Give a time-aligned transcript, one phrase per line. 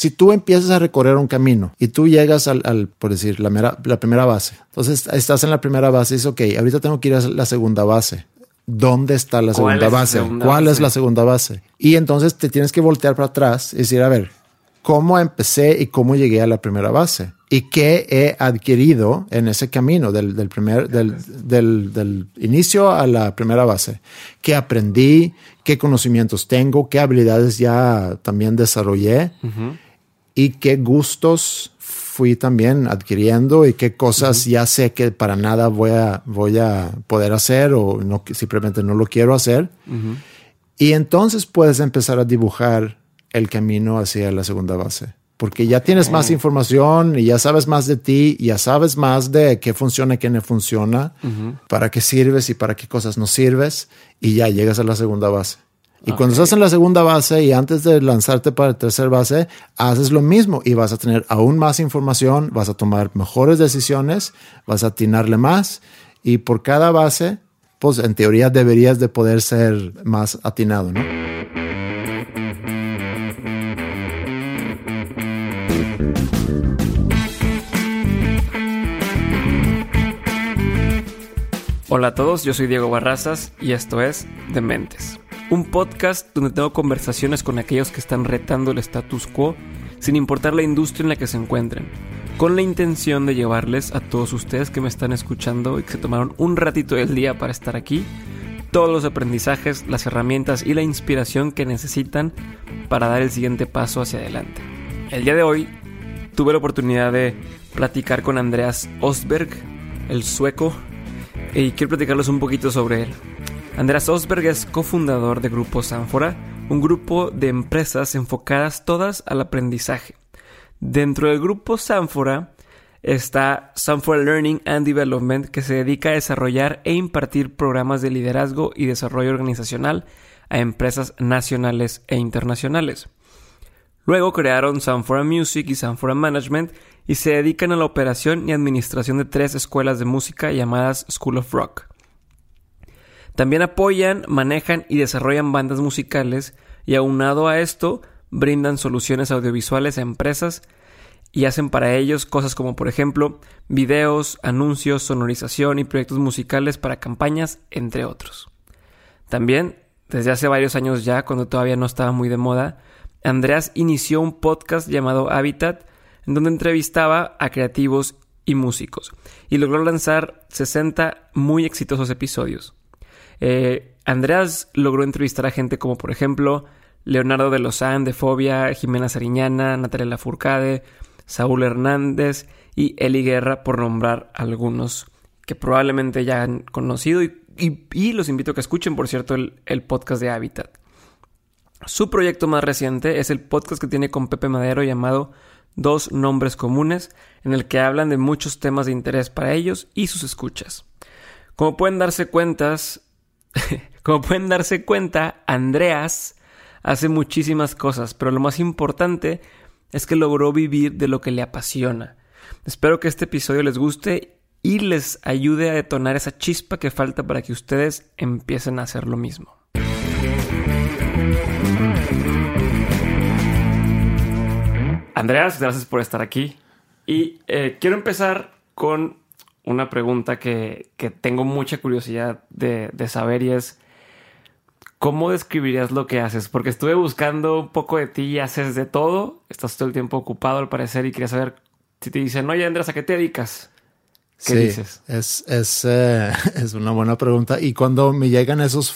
[0.00, 4.00] Si tú empiezas a recorrer un camino y tú llegas al, por decir, la, la
[4.00, 7.14] primera base, entonces estás en la primera base y dices, ok, ahorita tengo que ir
[7.16, 8.24] a la segunda base.
[8.64, 10.22] ¿Dónde está la segunda base?
[10.42, 11.62] ¿Cuál es la segunda base?
[11.76, 14.30] Y entonces te tienes que voltear para atrás y decir, a ver,
[14.80, 17.34] ¿cómo empecé y cómo llegué a la primera base?
[17.50, 23.66] ¿Y qué he adquirido en ese camino del, primer, del, del, inicio a la primera
[23.66, 24.00] base?
[24.40, 25.34] ¿Qué aprendí?
[25.62, 26.88] ¿Qué conocimientos tengo?
[26.88, 29.32] ¿Qué habilidades ya también desarrollé?
[30.40, 35.90] ¿Y qué gustos fui también adquiriendo y qué cosas ya sé que para nada voy
[35.90, 39.68] a, voy a poder hacer o no, simplemente no lo quiero hacer.
[40.78, 43.02] Y entonces puedes empezar a dibujar
[43.34, 45.12] el camino hacia la segunda base.
[45.36, 49.60] Porque ya tienes más información y ya sabes más de ti, ya sabes más de
[49.60, 51.12] qué funciona y qué no funciona,
[51.68, 55.28] para qué sirves y para qué cosas no sirves, y ya llegas a la segunda
[55.28, 55.58] base.
[56.06, 59.48] Y cuando estás en la segunda base y antes de lanzarte para la tercera base,
[59.76, 64.32] haces lo mismo y vas a tener aún más información, vas a tomar mejores decisiones,
[64.66, 65.82] vas a atinarle más
[66.22, 67.38] y por cada base,
[67.78, 71.02] pues en teoría deberías de poder ser más atinado, ¿no?
[81.92, 86.72] Hola a todos, yo soy Diego Barrazas y esto es Dementes un podcast donde tengo
[86.72, 89.56] conversaciones con aquellos que están retando el status quo
[89.98, 91.88] sin importar la industria en la que se encuentren,
[92.38, 95.98] con la intención de llevarles a todos ustedes que me están escuchando y que se
[95.98, 98.04] tomaron un ratito del día para estar aquí,
[98.70, 102.32] todos los aprendizajes, las herramientas y la inspiración que necesitan
[102.88, 104.62] para dar el siguiente paso hacia adelante.
[105.10, 105.68] El día de hoy
[106.36, 107.34] tuve la oportunidad de
[107.74, 109.50] platicar con Andreas Osberg,
[110.08, 110.72] el sueco,
[111.52, 113.10] y quiero platicarles un poquito sobre él.
[113.76, 116.36] Andreas Osberg es cofundador de Grupo Sanfora,
[116.68, 120.16] un grupo de empresas enfocadas todas al aprendizaje.
[120.80, 122.52] Dentro del grupo Sanfora
[123.02, 128.72] está Sanfora Learning and Development, que se dedica a desarrollar e impartir programas de liderazgo
[128.74, 130.04] y desarrollo organizacional
[130.48, 133.08] a empresas nacionales e internacionales.
[134.04, 136.72] Luego crearon Sanfora Music y Sanfora Management
[137.06, 141.38] y se dedican a la operación y administración de tres escuelas de música llamadas School
[141.38, 141.86] of Rock.
[143.34, 146.54] También apoyan, manejan y desarrollan bandas musicales
[146.86, 150.62] y aunado a esto brindan soluciones audiovisuales a empresas
[151.32, 156.98] y hacen para ellos cosas como por ejemplo videos, anuncios, sonorización y proyectos musicales para
[156.98, 158.48] campañas, entre otros.
[159.28, 159.76] También,
[160.08, 162.78] desde hace varios años ya, cuando todavía no estaba muy de moda,
[163.22, 165.86] Andreas inició un podcast llamado Habitat,
[166.26, 169.12] en donde entrevistaba a creativos y músicos,
[169.48, 172.74] y logró lanzar 60 muy exitosos episodios.
[173.40, 176.66] Eh, Andreas logró entrevistar a gente como, por ejemplo,
[177.04, 180.82] Leonardo de Lozán de Fobia, Jimena Sariñana, Natalia Lafourcade,
[181.26, 185.06] Saúl Hernández y Eli Guerra, por nombrar algunos
[185.46, 189.82] que probablemente ya han conocido y, los invito a que escuchen, por cierto, el, el,
[189.82, 190.78] podcast de Habitat.
[191.86, 195.32] Su proyecto más reciente es el podcast que tiene con Pepe Madero llamado
[195.76, 197.14] Dos Nombres Comunes,
[197.44, 200.84] en el que hablan de muchos temas de interés para ellos y sus escuchas.
[201.56, 203.02] Como pueden darse cuentas,
[204.02, 206.36] Como pueden darse cuenta, Andreas
[206.82, 209.40] hace muchísimas cosas, pero lo más importante
[209.92, 212.16] es que logró vivir de lo que le apasiona.
[212.64, 217.26] Espero que este episodio les guste y les ayude a detonar esa chispa que falta
[217.26, 219.56] para que ustedes empiecen a hacer lo mismo.
[225.14, 226.56] Andreas, gracias por estar aquí.
[227.06, 229.19] Y eh, quiero empezar con
[229.64, 230.90] una pregunta que,
[231.20, 233.78] tengo mucha curiosidad de, saber y es,
[234.98, 236.48] ¿cómo describirías lo que haces?
[236.48, 240.16] Porque estuve buscando un poco de ti y haces de todo, estás todo el tiempo
[240.16, 241.56] ocupado al parecer y quería saber
[242.00, 243.70] si te dicen, oye Andrés, ¿a qué te dedicas?
[244.44, 245.02] ¿Qué dices?
[245.06, 247.60] Es, eh, es, una buena pregunta.
[247.60, 248.94] Y cuando me llegan esos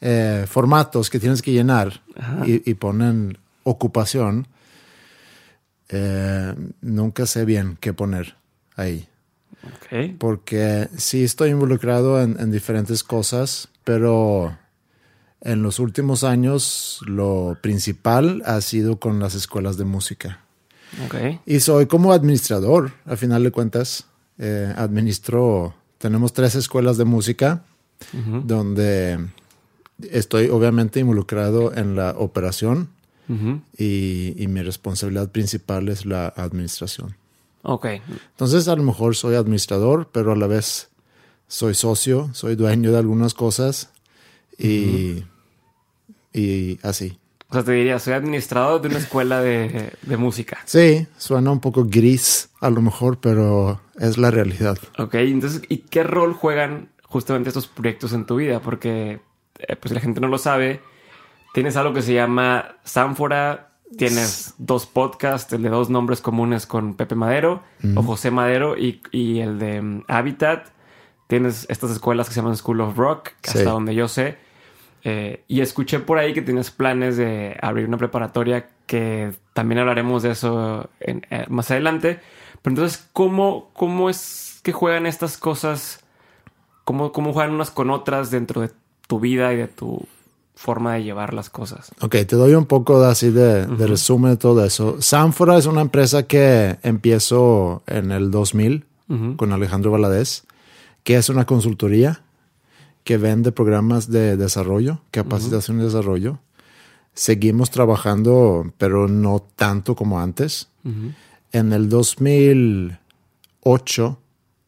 [0.00, 2.02] eh, formatos que tienes que llenar
[2.44, 4.48] y, ponen ocupación,
[5.88, 8.36] eh, nunca sé bien qué poner
[8.74, 9.08] ahí.
[10.18, 14.56] Porque sí estoy involucrado en, diferentes cosas, pero
[15.40, 20.40] en los últimos años lo principal ha sido con las escuelas de música.
[21.44, 24.06] Y soy como administrador, a final de cuentas.
[24.38, 27.64] Eh, administro, tenemos tres escuelas de música
[28.44, 29.18] donde
[30.10, 32.90] estoy obviamente involucrado en la operación
[33.78, 37.16] y mi responsabilidad principal es la administración.
[37.64, 37.86] Ok.
[38.30, 40.90] Entonces a lo mejor soy administrador, pero a la vez
[41.48, 43.90] soy socio, soy dueño de algunas cosas
[44.58, 45.24] y,
[46.32, 47.18] y así.
[47.48, 50.58] O sea, te diría, soy administrador de una escuela de, de, música.
[50.64, 54.76] Sí, suena un poco gris a lo mejor, pero es la realidad.
[54.98, 58.60] Ok, entonces, ¿y qué rol juegan justamente estos proyectos en tu vida?
[58.60, 59.20] Porque,
[59.58, 60.80] eh, pues la gente no lo sabe,
[61.52, 66.94] tienes algo que se llama Sanfora, tienes dos podcasts, el de dos nombres comunes con
[66.94, 67.62] Pepe Madero
[67.96, 70.68] o José Madero y, y el de um, Habitat.
[71.26, 74.36] Tienes estas escuelas que se llaman School of Rock, hasta donde yo sé.
[75.04, 80.22] Eh, y escuché por ahí que tienes planes de abrir una preparatoria que también hablaremos
[80.22, 82.20] de eso en, eh, más adelante.
[82.62, 86.04] Pero entonces, ¿cómo, ¿cómo es que juegan estas cosas?
[86.84, 88.70] ¿Cómo, ¿Cómo juegan unas con otras dentro de
[89.06, 90.06] tu vida y de tu
[90.54, 91.90] forma de llevar las cosas?
[92.00, 95.00] Ok, te doy un poco de, así de, resumen de todo eso.
[95.00, 98.86] Sanfora es una empresa que empezó en el 2000
[99.36, 100.44] con Alejandro Valadez,
[101.02, 102.22] que es una consultoría
[103.04, 106.40] que vende programas de desarrollo, capacitación y desarrollo.
[107.12, 110.70] Seguimos trabajando, pero no tanto como antes.
[111.52, 114.18] En el 2008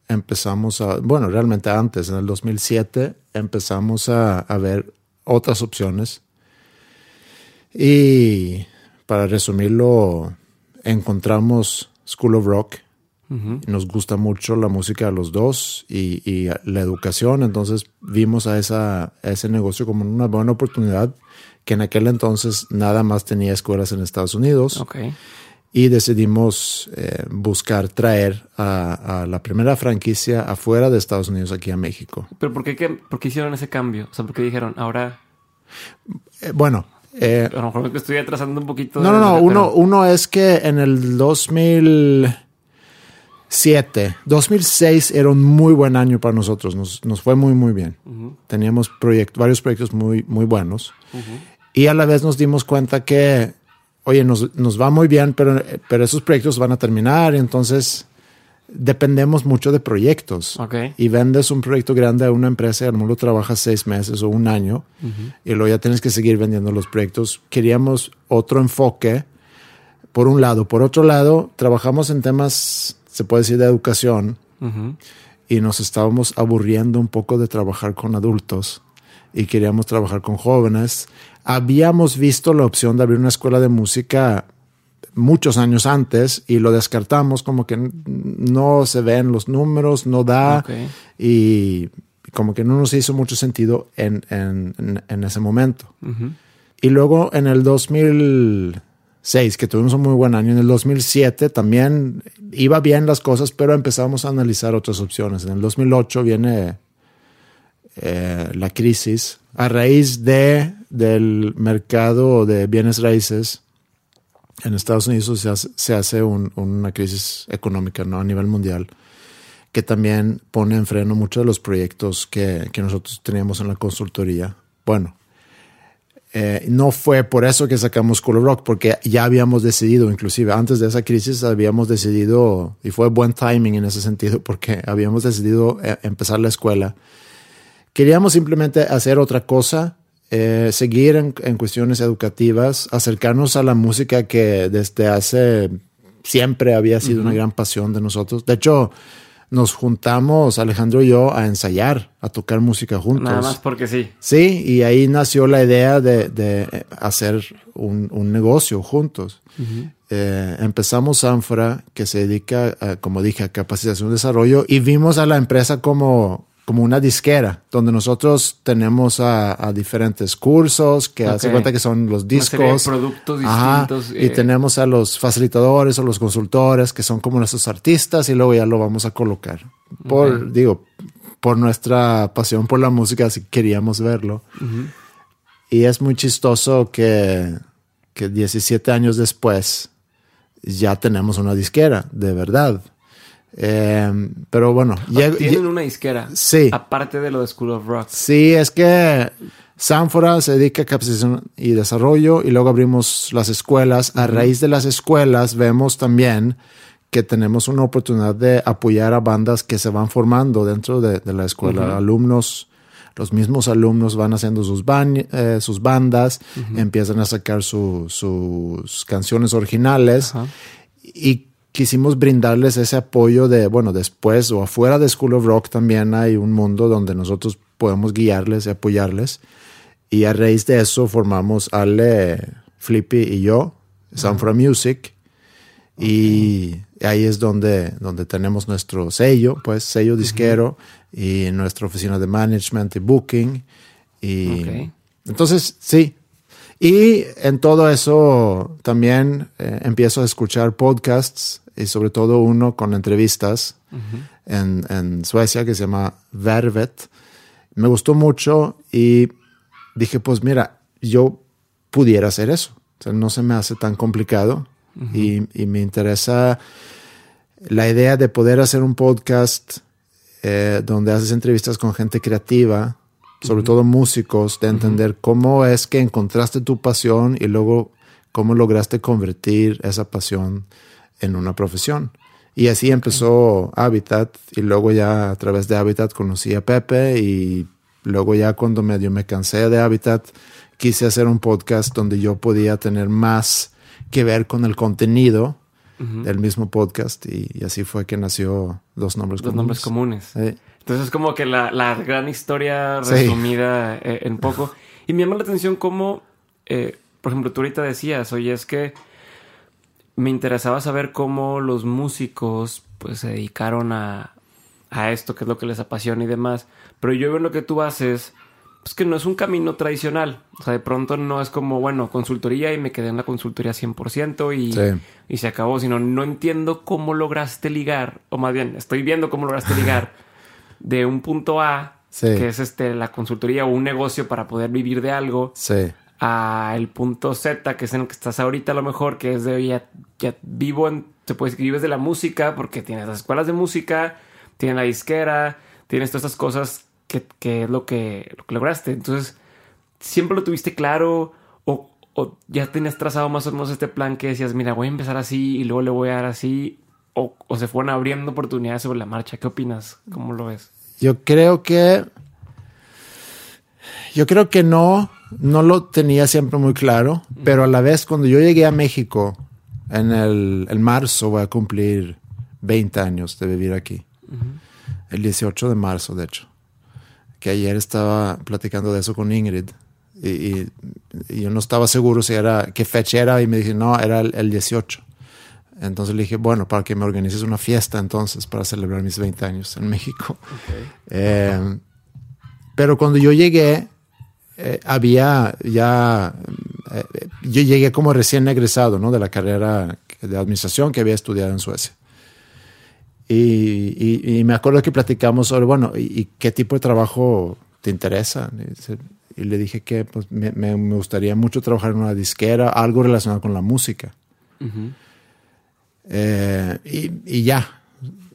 [0.07, 4.93] empezamos a, bueno, realmente antes, en el 2007 empezamos a, ver
[5.27, 6.21] otras opciones.
[7.73, 8.65] Y
[9.05, 10.35] para resumirlo,
[10.83, 12.77] encontramos School of Rock,
[13.29, 19.11] nos gusta mucho la música a los dos y, la educación, entonces vimos a, esa,
[19.21, 21.13] ese negocio como una buena oportunidad
[21.65, 24.81] que en aquel entonces nada más tenía escuelas en Estados Unidos.
[25.73, 31.77] Y decidimos eh, buscar traer a, la primera franquicia afuera de Estados Unidos aquí a
[31.77, 32.27] México.
[32.39, 34.07] ¿Pero por qué, por qué hicieron ese cambio?
[34.09, 35.19] O sea, ¿por qué dijeron ahora?
[36.41, 39.01] Eh, bueno, eh, a lo mejor me estoy atrasando un poquito.
[39.01, 39.39] No, no, no.
[39.39, 42.33] Uno, uno es que en el 2000,
[43.49, 44.17] 7.
[44.25, 46.75] 2006 era un muy buen año para nosotros.
[46.75, 47.97] Nos, nos fue muy, muy bien.
[48.47, 48.91] Teníamos
[49.35, 50.93] varios proyectos muy, muy buenos.
[51.73, 53.53] Y a la vez nos dimos cuenta que,
[54.07, 57.35] oye, nos, nos, va muy bien, pero, pero esos proyectos van a terminar.
[57.35, 58.07] Entonces
[58.69, 60.57] dependemos mucho de proyectos.
[60.97, 64.29] Y vendes un proyecto grande a una empresa y al mundo trabajas seis meses o
[64.29, 64.85] un año.
[65.43, 67.41] Y luego ya tienes que seguir vendiendo los proyectos.
[67.49, 69.25] Queríamos otro enfoque.
[70.13, 70.67] Por un lado.
[70.67, 74.37] Por otro lado, trabajamos en temas se puede decir, de educación.
[75.49, 78.83] Y nos estábamos aburriendo un poco de trabajar con adultos
[79.33, 81.07] y queríamos trabajar con jóvenes.
[81.49, 84.47] Habíamos visto la opción de abrir una escuela de música
[85.15, 90.65] muchos años antes y lo descartamos como que no se ven los números, no da
[91.17, 91.87] y
[92.33, 95.95] como que no nos hizo mucho sentido en, en, ese momento.
[96.81, 98.81] Y luego en el 2000,
[99.57, 100.51] que tuvimos un muy buen año.
[100.51, 105.45] En el 2007 también iba bien las cosas, pero empezamos a analizar otras opciones.
[105.45, 106.75] En el 2008 viene
[107.95, 113.61] eh, la crisis a raíz de, del mercado de bienes raíces.
[114.63, 118.19] En Estados Unidos se hace, una crisis económica ¿no?
[118.19, 118.87] a nivel mundial
[119.71, 123.75] que también pone en freno muchos de los proyectos que, que nosotros teníamos en la
[123.75, 124.55] consultoría.
[124.85, 125.15] Bueno,
[126.33, 130.79] eh, no fue por eso que sacamos Color Rock, porque ya habíamos decidido, inclusive antes
[130.79, 135.79] de esa crisis, habíamos decidido, y fue buen timing en ese sentido, porque habíamos decidido
[135.83, 136.95] eh, empezar la escuela.
[137.97, 139.97] Queríamos simplemente hacer otra cosa,
[140.29, 145.71] eh, seguir en, cuestiones educativas, acercarnos a la música que desde hace
[146.23, 148.45] siempre había sido una gran pasión de nosotros.
[148.45, 148.91] De hecho,
[149.49, 153.23] nos juntamos, Alejandro y yo, a ensayar, a tocar música juntos.
[153.23, 154.11] Nada más porque sí.
[154.19, 157.43] Sí, y ahí nació la idea de, hacer
[157.73, 159.41] un, negocio juntos.
[160.11, 165.25] Eh, empezamos Sanfra, que se dedica, como dije, a capacitación y desarrollo, y vimos a
[165.25, 171.71] la empresa como, como una disquera, donde nosotros tenemos a, diferentes cursos que hace cuenta
[171.71, 172.83] que son los discos.
[172.83, 174.11] productos distintos.
[174.11, 174.29] y eh.
[174.31, 178.65] tenemos a los facilitadores o los consultores que son como nuestros artistas y luego ya
[178.65, 179.65] lo vamos a colocar.
[180.09, 180.83] Por, digo,
[181.39, 184.43] por nuestra pasión por la música, si queríamos verlo.
[185.69, 187.57] Y es muy chistoso que,
[188.13, 189.89] que 17 años después
[190.63, 192.81] ya tenemos una disquera, de verdad.
[193.55, 194.95] Eh, pero bueno,
[195.37, 196.29] tienen una disquera.
[196.33, 196.69] Sí.
[196.71, 198.07] Aparte de lo de School of Rock.
[198.09, 199.31] Sí, es que
[199.77, 204.15] Sanfora se dedica a capacitación y desarrollo y luego abrimos las escuelas.
[204.15, 206.57] A raíz de las escuelas vemos también
[207.09, 211.45] que tenemos una oportunidad de apoyar a bandas que se van formando dentro de, la
[211.45, 211.97] escuela.
[211.97, 212.69] Alumnos,
[213.15, 216.41] los mismos alumnos van haciendo sus, eh, sus bandas,
[216.75, 220.33] empiezan a sacar sus canciones originales.
[221.01, 221.46] Y
[221.77, 226.35] quisimos brindarles ese apoyo de, bueno, después o afuera de School of Rock también hay
[226.35, 229.41] un mundo donde nosotros podemos guiarles y apoyarles.
[230.09, 232.41] Y a raíz de eso formamos Ale
[232.79, 233.75] Flippy y yo,
[234.11, 235.13] Sound for Music.
[235.99, 240.79] Y ahí es donde, donde tenemos nuestro sello, pues sello disquero
[241.13, 243.63] y nuestra oficina de management y booking.
[244.19, 244.89] Y
[245.25, 246.15] entonces, sí.
[246.79, 252.93] Y en todo eso también eh, empiezo a escuchar podcasts y sobre todo uno con
[252.93, 253.75] entrevistas
[254.45, 257.09] en, en, Suecia que se llama Vervet.
[257.75, 259.29] Me gustó mucho y
[259.95, 261.39] dije, pues mira, yo
[261.91, 262.73] pudiera hacer eso.
[262.99, 264.67] O sea, no se me hace tan complicado
[265.13, 266.59] y, me interesa
[267.59, 269.79] la idea de poder hacer un podcast
[270.43, 272.97] eh, donde haces entrevistas con gente creativa,
[273.41, 277.91] sobre todo músicos, de entender cómo es que encontraste tu pasión y luego
[278.31, 280.65] cómo lograste convertir esa pasión
[281.19, 282.11] en una profesión.
[282.55, 287.67] Y así empezó Habitat y luego ya a través de Habitat conocí a Pepe y
[288.03, 290.27] luego ya cuando medio me cansé de Habitat
[290.77, 293.73] quise hacer un podcast donde yo podía tener más
[294.11, 295.57] que ver con el contenido
[295.99, 300.35] del mismo podcast y, así fue que nació Dos Nombres Dos Nombres Comunes.
[300.35, 304.71] Entonces es como que la, gran historia resumida eh, en poco.
[305.07, 306.21] Y me llama la atención cómo,
[306.67, 308.93] eh, por ejemplo, tú ahorita decías, oye, es que
[310.17, 314.33] me interesaba saber cómo los músicos pues se dedicaron a,
[314.89, 316.67] a esto, que es lo que les apasiona y demás.
[316.99, 318.33] Pero yo veo lo que tú haces
[318.87, 320.39] pues que no es un camino tradicional.
[320.57, 323.73] O sea, de pronto no es como, bueno, consultoría y me quedé en la consultoría
[323.73, 329.01] 100% y, y se acabó, sino no entiendo cómo lograste ligar, o más bien, estoy
[329.01, 330.13] viendo cómo lograste ligar
[330.79, 335.01] de un punto A, que es este la consultoría o un negocio para poder vivir
[335.01, 338.83] de algo, a el punto Z, que es en el que estás ahorita a lo
[338.83, 339.85] mejor, que es de ya,
[340.19, 343.47] ya vivo en, se puede decir que vives de la música, porque tienes las escuelas
[343.47, 344.17] de música,
[344.57, 345.57] tienes la disquera,
[345.87, 348.91] tienes todas estas cosas que, es lo que, lograste.
[348.91, 349.37] Entonces,
[349.99, 351.33] ¿siempre lo tuviste claro
[351.65, 351.89] o,
[352.47, 355.57] ya tenías trazado más o menos este plan que decías, mira, voy a empezar así
[355.57, 356.79] y luego le voy a dar así?
[357.13, 359.37] O, se fueron abriendo oportunidades sobre la marcha.
[359.37, 359.99] ¿Qué opinas?
[360.11, 360.71] ¿Cómo lo ves?
[360.99, 362.05] Yo creo que...
[364.15, 368.27] Yo creo que no, no lo tenía siempre muy claro, pero a la vez cuando
[368.27, 369.37] yo llegué a México
[369.89, 372.17] en el, marzo voy a cumplir
[372.61, 374.05] 20 años de vivir aquí.
[375.09, 376.47] El 18 de marzo, de hecho
[377.39, 379.69] que ayer estaba platicando de eso con Ingrid
[380.21, 380.67] y,
[381.29, 384.49] yo no estaba seguro si era qué fecha era y me dije, no, era el,
[384.49, 385.01] 18.
[385.81, 389.45] Entonces le dije, bueno, para que me organices una fiesta entonces para celebrar mis 20
[389.45, 390.37] años en México.
[391.09, 391.77] Eh,
[392.75, 393.87] pero cuando yo llegué,
[394.59, 396.33] eh, había ya,
[396.91, 397.03] eh,
[397.43, 399.11] yo llegué como recién egresado ¿no?
[399.11, 401.93] de la carrera de administración que había estudiado en Suecia.
[403.29, 408.49] Y, me acuerdo que platicamos sobre, bueno, ¿y, qué tipo de trabajo te interesa?
[409.35, 413.53] Y, le dije que pues, me, gustaría mucho trabajar en una disquera, algo relacionado con
[413.53, 414.13] la música.
[416.09, 416.79] Eh,
[417.25, 417.81] y, ya,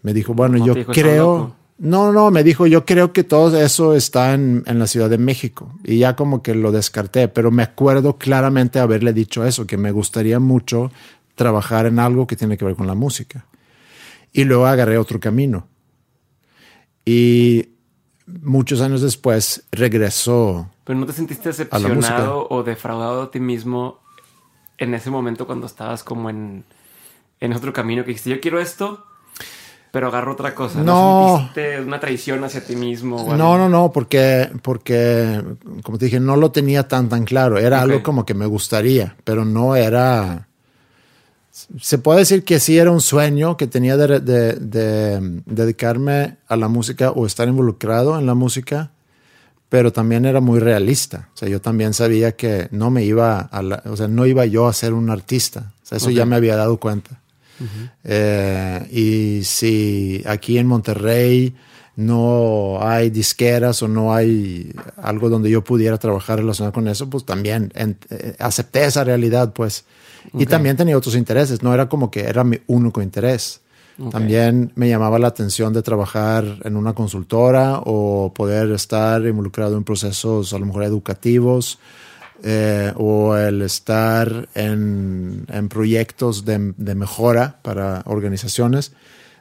[0.02, 1.61] me dijo, bueno, yo creo...
[1.82, 5.18] No, no, me dijo, yo creo que todo eso está en, en, la Ciudad de
[5.18, 5.72] México.
[5.82, 9.90] Y ya como que lo descarté, pero me acuerdo claramente haberle dicho eso, que me
[9.90, 10.92] gustaría mucho
[11.34, 13.46] trabajar en algo que tiene que ver con la música.
[14.32, 15.66] Y luego agarré otro camino.
[17.04, 17.70] Y
[18.26, 20.70] muchos años después regresó.
[20.84, 23.98] Pero no te sentiste decepcionado o defraudado a ti mismo
[24.78, 26.64] en ese momento cuando estabas como en,
[27.40, 29.04] en otro camino que dijiste, yo quiero esto,
[29.92, 30.82] pero agarro otra cosa.
[30.82, 31.36] No.
[31.36, 33.36] sentiste una traición hacia ti mismo?
[33.36, 35.40] no, no, no, porque, porque,
[35.84, 37.58] como te dije, no lo tenía tan, tan claro.
[37.58, 40.48] Era algo como que me gustaría, pero no era
[41.80, 47.10] se puede decir que sí era un sueño que tenía de, dedicarme a la música
[47.10, 48.90] o estar involucrado en la música,
[49.68, 51.28] pero también era muy realista.
[51.34, 54.66] O sea, yo también sabía que no me iba a o sea, no iba yo
[54.66, 55.72] a ser un artista.
[55.82, 57.21] O sea, eso ya me había dado cuenta.
[58.04, 61.54] Eh, y si aquí en Monterrey
[61.94, 67.24] no hay disqueras o no hay algo donde yo pudiera trabajar relacionado con eso, pues
[67.24, 69.84] también eh, acepté esa realidad, pues.
[70.34, 73.60] Y también tenía otros intereses, no era como que era mi único interés.
[74.10, 79.84] También me llamaba la atención de trabajar en una consultora o poder estar involucrado en
[79.84, 81.78] procesos a lo mejor educativos
[82.44, 88.92] eh, o el estar en, en proyectos de, de, mejora para organizaciones.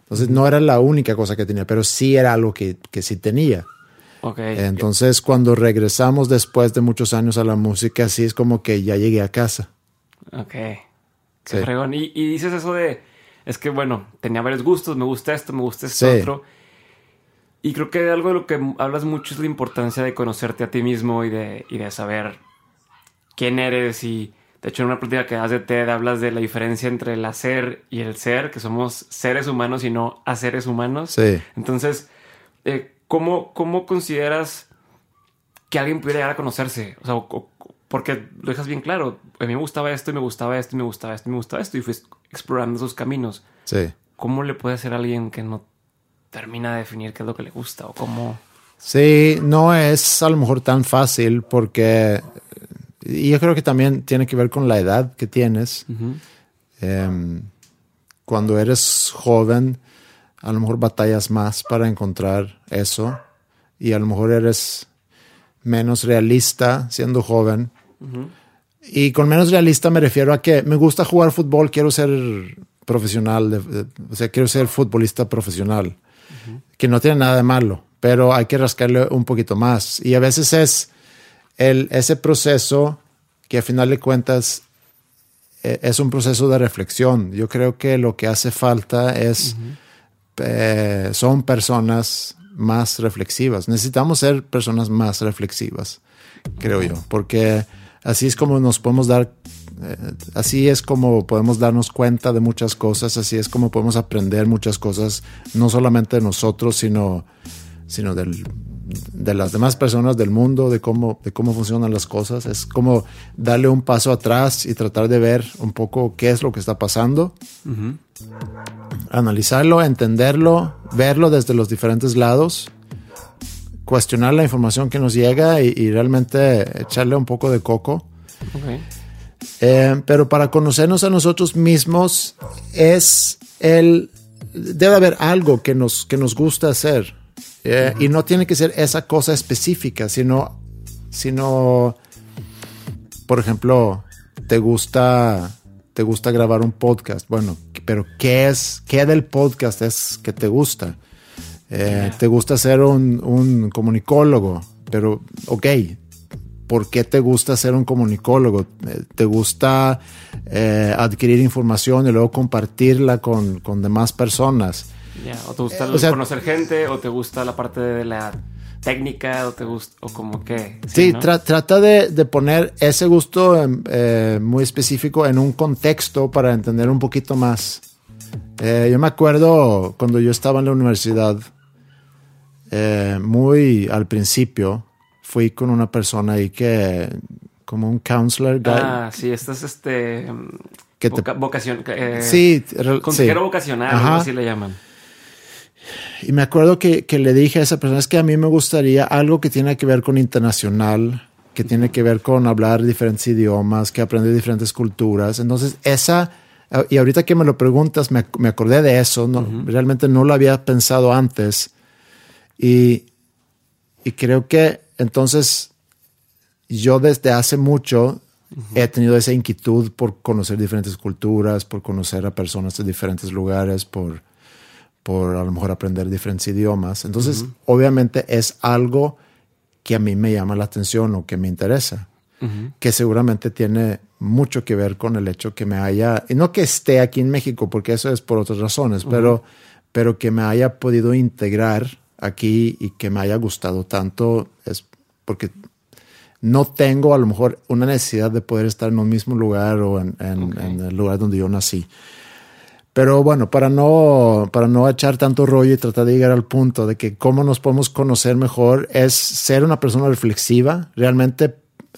[0.01, 3.15] Entonces no era la única cosa que tenía, pero sí era algo que, que sí
[3.15, 3.65] tenía.
[4.21, 4.59] Okay.
[4.59, 8.95] Entonces cuando regresamos después de muchos años a la música, sí es como que ya
[8.97, 9.69] llegué a casa.
[10.31, 10.53] Ok.
[11.43, 13.01] Qué Y, dices eso de,
[13.45, 16.43] es que bueno, tenía varios gustos, me gusta esto, me gusta esto otro.
[17.63, 20.69] Y creo que algo de lo que hablas mucho es la importancia de conocerte a
[20.69, 22.37] ti mismo y de, y de saber
[23.35, 26.39] quién eres y De hecho, en una práctica que das de TED hablas de la
[26.39, 31.11] diferencia entre el hacer y el ser, que somos seres humanos y no haceres humanos.
[31.11, 31.41] Sí.
[31.55, 32.09] Entonces,
[32.63, 34.67] eh, ¿cómo, ¿cómo consideras
[35.69, 36.95] que alguien pudiera llegar a conocerse?
[37.01, 37.15] O sea,
[37.87, 39.19] porque lo dejas bien claro.
[39.39, 41.37] A mí me gustaba esto y me gustaba esto y me gustaba esto y me
[41.37, 41.95] gustaba esto y fui
[42.29, 43.43] explorando esos caminos.
[43.63, 43.91] Sí.
[44.15, 45.65] ¿Cómo le puede ser a alguien que no
[46.29, 48.37] termina de definir qué es lo que le gusta o cómo?
[48.77, 52.21] Sí, no es a lo mejor tan fácil porque
[53.03, 55.85] y yo creo que también tiene que ver con la edad que tienes.
[56.81, 57.43] Em,
[58.25, 59.77] cuando eres joven,
[60.39, 63.19] a lo mejor batallas más para encontrar eso
[63.79, 64.87] y a lo mejor eres
[65.63, 67.71] menos realista siendo joven.
[68.81, 72.09] Y con menos realista me refiero a que me gusta jugar fútbol, quiero ser
[72.85, 75.97] profesional, o sea, quiero ser futbolista profesional,
[76.77, 80.03] que no tiene nada de malo pero hay que rascarle un poquito más.
[80.03, 80.89] Y a veces es
[81.57, 82.99] el, ese proceso
[83.47, 84.63] que a final de cuentas
[85.63, 87.31] e, es un proceso de reflexión.
[87.31, 89.55] Yo creo que lo que hace falta es,
[90.37, 93.67] eh, son personas más reflexivas.
[93.67, 96.01] Necesitamos ser personas más reflexivas,
[96.59, 97.65] creo yo, porque
[98.03, 99.33] así es como nos podemos dar,
[99.83, 99.97] eh,
[100.35, 104.79] así es como podemos darnos cuenta de muchas cosas, así es como podemos aprender muchas
[104.79, 107.25] cosas, no solamente de nosotros, sino
[107.91, 108.43] sino del,
[109.13, 112.45] de las demás personas del mundo, de cómo, de cómo funcionan las cosas.
[112.45, 113.05] Es como
[113.35, 116.77] darle un paso atrás y tratar de ver un poco qué es lo que está
[116.79, 117.33] pasando.
[119.09, 122.69] Analizarlo, entenderlo, verlo desde los diferentes lados,
[123.85, 128.05] cuestionar la información que nos llega y, realmente echarle un poco de coco.
[129.59, 132.35] Eh, pero para conocernos a nosotros mismos
[132.73, 134.09] es el...
[134.53, 137.20] Debe haber algo que nos, que nos gusta hacer
[137.63, 140.59] eh, y no tiene que ser esa cosa específica, sino,
[141.09, 141.95] sino,
[143.27, 144.03] por ejemplo,
[144.47, 145.51] te gusta,
[145.93, 147.27] te gusta grabar un podcast.
[147.29, 150.97] Bueno, pero ¿qué es, qué del podcast es que te gusta?
[151.69, 155.67] Eh, te gusta ser un, un, comunicólogo, pero, ok,
[156.67, 158.65] ¿por qué te gusta ser un comunicólogo?
[158.87, 159.99] Eh, ¿Te gusta
[160.97, 164.87] adquirir información y luego compartirla con, con demás personas?
[165.47, 168.31] O te gusta conocer gente, o te gusta la parte de la
[168.81, 170.79] técnica, o te gusta, o como que.
[170.87, 176.99] Sí, trata de, poner ese gusto eh, muy específico en un contexto para entender un
[176.99, 177.81] poquito más.
[178.59, 181.37] Eh, yo me acuerdo cuando yo estaba en la universidad,
[182.71, 184.85] eh, muy al principio,
[185.21, 187.09] fui con una persona ahí que,
[187.65, 188.73] como un counselor guy.
[188.75, 190.27] Ah, sí, esto es este.
[190.99, 191.83] Que vocación,
[192.21, 192.63] sí,
[193.01, 194.75] consejero vocacional, así le llaman.
[196.21, 199.05] Y me acuerdo que, le dije a esa persona, es que a mí me gustaría
[199.05, 203.91] algo que tiene que ver con internacional, que tiene que ver con hablar diferentes idiomas,
[203.91, 205.39] que aprender diferentes culturas.
[205.39, 206.31] Entonces, esa,
[206.89, 210.63] y ahorita que me lo preguntas, me, acordé de eso, no, realmente no lo había
[210.65, 211.71] pensado antes.
[212.57, 213.05] Y,
[214.03, 215.71] y creo que entonces
[216.69, 218.21] yo desde hace mucho
[218.75, 223.85] he tenido esa inquietud por conocer diferentes culturas, por conocer a personas de diferentes lugares,
[223.85, 224.21] por
[225.03, 227.05] por a lo mejor aprender diferentes idiomas.
[227.05, 229.17] Entonces, obviamente es algo
[229.83, 232.07] que a mí me llama la atención o que me interesa,
[232.79, 236.61] que seguramente tiene mucho que ver con el hecho que me haya, y no que
[236.61, 239.43] esté aquí en México, porque eso es por otras razones, pero,
[239.91, 244.85] pero que me haya podido integrar aquí y que me haya gustado tanto, es
[245.25, 245.49] porque
[246.41, 249.99] no tengo a lo mejor una necesidad de poder estar en un mismo lugar o
[249.99, 251.87] en el lugar donde yo nací.
[252.93, 256.87] Pero bueno, para no, para no echar tanto rollo y tratar de llegar al punto
[256.87, 261.55] de que cómo nos podemos conocer mejor es ser una persona reflexiva, realmente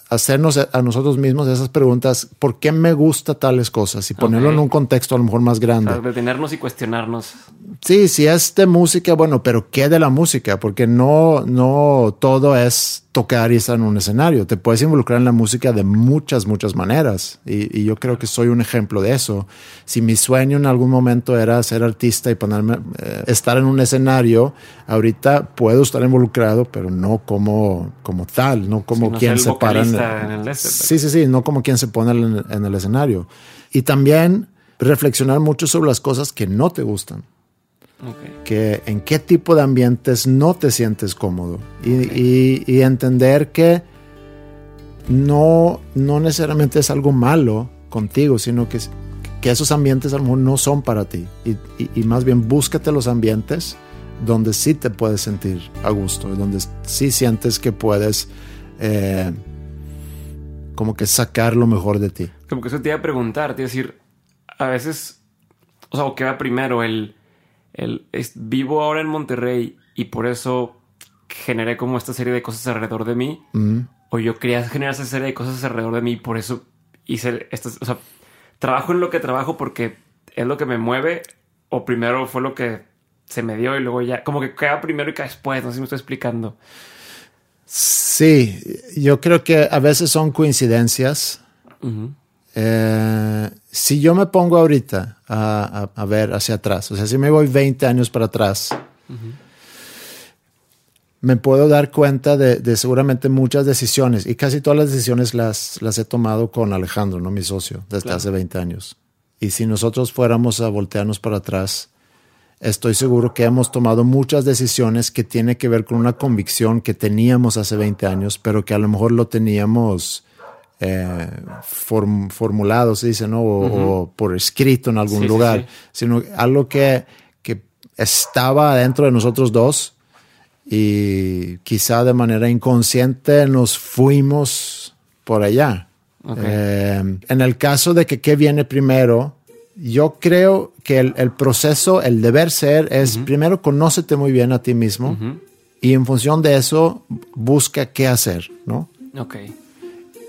[0.10, 4.10] hacernos a nosotros mismos esas preguntas, ¿por qué me gusta tales cosas?
[4.12, 6.00] Y ponerlo en un contexto a lo mejor más grande.
[6.02, 7.34] detenernos y cuestionarnos.
[7.82, 10.60] Sí, si es de música, bueno, pero ¿qué de la música?
[10.60, 14.46] Porque no, no todo es tocar y estar en un escenario.
[14.48, 17.40] Te puedes involucrar en la música de muchas, muchas maneras.
[17.46, 19.48] Y, yo creo que soy un ejemplo de eso.
[19.86, 23.80] Si mi sueño en algún momento era ser artista y ponerme, eh, estar en un
[23.80, 24.54] escenario,
[24.88, 29.96] ahorita puedo estar involucrado, pero no como, como tal, no como quien se para en,
[30.32, 33.28] el, este, Sí, sí, sí, no como quien se pone en, en el escenario.
[33.72, 34.48] Y también
[34.80, 37.24] reflexionar mucho sobre las cosas que no te gustan.
[38.44, 41.60] Que en qué tipo de ambientes no te sientes cómodo.
[41.84, 43.82] Y, entender que
[45.08, 48.80] no, no necesariamente es algo malo contigo, sino que,
[49.42, 51.26] que esos ambientes a lo mejor no son para ti.
[51.46, 53.78] Y, más bien búscate los ambientes
[54.26, 58.30] donde sí te puedes sentir a gusto, donde sí sientes que puedes
[58.80, 59.32] eh,
[60.76, 62.30] como que sacar lo mejor de ti.
[62.50, 64.00] Como que eso te iba a preguntar, te iba a decir,
[64.58, 65.22] a veces,
[65.90, 67.16] o sea, o qué va primero, el,
[67.74, 70.80] el vivo ahora en Monterrey y por eso
[71.28, 73.44] generé como esta serie de cosas alrededor de mí,
[74.10, 76.66] o yo quería generar esa serie de cosas alrededor de mí y por eso
[77.06, 77.98] hice estas, o sea,
[78.60, 79.98] trabajo en lo que trabajo porque
[80.36, 81.24] es lo que me mueve,
[81.70, 82.84] o primero fue lo que
[83.26, 85.76] se me dio y luego ya, como que queda primero y queda después, no sé
[85.76, 86.58] si me estoy explicando.
[87.66, 88.60] Sí,
[88.96, 91.44] yo creo que a veces son coincidencias.
[92.56, 97.48] Eh, si yo me pongo ahorita a, ver hacia atrás, o sea, si me voy
[97.48, 98.70] 20 años para atrás,
[101.22, 105.98] me puedo dar cuenta de, seguramente muchas decisiones y casi todas las decisiones las, las
[105.98, 107.32] he tomado con Alejandro, ¿no?
[107.32, 108.98] mi socio, desde hace 20 años.
[109.40, 111.90] Y si nosotros fuéramos a voltearnos para atrás,
[112.60, 116.94] estoy seguro que hemos tomado muchas decisiones que tienen que ver con una convicción que
[116.94, 120.24] teníamos hace 20 años, pero que a lo mejor lo teníamos
[120.84, 121.30] eh,
[122.30, 123.42] formulado, se dice, ¿no?
[123.44, 127.06] O, por escrito en algún lugar, sino algo que,
[127.42, 127.62] que
[127.98, 129.94] estaba dentro de nosotros dos
[130.66, 135.88] y quizá de manera inconsciente nos fuimos por allá.
[136.38, 139.36] Eh, en el caso de que qué viene primero,
[139.76, 144.74] yo creo que el, proceso, el deber ser es primero conócete muy bien a ti
[144.74, 145.18] mismo
[145.82, 148.90] y en función de eso busca qué hacer, ¿no?
[149.18, 149.36] Ok.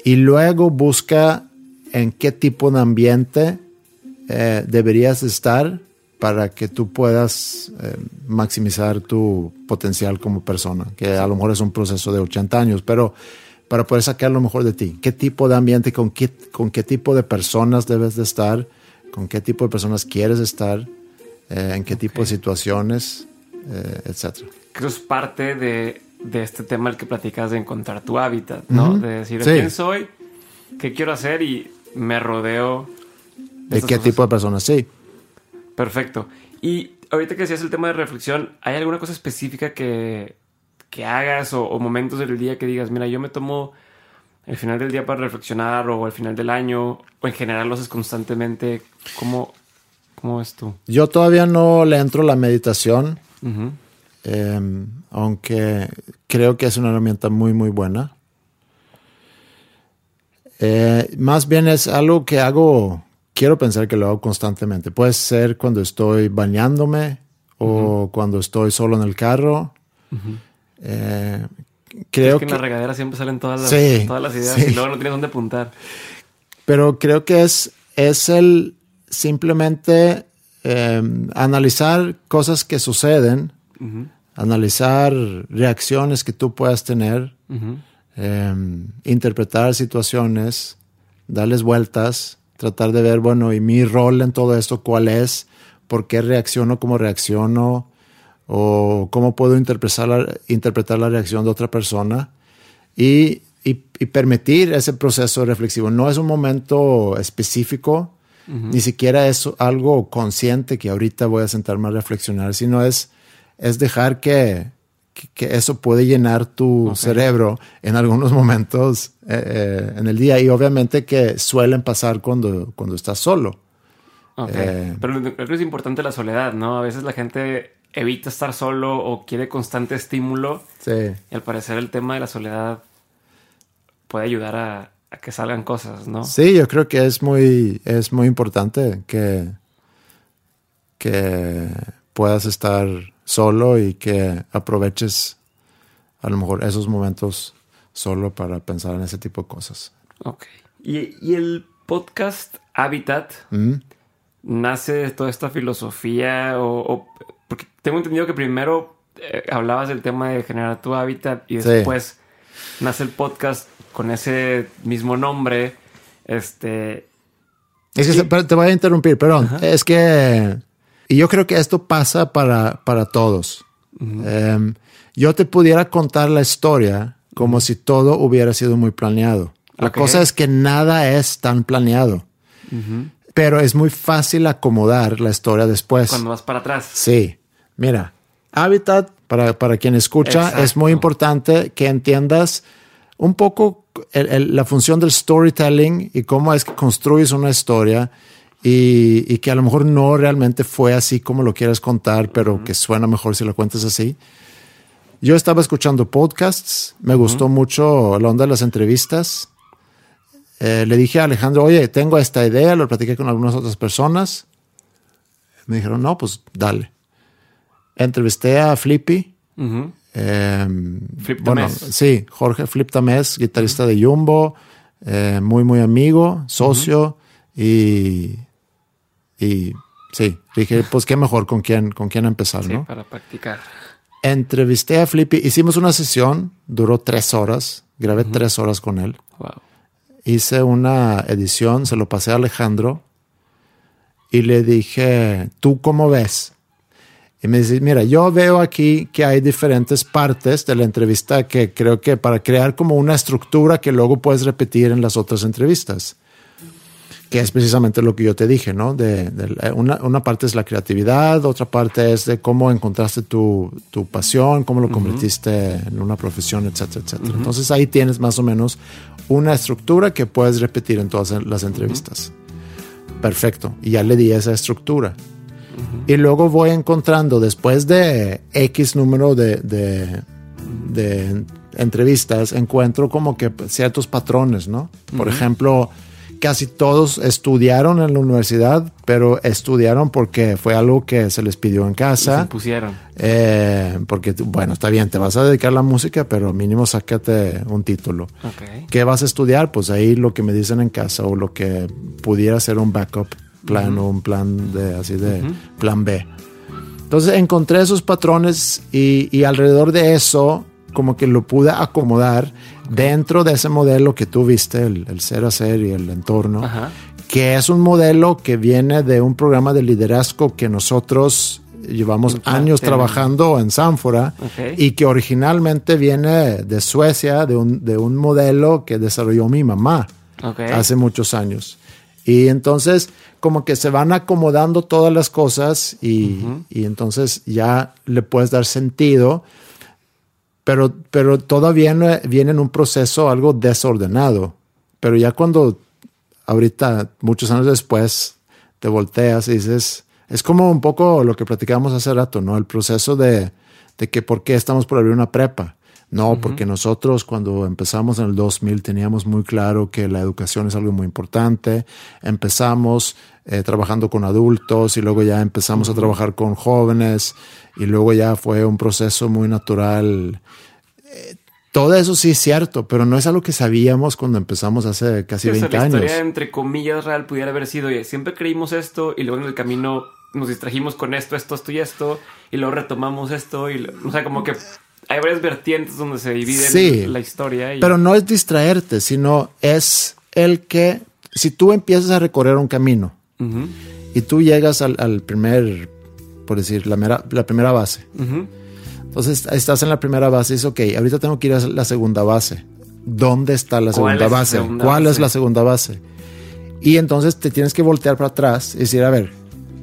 [0.05, 1.45] Y luego busca
[1.93, 3.59] en qué tipo de ambiente
[4.29, 5.81] eh, deberías estar
[6.19, 11.61] para que tú puedas eh, maximizar tu potencial como persona, que a lo mejor es
[11.61, 13.15] un proceso de 80 años, pero
[13.69, 16.83] para poder sacar lo mejor de ti, qué tipo de ambiente, con qué, con qué
[16.83, 18.67] tipo de personas debes de estar,
[19.11, 20.87] con qué tipo de personas quieres estar,
[21.49, 23.27] eh, en qué tipo de situaciones,
[24.05, 24.49] etcétera.
[24.73, 28.65] Creo que es parte de, de, este tema el que platicas de encontrar tu hábitat,
[28.69, 28.99] ¿no?
[28.99, 30.09] De decir quién soy,
[30.79, 32.89] qué quiero hacer y me rodeo.
[33.69, 34.63] ¿De, qué tipo de personas?
[34.63, 34.87] Sí.
[35.77, 36.27] Perfecto.
[36.61, 40.37] Y ahorita que decías el tema de reflexión, ¿hay alguna cosa específica que,
[40.91, 43.73] que hagas o, o, momentos del día que digas, mira, yo me tomo
[44.47, 47.75] el final del día para reflexionar o al final del año o en general lo
[47.75, 48.83] haces constantemente?
[49.19, 49.55] ¿Cómo,
[50.15, 50.75] cómo ves tú?
[50.87, 53.19] Yo todavía no le entro la meditación,
[54.25, 55.89] em, aunque
[56.27, 58.17] creo que es una herramienta muy, muy buena.
[60.59, 64.91] Eh, más bien es algo que hago, quiero pensar que lo hago constantemente.
[64.91, 67.19] Puede ser cuando estoy bañándome
[67.59, 69.73] o cuando estoy solo en el carro
[72.11, 74.95] creo que, en la regadera siempre salen todas las, todas las ideas y luego no
[74.95, 75.71] tienes dónde apuntar.
[76.65, 78.75] Pero creo que es, es el
[79.09, 80.27] simplemente
[80.63, 83.53] em, analizar cosas que suceden,
[84.35, 85.13] analizar
[85.49, 87.35] reacciones que tú puedas tener,
[88.17, 90.77] em, interpretar situaciones,
[91.29, 95.47] darles vueltas, tratar de ver, bueno, y mi rol en todo esto, cuál es,
[95.87, 97.91] por qué reacciono como reacciono,
[98.47, 102.31] o cómo puedo interpretar la, interpretar la reacción de otra persona
[102.97, 103.75] y, y,
[104.07, 105.91] permitir ese proceso reflexivo.
[105.91, 108.11] No es un momento específico,
[108.47, 113.09] ni siquiera es algo consciente que ahorita voy a sentarme a reflexionar, sino es,
[113.59, 114.73] es dejar que,
[115.35, 120.49] que, eso puede llenar tu cerebro en algunos momentos eh, eh, en el día y
[120.49, 123.61] obviamente que suelen pasar cuando, cuando estás solo.
[124.49, 126.79] Eh, Pero creo que es importante la soledad, ¿no?
[126.79, 130.63] A veces la gente evita estar solo o quiere constante estímulo.
[130.81, 131.13] Sí.
[131.31, 132.83] Y al parecer el tema de la soledad
[134.09, 134.91] puede ayudar a,
[135.23, 136.25] que salgan cosas, ¿no?
[136.25, 139.49] Sí, yo creo que es muy, es muy importante que,
[140.99, 141.69] que
[142.13, 142.89] puedas estar
[143.25, 145.37] solo y que aproveches
[146.23, 147.55] a lo mejor esos momentos
[147.93, 149.93] solo para pensar en ese tipo de cosas.
[150.25, 150.45] Ok.
[150.83, 153.75] Y, el podcast Habitat mm.
[154.43, 157.07] nace de toda esta filosofía o
[157.49, 162.19] porque tengo entendido que primero eh, hablabas del tema de generar tu hábitat y después
[162.81, 165.77] nace el podcast con ese mismo nombre.
[166.25, 167.07] Este.
[167.95, 169.49] Es que te voy a interrumpir, perdón.
[169.63, 170.57] Es que.
[171.09, 173.65] Y yo creo que esto pasa para, para todos.
[174.01, 174.75] Em,
[175.15, 179.53] yo te pudiera contar la historia como si todo hubiera sido muy planeado.
[179.77, 182.25] La cosa es que nada es tan planeado
[183.35, 186.09] pero es muy fácil acomodar la historia después.
[186.09, 186.89] Cuando vas para atrás.
[186.93, 187.37] Sí.
[187.77, 188.15] Mira,
[188.53, 192.63] Habitat, para, para quien escucha, es muy importante que entiendas
[193.17, 198.11] un poco la función del storytelling y cómo es que construyes una historia
[198.67, 202.73] y, que a lo mejor no realmente fue así como lo quieres contar, pero que
[202.73, 204.17] suena mejor si lo cuentas así.
[205.21, 209.51] Yo estaba escuchando podcasts, me gustó mucho la onda de las entrevistas
[210.61, 214.47] Eh, le dije a Alejandro, oye, tengo esta idea, lo platiqué con algunas otras personas.
[215.67, 216.93] Me dijeron, no, pues dale.
[217.97, 219.35] Entrevisté a Flippy.
[220.15, 224.55] Em, Flip bueno, sí, Jorge Flip Tamés, guitarrista de Jumbo,
[225.05, 227.19] eh, muy, muy amigo, socio
[227.55, 228.39] y,
[229.39, 229.73] y
[230.13, 232.85] sí, dije, pues qué mejor con quién, con quién empezar, sí, ¿no?
[232.85, 233.61] para practicar.
[234.23, 239.17] Entrevisté a Flippy, hicimos una sesión, duró tres horas, grabé tres horas con él.
[239.39, 239.61] Wow.
[240.25, 243.03] Hice una edición, se lo pasé a Alejandro
[244.31, 246.55] y le dije, ¿tú cómo ves?
[247.45, 251.75] Y me dice, mira, yo veo aquí que hay diferentes partes de la entrevista que
[251.75, 256.17] creo que para crear como una estructura que luego puedes repetir en las otras entrevistas.
[257.31, 258.95] Que es precisamente lo que yo te dije, ¿no?
[258.95, 263.73] De, de una, una, parte es la creatividad, otra parte es de cómo encontraste tu,
[263.91, 267.31] tu pasión, cómo lo convertiste en una profesión, etcétera, etcétera.
[267.31, 267.39] Uh -huh.
[267.39, 268.79] Entonces ahí tienes más o menos
[269.29, 272.29] una estructura que puedes repetir en todas las entrevistas.
[272.29, 273.21] Uh -huh.
[273.21, 273.75] Perfecto.
[273.83, 275.15] Y ya le di esa estructura.
[276.07, 280.23] Y luego voy encontrando, después de X número de, de,
[280.91, 281.45] de
[281.77, 284.91] entrevistas, encuentro como que ciertos patrones, ¿no?
[285.17, 285.91] Por ejemplo,
[286.45, 291.87] casi todos estudiaron en la universidad, pero estudiaron porque fue algo que se les pidió
[291.87, 292.41] en casa.
[292.41, 292.93] Y se pusieron.
[293.17, 297.63] Eh, porque, bueno, está bien, te vas a dedicar a la música, pero mínimo sácate
[297.67, 298.27] un título.
[298.41, 298.85] Okay.
[298.91, 299.73] ¿Qué vas a estudiar?
[299.73, 301.87] Pues ahí lo que me dicen en casa o lo que
[302.21, 303.29] pudiera ser un backup
[303.65, 304.05] plan uh -huh.
[304.05, 305.55] o un plan de así de uh -huh.
[305.79, 306.27] plan B.
[307.05, 312.53] Entonces encontré esos patrones y, y, alrededor de eso como que lo pude acomodar
[312.91, 316.63] dentro de ese modelo que tú viste, el, el ser a ser y el entorno,
[316.63, 316.89] -huh.
[317.29, 322.81] que es un modelo que viene de un programa de liderazgo que nosotros llevamos años
[322.81, 324.75] trabajando en Sanfora okay.
[324.79, 330.07] y que originalmente viene de Suecia, de un, de un modelo que desarrolló mi mamá
[330.43, 330.71] okay.
[330.71, 331.77] hace muchos años.
[332.25, 336.65] Y entonces como que se van acomodando todas las cosas y, uh -huh.
[336.71, 339.43] y entonces ya le puedes dar sentido,
[340.65, 344.55] pero, pero todavía viene en un proceso algo desordenado.
[344.99, 345.79] Pero ya cuando
[346.47, 348.37] ahorita, muchos años después,
[348.79, 352.57] te volteas y dices, es como un poco lo que platicábamos hace rato, ¿no?
[352.57, 353.53] El proceso de,
[353.99, 355.77] de que por qué estamos por abrir una prepa.
[356.15, 356.41] No, uh -huh.
[356.41, 360.93] porque nosotros cuando empezamos en el 2000 teníamos muy claro que la educación es algo
[360.93, 361.87] muy importante.
[362.23, 365.95] Empezamos eh, trabajando con adultos y luego ya empezamos uh -huh.
[365.95, 367.35] a trabajar con jóvenes
[367.77, 370.41] y luego ya fue un proceso muy natural.
[371.05, 371.35] Eh,
[371.73, 375.49] todo eso sí es cierto, pero no es algo que sabíamos cuando empezamos hace casi
[375.49, 375.99] sí, 20 o sea, la años.
[375.99, 379.49] La historia, entre comillas, real pudiera haber sido, oye, siempre creímos esto y luego en
[379.49, 382.21] el camino nos distrajimos con esto, esto, esto y esto
[382.53, 384.53] y luego retomamos esto y, o sea, como que
[385.09, 387.75] hay varias vertientes donde se divide sí, la historia.
[387.75, 387.81] Y...
[387.81, 391.01] Pero no es distraerte, sino es el que
[391.33, 393.67] si tú empiezas a recorrer un camino uh -huh.
[394.15, 395.89] y tú llegas al, al, primer,
[396.47, 398.07] por decir, la, mera, la primera base.
[398.19, 398.47] Uh -huh.
[399.05, 401.85] Entonces estás en la primera base y dices, ok, ahorita tengo que ir a la
[401.85, 402.65] segunda base.
[403.07, 404.57] ¿Dónde está la segunda base?
[404.57, 405.13] La segunda ¿Cuál base?
[405.13, 406.01] es la segunda base?
[406.81, 409.31] Y entonces te tienes que voltear para atrás y decir, a ver,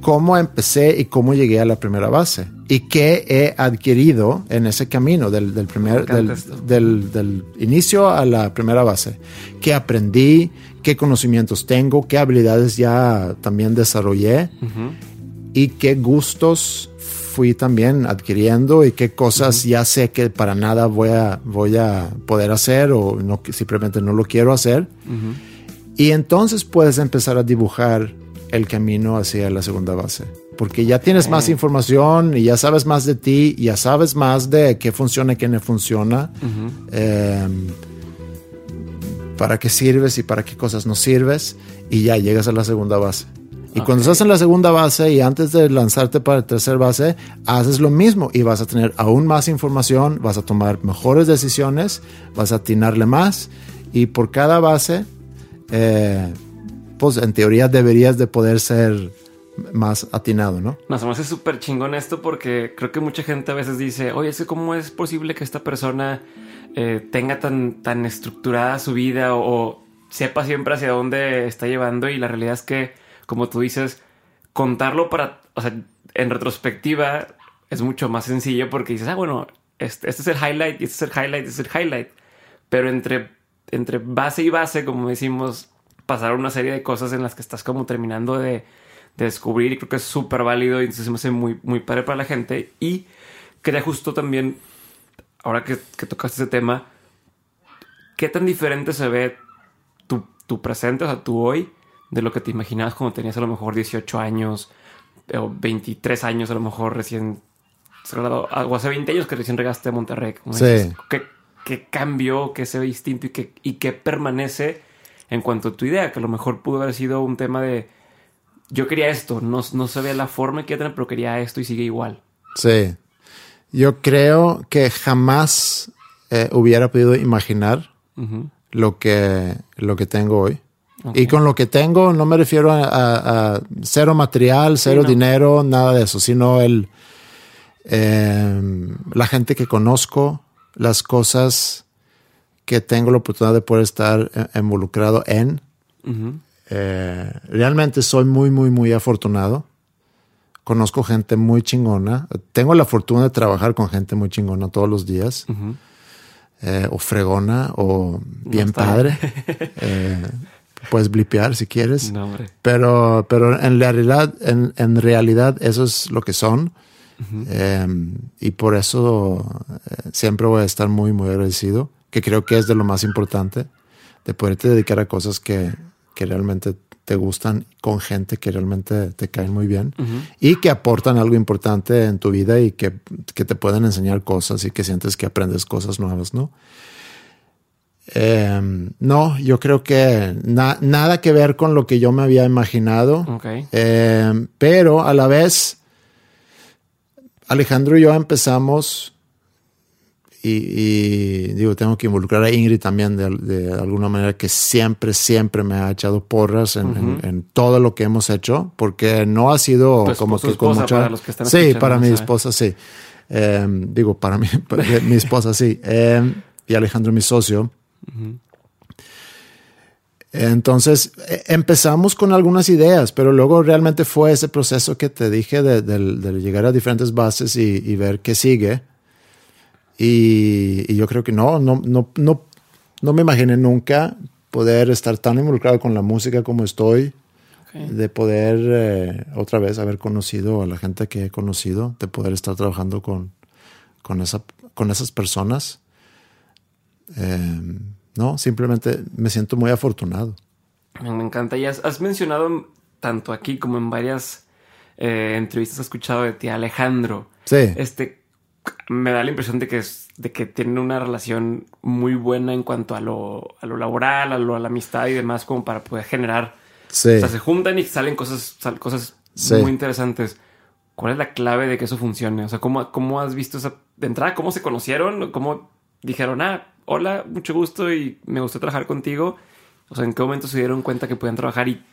[0.02, 2.48] ¿cómo empecé y cómo llegué a la primera base?
[2.68, 6.34] ¿Y qué he adquirido en ese camino del, del primer, del,
[6.66, 9.18] del, del, inicio a la primera base?
[9.62, 10.52] ¿Qué aprendí?
[10.84, 12.08] ¿Qué conocimientos tengo?
[12.08, 14.50] ¿Qué habilidades ya también desarrollé?
[14.62, 14.92] Uh -huh.
[15.54, 19.70] ¿Y qué gustos fui también adquiriendo y qué cosas uh -huh.
[19.70, 24.14] ya sé que para nada voy a, voy a poder hacer o no, simplemente no
[24.14, 24.88] lo quiero hacer?
[25.08, 25.34] Uh -huh.
[25.98, 28.14] Y entonces puedes empezar a dibujar
[28.52, 30.26] el camino hacia la segunda base.
[30.58, 34.78] Porque ya tienes más información y ya sabes más de ti, ya sabes más de
[34.78, 36.72] qué funciona y qué no funciona, uh -huh.
[36.92, 37.48] eh,
[39.38, 41.56] para qué sirves y para qué cosas no sirves,
[41.90, 43.26] y ya llegas a la segunda base.
[43.74, 43.84] Y okay.
[43.84, 47.80] cuando estás en la segunda base y antes de lanzarte para la tercera base, haces
[47.80, 52.02] lo mismo y vas a tener aún más información, vas a tomar mejores decisiones,
[52.36, 53.50] vas a atinarle más
[53.94, 55.06] y por cada base,
[55.72, 56.34] eh,
[57.02, 59.12] pues en teoría deberías de poder ser
[59.74, 60.78] más atinado, ¿no?
[60.88, 64.76] Me hace súper chingón esto porque creo que mucha gente a veces dice, oye, ¿cómo
[64.76, 66.22] es posible que esta persona
[66.76, 72.08] eh, tenga tan, tan estructurada su vida o, o sepa siempre hacia dónde está llevando?
[72.08, 72.94] Y la realidad es que
[73.26, 74.04] como tú dices,
[74.54, 75.74] contarlo para, o sea,
[76.14, 77.30] en retrospectiva
[77.72, 79.48] es mucho más sencillo porque dices, ah, bueno,
[79.80, 82.10] este, este es el highlight, este es el highlight, este es el highlight.
[82.70, 83.32] Pero entre,
[83.72, 85.71] entre base y base, como decimos,
[86.12, 88.66] pasaron una serie de cosas en las que estás como terminando de,
[89.16, 92.04] de descubrir y creo que es súper válido y entonces me hace muy, muy padre
[92.04, 92.74] para la gente.
[92.82, 93.06] Y
[93.62, 94.58] quería justo también,
[95.44, 96.88] ahora que, que tocaste ese tema,
[98.18, 99.38] ¿qué tan diferente se ve
[100.52, 101.70] tu presente, o sea, tu hoy,
[102.10, 104.70] de lo que te imaginabas cuando tenías a lo mejor 18 años
[105.34, 107.40] o 23 años, a lo mejor recién
[108.18, 110.36] o hace 20 años que recién regaste a Monterrey.
[110.52, 110.92] sí.
[111.64, 114.82] ¿qué, cambió, qué se ve distinto y qué, y qué permanece
[115.32, 116.12] en cuanto a tu idea?
[116.12, 117.90] Que a lo mejor pudo haber sido un tema de
[118.70, 121.84] yo quería esto, no, no sabía la forma que tener, pero quería esto y sigue
[121.84, 122.22] igual.
[122.56, 122.96] Sí.
[123.72, 125.92] Yo creo que jamás
[126.30, 127.92] eh, hubiera podido imaginar
[128.72, 130.60] lo, que, lo que tengo hoy.
[131.16, 136.04] Y con lo que tengo no me refiero a, cero material, cero dinero, nada de
[136.04, 136.90] eso, sino el,
[137.86, 140.44] em, la gente que conozco,
[140.76, 141.86] las cosas
[142.66, 145.62] que tengo la oportunidad de poder estar eh, involucrado en.
[146.70, 149.66] Eh, realmente soy muy, muy, muy afortunado.
[150.64, 152.28] Conozco gente muy chingona.
[152.54, 155.46] Tengo la fortuna de trabajar con gente muy chingona todos los días.
[156.62, 159.18] Eh, o fregona o bien padre.
[159.84, 160.28] Eh,
[160.90, 162.14] puedes blipear si quieres.
[162.62, 166.72] pero, pero en realidad, en, en, realidad eso es lo que son.
[167.50, 169.64] Em, y por eso
[170.12, 173.66] siempre voy a estar muy, muy agradecido, que creo que es de lo más importante,
[174.26, 175.74] de poderte dedicar a cosas que,
[176.14, 179.94] que realmente te gustan con gente que realmente te caen muy bien
[180.40, 184.72] y que aportan algo importante en tu vida y que, te pueden enseñar cosas y
[184.72, 186.52] que sientes que aprendes cosas nuevas, ¿no?
[188.14, 193.26] Em, no, yo creo que nada que ver con lo que yo me había imaginado,
[193.72, 195.80] em, pero a la vez
[197.48, 199.14] Alejandro y yo empezamos
[200.44, 205.76] y, digo, tengo que involucrar a Ingrid también de, alguna manera que siempre, siempre me
[205.76, 210.56] ha echado porras en, todo lo que hemos hecho, porque no ha sido como que
[210.56, 210.96] con mucha...
[210.96, 212.74] Para los que están sí, para mi esposa sí.
[213.30, 215.80] Digo, para, mi esposa sí.
[216.68, 217.70] Y Alejandro, mi socio.
[220.34, 225.62] Entonces e, empezamos con algunas ideas, pero luego realmente fue ese proceso que te dije
[225.62, 225.82] de,
[226.40, 228.82] llegar a diferentes bases y ver qué sigue.
[230.04, 232.42] Y, yo creo que no, no, no, no,
[233.04, 234.18] no me imaginé nunca
[234.50, 237.14] poder estar tan involucrado con la música como estoy,
[237.74, 242.34] de poder eh, otra vez haber conocido a la gente que he conocido, de poder
[242.34, 243.32] estar trabajando con,
[244.02, 244.42] con, esa,
[244.74, 245.80] con esas personas.
[247.16, 247.80] Em,
[248.18, 250.36] no, simplemente me siento muy afortunado.
[251.00, 251.58] Me encanta.
[251.58, 252.68] Y has, mencionado
[253.00, 254.46] tanto aquí como en varias
[254.98, 257.30] eh, entrevistas he escuchado de ti, Alejandro.
[257.46, 257.72] Sí.
[257.78, 258.21] Este,
[258.90, 262.64] me da la impresión de que es, de que tienen una relación muy buena en
[262.64, 265.84] cuanto a lo, a lo laboral, a, lo, a la amistad y demás, como para
[265.84, 266.56] poder generar.
[266.90, 267.10] Sí.
[267.10, 269.16] O sea, se juntan y salen cosas, cosas
[269.50, 270.38] muy interesantes.
[270.96, 272.44] ¿Cuál es la clave de que eso funcione?
[272.44, 274.36] O sea, ¿cómo, cómo has visto esa de entrada?
[274.36, 275.32] ¿Cómo se conocieron?
[275.32, 275.72] ¿Cómo
[276.04, 279.38] dijeron, ah, hola, mucho gusto y me gustó trabajar contigo?
[279.90, 281.84] O sea, ¿en qué momento se dieron cuenta que podían trabajar y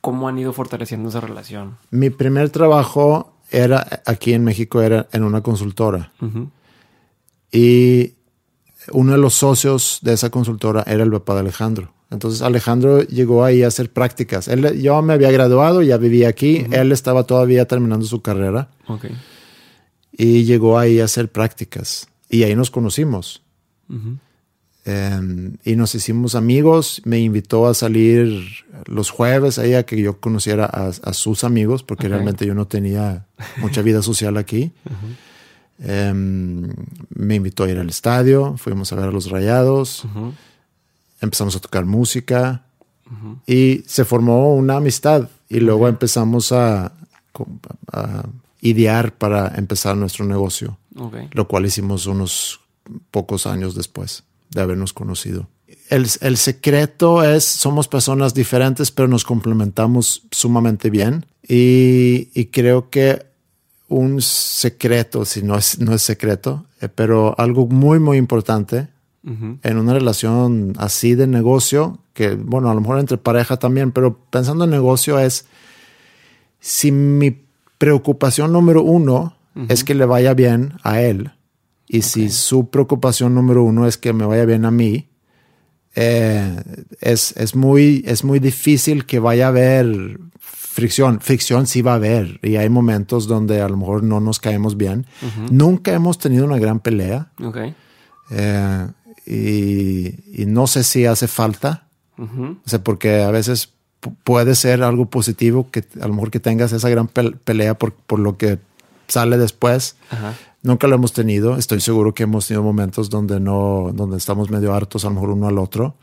[0.00, 1.78] cómo han ido fortaleciendo esa relación?
[1.90, 6.12] Mi primer trabajo era aquí en México, era en una consultora.
[7.52, 8.14] Y
[8.92, 11.92] uno de los socios de esa consultora era el papá de Alejandro.
[12.10, 14.48] Entonces Alejandro llegó ahí a hacer prácticas.
[14.48, 18.68] Él, yo me había graduado, ya vivía aquí, él estaba todavía terminando su carrera.
[20.12, 22.08] Y llegó ahí a hacer prácticas.
[22.28, 23.42] Y ahí nos conocimos.
[24.90, 27.00] Em, y nos hicimos amigos.
[27.04, 28.44] Me invitó a salir
[28.86, 33.26] los jueves ahí a que yo conociera a, sus amigos, porque realmente yo no tenía
[33.58, 34.72] mucha vida social aquí.
[35.82, 36.74] Em,
[37.08, 40.04] me invitó a ir al estadio, fuimos a ver a los rayados,
[41.22, 42.64] empezamos a tocar música.
[43.46, 45.30] Y se formó una amistad.
[45.48, 46.92] Y luego empezamos a,
[48.60, 50.76] idear para empezar nuestro negocio,
[51.32, 52.60] lo cual hicimos unos
[53.10, 55.48] pocos años después de habernos conocido.
[55.88, 61.26] El, secreto es, somos personas diferentes, pero nos complementamos sumamente bien.
[61.46, 63.26] Y, creo que
[63.88, 68.88] un secreto, si no es, no es secreto, eh, pero algo muy, muy importante
[69.22, 74.16] en una relación así de negocio, que bueno, a lo mejor entre pareja también, pero
[74.30, 75.44] pensando en negocio es,
[76.58, 77.36] si mi
[77.76, 79.36] preocupación número uno
[79.68, 81.32] es que le vaya bien a él,
[81.92, 85.08] y si su preocupación número uno es que me vaya bien a mí,
[85.96, 86.62] eh,
[87.00, 91.20] es, es, muy, es muy difícil que vaya a haber fricción.
[91.20, 94.76] Fricción sí va a haber y hay momentos donde a lo mejor no nos caemos
[94.76, 95.04] bien.
[95.50, 97.32] Nunca hemos tenido una gran pelea.
[98.30, 98.86] Eh,
[99.26, 101.88] y, no sé si hace falta.
[102.16, 103.72] O sea, porque a veces
[104.22, 108.20] puede ser algo positivo que a lo mejor que tengas esa gran pelea por, por
[108.20, 108.60] lo que
[109.08, 109.96] sale después.
[110.62, 111.56] Nunca lo hemos tenido.
[111.56, 115.30] Estoy seguro que hemos tenido momentos donde no, donde estamos medio hartos, a lo mejor
[115.30, 115.94] uno al otro.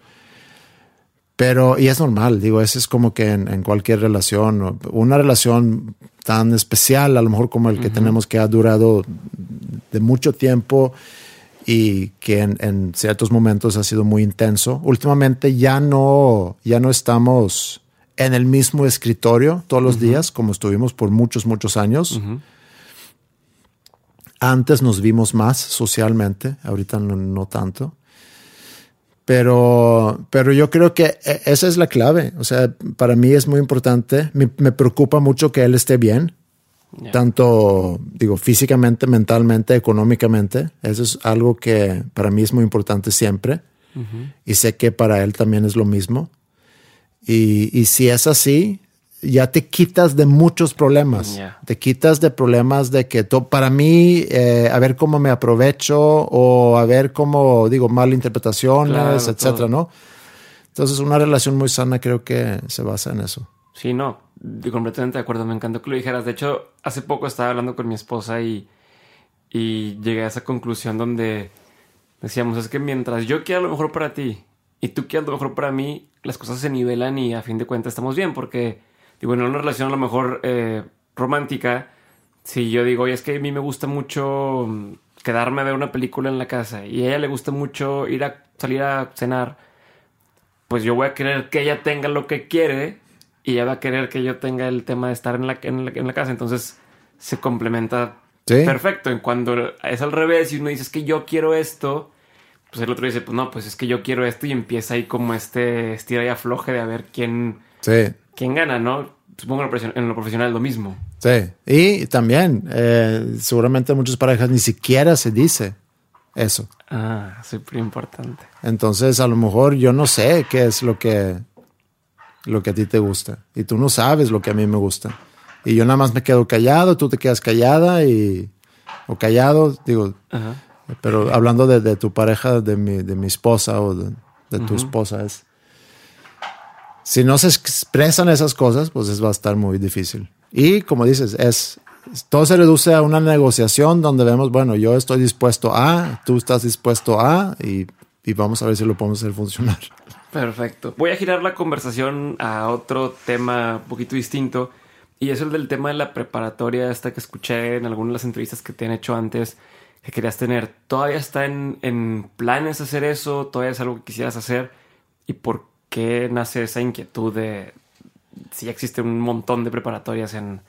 [1.36, 6.52] Pero, y es normal, digo, eso es como que en, cualquier relación, una relación tan
[6.54, 9.04] especial, a lo mejor como el que tenemos que ha durado
[9.92, 10.94] de mucho tiempo
[11.68, 14.82] y que en, ciertos momentos ha sido muy intenso.
[14.84, 17.82] Últimamente ya no, ya no estamos
[18.16, 22.20] en el mismo escritorio todos los días como estuvimos por muchos, muchos años.
[24.40, 27.94] Antes nos vimos más socialmente, ahorita no tanto.
[29.28, 32.32] Pero, pero yo creo que e, esa es la clave.
[32.38, 34.32] O sea, para mí es muy importante.
[34.32, 36.32] Me, preocupa mucho que él esté bien.
[37.12, 40.70] Tanto, digo, físicamente, mentalmente, económicamente.
[40.82, 43.60] Eso es algo que para mí es muy importante siempre.
[44.46, 46.30] Y sé que para él también es lo mismo.
[47.22, 48.80] Y, y si es así,
[49.22, 51.40] ya te quitas de muchos problemas.
[51.66, 56.78] Te quitas de problemas de que para mí, eh, a ver cómo me aprovecho o
[56.78, 59.90] a ver cómo, digo, malinterpretaciones, etcétera, ¿no?
[60.68, 63.48] Entonces, una relación muy sana creo que se basa en eso.
[63.74, 64.20] Sí, no,
[64.72, 65.46] completamente de acuerdo.
[65.46, 66.26] Me encantó que lo dijeras.
[66.26, 68.68] De hecho, hace poco estaba hablando con mi esposa y,
[69.50, 71.50] y llegué a esa conclusión donde
[72.22, 74.44] decíamos, es que mientras yo quiera lo mejor para ti
[74.82, 77.66] y tú quieras lo mejor para mí, las cosas se nivelan y a fin de
[77.66, 78.82] cuentas estamos bien porque
[79.22, 80.84] y bueno, en una relación a lo mejor eh,
[81.16, 81.88] romántica,
[82.44, 84.94] si yo digo, oye, es que a mí me gusta mucho mm,
[85.24, 88.24] quedarme a ver una película en la casa y a ella le gusta mucho ir
[88.24, 89.58] a salir a cenar,
[90.68, 93.00] pues yo voy a querer que ella tenga lo que quiere
[93.44, 95.86] y ella va a querer que yo tenga el tema de estar en la, en
[95.86, 96.32] la, casa.
[96.32, 96.78] Entonces
[97.18, 99.10] se complementa perfecto.
[99.10, 102.12] En cuando es al revés y uno dice, es que yo quiero esto,
[102.70, 105.04] pues el otro dice, pues no, pues es que yo quiero esto y empieza ahí
[105.04, 109.18] como este estira y afloje de a ver quién, sí quién gana, ¿no?
[109.38, 110.96] Supongo en lo profesional es lo mismo.
[111.18, 115.76] Sí, y también eh, seguramente muchas parejas ni siquiera se dice
[116.36, 116.70] eso.
[116.90, 118.44] Ah, súper importante.
[118.64, 121.40] Entonces, a lo mejor yo no sé qué es lo que,
[122.46, 123.40] lo que a ti te gusta.
[123.54, 125.18] Y tú no sabes lo que a mí me gusta.
[125.66, 128.50] Y yo nada más me quedo callado, tú te quedas callada y...
[129.08, 130.14] O callado, digo...
[131.02, 135.44] Pero hablando de, tu pareja, de mi, de mi esposa o de, tu esposa, es
[137.08, 140.30] si no se expresan esas cosas, pues es, va a estar muy difícil.
[140.52, 141.80] Y como dices, es
[142.28, 146.64] todo se reduce a una negociación donde vemos, bueno, yo estoy dispuesto a, tú estás
[146.64, 147.88] dispuesto a, y,
[148.26, 149.80] y vamos a ver si lo podemos hacer funcionar.
[150.34, 150.96] Perfecto.
[150.98, 154.72] Voy a girar la conversación a otro tema un poquito distinto.
[155.18, 158.24] Y es el del tema de la preparatoria, esta que escuché en algunas de las
[158.26, 159.58] entrevistas que te han hecho antes,
[160.04, 160.76] que querías tener.
[160.88, 163.48] ¿Todavía está en, en planes hacer eso?
[163.48, 164.72] ¿Todavía es algo que quisieras hacer?
[165.26, 165.77] ¿Y por qué
[166.30, 167.74] nace esa inquietud de
[168.52, 170.62] si existe un montón de preparatorias en,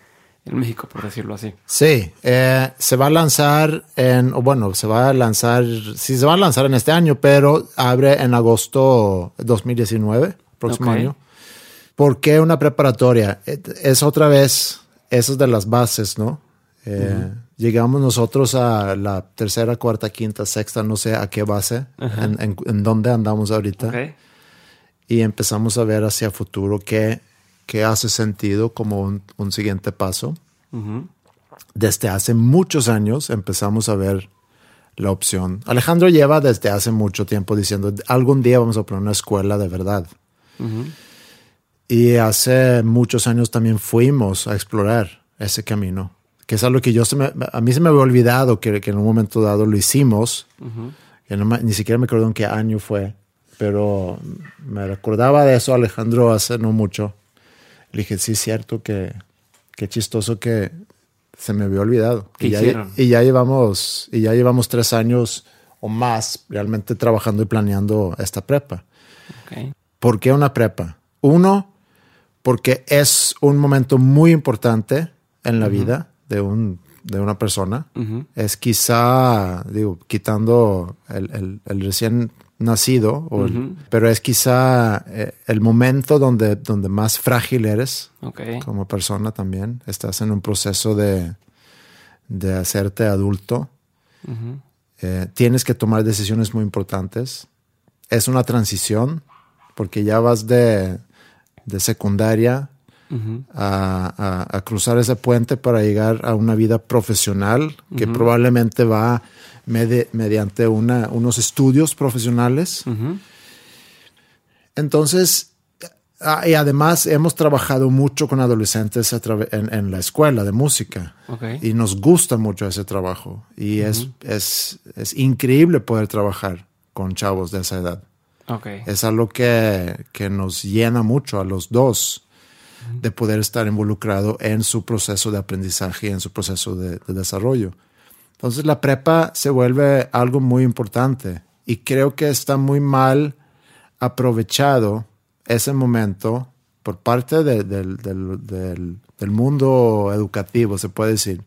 [0.44, 1.52] México, por decirlo así?
[1.66, 5.62] Sí, eh, se va a lanzar en, o bueno, se va a lanzar,
[5.94, 11.16] sí se va a lanzar en este año, pero abre en agosto 2019, próximo año.
[11.94, 13.40] ¿Por qué una preparatoria?
[13.44, 16.40] Es otra vez, esas de las bases, ¿no?
[16.86, 22.56] Eh, llegamos nosotros a la tercera, cuarta, quinta, sexta, no sé a qué base, en,
[22.64, 23.92] en, dónde andamos ahorita
[25.08, 27.20] y empezamos a ver hacia futuro qué,
[27.66, 30.36] qué hace sentido como un, siguiente paso.
[31.74, 34.28] Desde hace muchos años empezamos a ver
[34.96, 35.60] la opción.
[35.64, 39.68] Alejandro lleva desde hace mucho tiempo diciendo, algún día vamos a poner una escuela de
[39.68, 40.06] verdad.
[41.88, 46.10] Y hace muchos años también fuimos a explorar ese camino,
[46.46, 48.90] que es algo que yo se me, a mí se me había olvidado que, que
[48.90, 50.46] en un momento dado lo hicimos.
[51.30, 53.14] ni siquiera me acuerdo en qué año fue
[53.58, 54.18] pero
[54.64, 57.14] me recordaba de eso Alejandro hace no mucho.
[57.92, 59.12] Le dije, sí, cierto que
[59.76, 60.70] qué chistoso que
[61.36, 62.30] se me había olvidado.
[62.40, 65.44] y, ya, y ya llevamos, y ya llevamos tres años
[65.80, 68.84] o más realmente trabajando y planeando esta prepa.
[69.98, 70.98] ¿Por qué una prepa?
[71.20, 71.72] Uno,
[72.42, 75.10] porque es un momento muy importante
[75.44, 77.86] en la vida de, un, de una persona.
[78.34, 83.28] Es quizá, digo, quitando el, el, el recién nacido,
[83.88, 88.10] pero es quizá eh, el momento donde, donde más frágil eres
[88.64, 89.82] como persona también.
[89.86, 91.34] Estás en un proceso de,
[92.28, 93.68] de hacerte adulto.
[95.00, 97.46] Eh, tienes que tomar decisiones muy importantes.
[98.10, 99.22] Es una transición
[99.76, 100.98] porque ya vas de,
[101.64, 102.70] de secundaria
[103.54, 109.22] a, cruzar ese puente para llegar a una vida profesional que probablemente va
[109.66, 112.84] mediante una, unos estudios profesionales.
[114.74, 115.52] Entonces,
[116.46, 119.14] y además hemos trabajado mucho con adolescentes
[119.52, 121.14] en, la escuela de música.
[121.62, 123.44] Y nos gusta mucho ese trabajo.
[123.56, 128.02] Y es, es, es, increíble poder trabajar con chavos de esa edad.
[128.86, 132.27] Es algo que, que, nos llena mucho a los dos
[133.00, 137.14] de poder estar involucrado en su proceso de aprendizaje y en su proceso de, de
[137.14, 137.72] desarrollo.
[138.32, 143.34] Entonces la prepa se vuelve algo muy importante y creo que está muy mal
[143.98, 145.06] aprovechado
[145.46, 146.48] ese momento
[146.82, 151.42] por parte del, mundo educativo, se puede decir,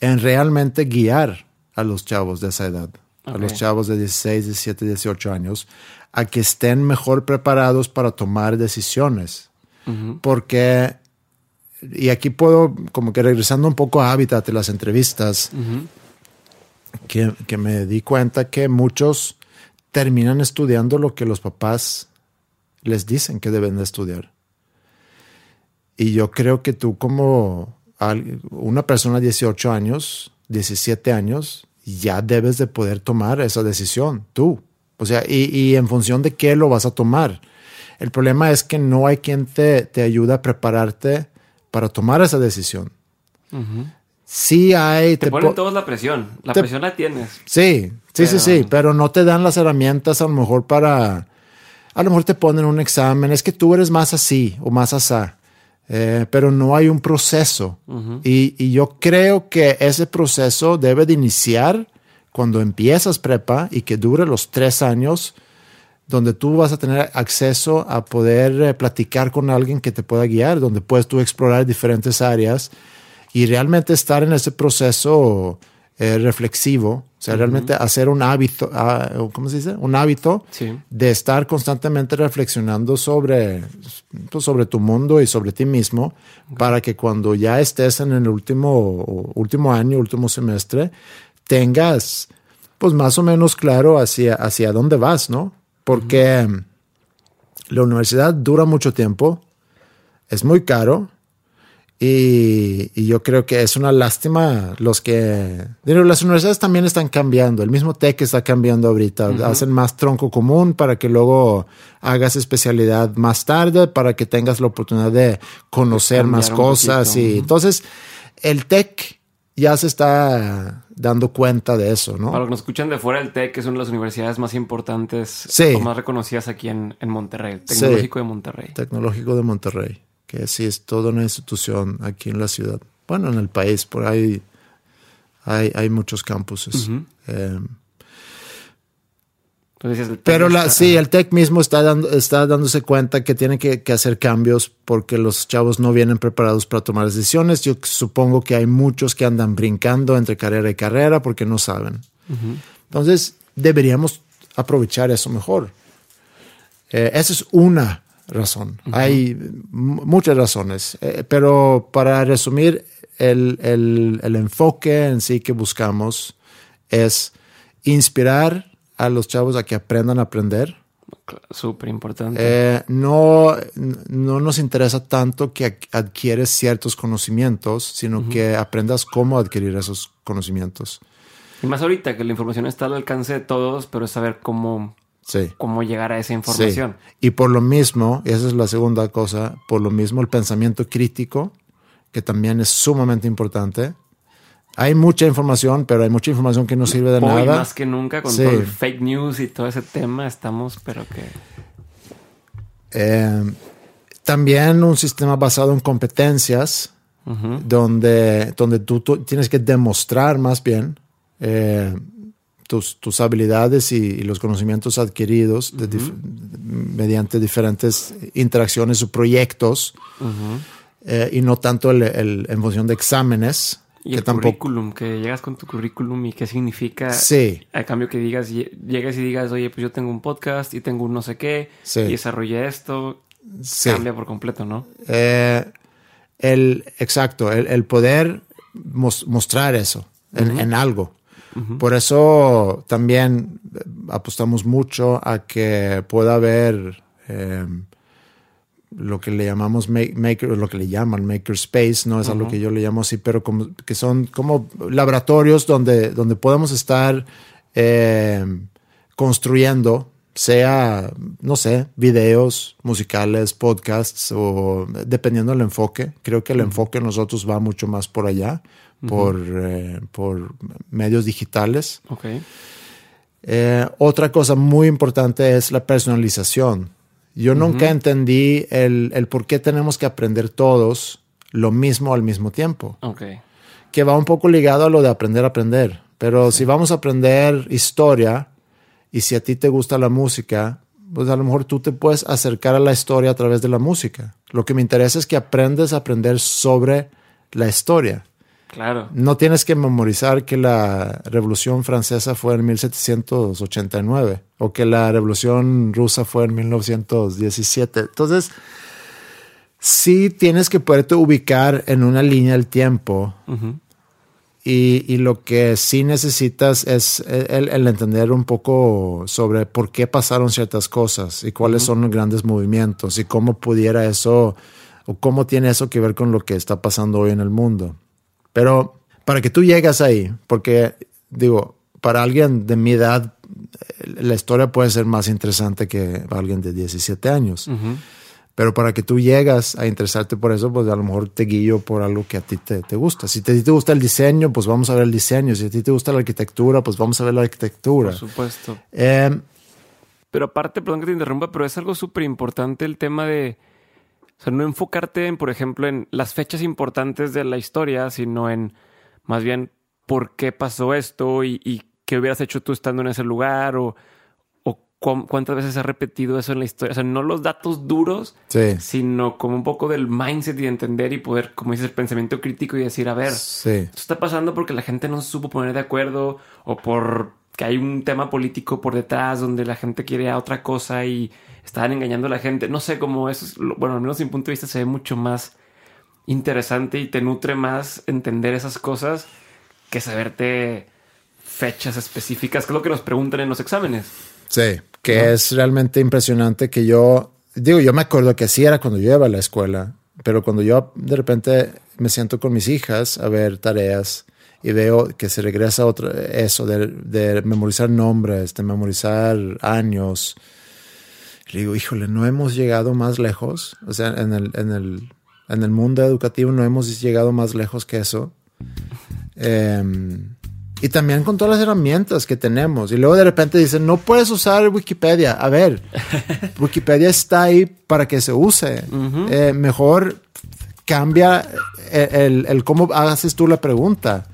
[0.00, 2.90] en realmente guiar a los chavos de esa edad,
[3.24, 5.66] a los chavos de 16, 17, 18 años,
[6.12, 9.48] a que estén mejor preparados para tomar decisiones.
[10.20, 10.96] Porque,
[11.80, 15.50] y aquí puedo, como que regresando un poco a Hábitat de las entrevistas,
[17.06, 19.36] que, que me di cuenta que muchos
[19.92, 22.08] terminan estudiando lo que los papás
[22.82, 24.32] les dicen que deben de estudiar.
[25.96, 27.76] Y yo creo que tú como
[28.50, 34.60] una persona de 18 años, 17 años, ya debes de poder tomar esa decisión, tú.
[34.98, 37.40] O sea, y, en función de qué lo vas a tomar.
[37.98, 41.28] El problema es que no hay quien te, te ayude a prepararte
[41.70, 42.90] para tomar esa decisión.
[44.24, 45.16] Sí hay...
[45.16, 46.28] Te, ponen todos la presión.
[46.42, 47.40] La presión la tienes.
[47.44, 48.66] Sí, sí, sí, sí.
[48.68, 51.28] Pero no te dan las herramientas a lo mejor para...
[51.94, 53.32] A lo mejor te ponen un examen.
[53.32, 55.36] Es que tú eres más así o más asá.
[55.88, 57.78] Eh, pero no hay un proceso.
[58.24, 61.86] y, y, yo creo que ese proceso debe de iniciar
[62.32, 65.34] cuando empiezas prepa y que dure los tres años,
[66.06, 70.26] donde tú vas a tener acceso a poder eh, platicar con alguien que te pueda
[70.26, 72.70] guiar, donde puedes tú explorar diferentes áreas
[73.32, 75.58] y realmente estar en ese proceso
[75.98, 79.74] eh, reflexivo, o sea, realmente hacer un hábito, ah, ¿cómo se dice?
[79.78, 80.44] Un hábito
[80.90, 83.64] de estar constantemente reflexionando sobre,
[84.30, 86.12] pues, sobre tu mundo y sobre ti mismo,
[86.58, 90.92] para que cuando ya estés en el último, último año, último semestre,
[91.48, 92.28] tengas
[92.78, 95.52] pues más o menos claro hacia, hacia dónde vas, ¿no?
[95.86, 96.48] Porque
[97.68, 99.40] la universidad dura mucho tiempo,
[100.28, 101.10] es muy caro,
[102.00, 105.64] y, yo creo que es una lástima los que...
[105.84, 107.62] las universidades también están cambiando.
[107.62, 109.28] El mismo TEC está cambiando ahorita.
[109.44, 111.68] Hacen más tronco común para que luego
[112.00, 115.38] hagas especialidad más tarde, para que tengas la oportunidad de
[115.70, 117.14] conocer más cosas.
[117.14, 117.84] y entonces
[118.42, 119.20] el TEC
[119.54, 122.32] ya se está dando cuenta de eso, ¿no?
[122.32, 124.54] Para los que nos escuchan de fuera, el TEC es una de las universidades más
[124.54, 128.70] importantes o más reconocidas aquí en, Monterrey, Tecnológico de Monterrey.
[128.74, 132.80] Tecnológico de Monterrey que sí es toda una institución aquí en la ciudad.
[133.06, 134.42] Bueno, en el país, por ahí
[135.44, 136.90] hay, hay muchos campuses.
[137.28, 137.60] Eh,
[140.22, 144.18] pero la, sí, el TEC mismo está, dando, está dándose cuenta que tiene que, hacer
[144.18, 147.60] cambios porque los chavos no vienen preparados para tomar decisiones.
[147.60, 152.00] Yo supongo que hay muchos que andan brincando entre carrera y carrera porque no saben.
[152.88, 154.22] Entonces, deberíamos
[154.56, 155.70] aprovechar eso mejor.
[156.90, 158.80] Eh, esa es una razón.
[158.92, 159.36] Hay
[159.70, 162.84] muchas razones, eh, pero para resumir,
[163.18, 163.58] el,
[164.22, 166.34] el, enfoque en sí que buscamos
[166.90, 167.32] es
[167.82, 170.76] inspirar a los chavos a que aprendan a aprender.
[171.50, 172.38] Súper importante.
[172.40, 173.56] Eh, no,
[174.08, 181.00] no nos interesa tanto que adquieres ciertos conocimientos, sino que aprendas cómo adquirir esos conocimientos.
[181.62, 184.94] Y más ahorita que la información está al alcance de todos, pero es saber cómo
[185.26, 185.52] Sí.
[185.58, 186.96] Cómo llegar a esa información.
[187.20, 190.88] Y por lo mismo, y esa es la segunda cosa, por lo mismo el pensamiento
[190.88, 191.52] crítico,
[192.12, 193.94] que también es sumamente importante.
[194.76, 197.56] Hay mucha información, pero hay mucha información que no sirve de Hoy nada.
[197.56, 201.24] Más que nunca, con todo el fake news y todo ese tema, estamos, pero que.
[202.92, 203.52] Eh,
[204.22, 206.92] también un sistema basado en competencias,
[207.24, 210.98] donde, donde tú, tienes que demostrar más bien
[211.40, 211.92] eh,
[212.68, 215.72] tus, tus habilidades y, los conocimientos adquiridos
[216.62, 219.94] mediante diferentes interacciones o proyectos
[221.04, 223.80] eh, y no tanto el, en función de exámenes.
[224.06, 227.12] Y el currículum, que llegas con tu currículum y qué significa.
[227.12, 227.66] Sí.
[227.72, 231.04] A cambio que digas, llegas y digas, oye, pues yo tengo un podcast y tengo
[231.04, 233.22] un no sé qué y desarrollé esto.
[233.84, 234.86] Cambia por completo, ¿no?
[235.06, 235.64] Eh,
[236.38, 238.42] el, exacto, el, poder
[238.74, 241.16] mostrar eso en algo.
[241.78, 243.60] Por eso también
[244.10, 247.86] apostamos mucho a que pueda haber em,
[248.96, 252.70] lo que le llamamos maker, lo que le llaman makerspace, no es algo que yo
[252.70, 257.24] le llamo así, pero como, que son como laboratorios donde, donde podemos estar
[257.74, 258.68] em,
[259.14, 266.12] construyendo, sea, no sé, videos musicales, podcasts o dependiendo del enfoque.
[266.22, 268.62] Creo que el enfoque nosotros va mucho más por allá
[269.06, 270.54] por, eh, por
[270.90, 272.00] medios digitales.
[273.42, 276.90] Eh, otra cosa muy importante es la personalización.
[277.36, 281.20] Yo nunca entendí el, el, por qué tenemos que aprender todos
[281.50, 282.96] lo mismo al mismo tiempo.
[283.02, 283.40] Okay.
[283.92, 286.00] Que va un poco ligado a lo de aprender a aprender.
[286.16, 288.48] Pero si vamos a aprender historia
[289.12, 290.80] y si a ti te gusta la música,
[291.12, 293.78] pues a lo mejor tú te puedes acercar a la historia a través de la
[293.78, 294.34] música.
[294.50, 297.10] Lo que me interesa es que aprendes a aprender sobre
[297.52, 298.24] la historia.
[298.68, 299.08] Claro.
[299.12, 305.94] No tienes que memorizar que la Revolución Francesa fue en 1789 o que la Revolución
[305.94, 308.00] Rusa fue en 1917.
[308.00, 308.50] Entonces,
[309.78, 313.34] sí tienes que poderte ubicar en una línea del tiempo.
[314.64, 320.88] y, lo que sí necesitas es el, entender un poco sobre por qué pasaron ciertas
[320.88, 324.56] cosas y cuáles son los grandes movimientos y cómo pudiera eso
[325.06, 327.94] o cómo tiene eso que ver con lo que está pasando hoy en el mundo.
[328.56, 330.94] Pero para que tú llegas ahí, porque
[331.28, 333.34] digo, para alguien de mi edad,
[334.02, 337.68] la historia puede ser más interesante que para alguien de 17 años.
[338.54, 341.80] Pero para que tú llegas a interesarte por eso, pues a lo mejor te guío
[341.80, 343.28] por algo que a ti te, te gusta.
[343.28, 345.54] Si a ti te gusta el diseño, pues vamos a ver el diseño.
[345.54, 348.12] Si a ti te gusta la arquitectura, pues vamos a ver la arquitectura.
[348.12, 348.78] Por supuesto.
[348.90, 349.38] Eh,
[350.30, 353.58] pero aparte, perdón que te interrumpa, pero es algo súper importante el tema de
[354.38, 358.50] o sea, no enfocarte en, por ejemplo, en las fechas importantes de la historia, sino
[358.50, 358.74] en
[359.24, 359.70] más bien
[360.06, 363.96] por qué pasó esto y, qué hubieras hecho tú estando en ese lugar o,
[364.98, 366.92] cuántas veces has repetido eso en la historia.
[366.92, 368.34] O sea, no los datos duros,
[368.78, 372.76] sino como un poco del mindset y entender y poder, como dices, el pensamiento crítico
[372.76, 375.80] y decir, a ver, esto está pasando porque la gente no se supo poner de
[375.80, 380.38] acuerdo o por que hay un tema político por detrás donde la gente quiere a
[380.38, 381.30] otra cosa y
[381.64, 382.68] estaban engañando a la gente.
[382.68, 384.84] No sé cómo eso, es, bueno, al menos desde mi punto de vista se ve
[384.84, 385.52] mucho más
[386.26, 389.26] interesante y te nutre más entender esas cosas
[389.90, 390.86] que saberte
[391.42, 394.06] fechas específicas, que es lo que nos preguntan en los exámenes.
[394.48, 398.98] Sí, que es realmente impresionante que yo, digo, yo me acuerdo que así era cuando
[398.98, 403.18] yo iba a la escuela, pero cuando yo de repente me siento con mis hijas
[403.18, 404.26] a ver tareas
[404.62, 410.36] y veo que se regresa otro, eso de, de memorizar nombres, de memorizar años,
[411.52, 413.76] le digo, híjole, no hemos llegado más lejos.
[413.86, 415.08] O sea, en el, en el,
[415.48, 418.32] en el mundo educativo no hemos llegado más lejos que eso.
[419.36, 420.34] Em,
[420.82, 422.90] y también con todas las herramientas que tenemos.
[422.90, 425.32] Y luego de repente dicen, no puedes usar Wikipedia.
[425.32, 425.80] A ver,
[426.58, 428.82] Wikipedia está ahí para que se use.
[429.30, 430.16] Eh, mejor
[430.84, 431.46] cambia
[431.92, 434.26] el, el, cómo haces tú la pregunta.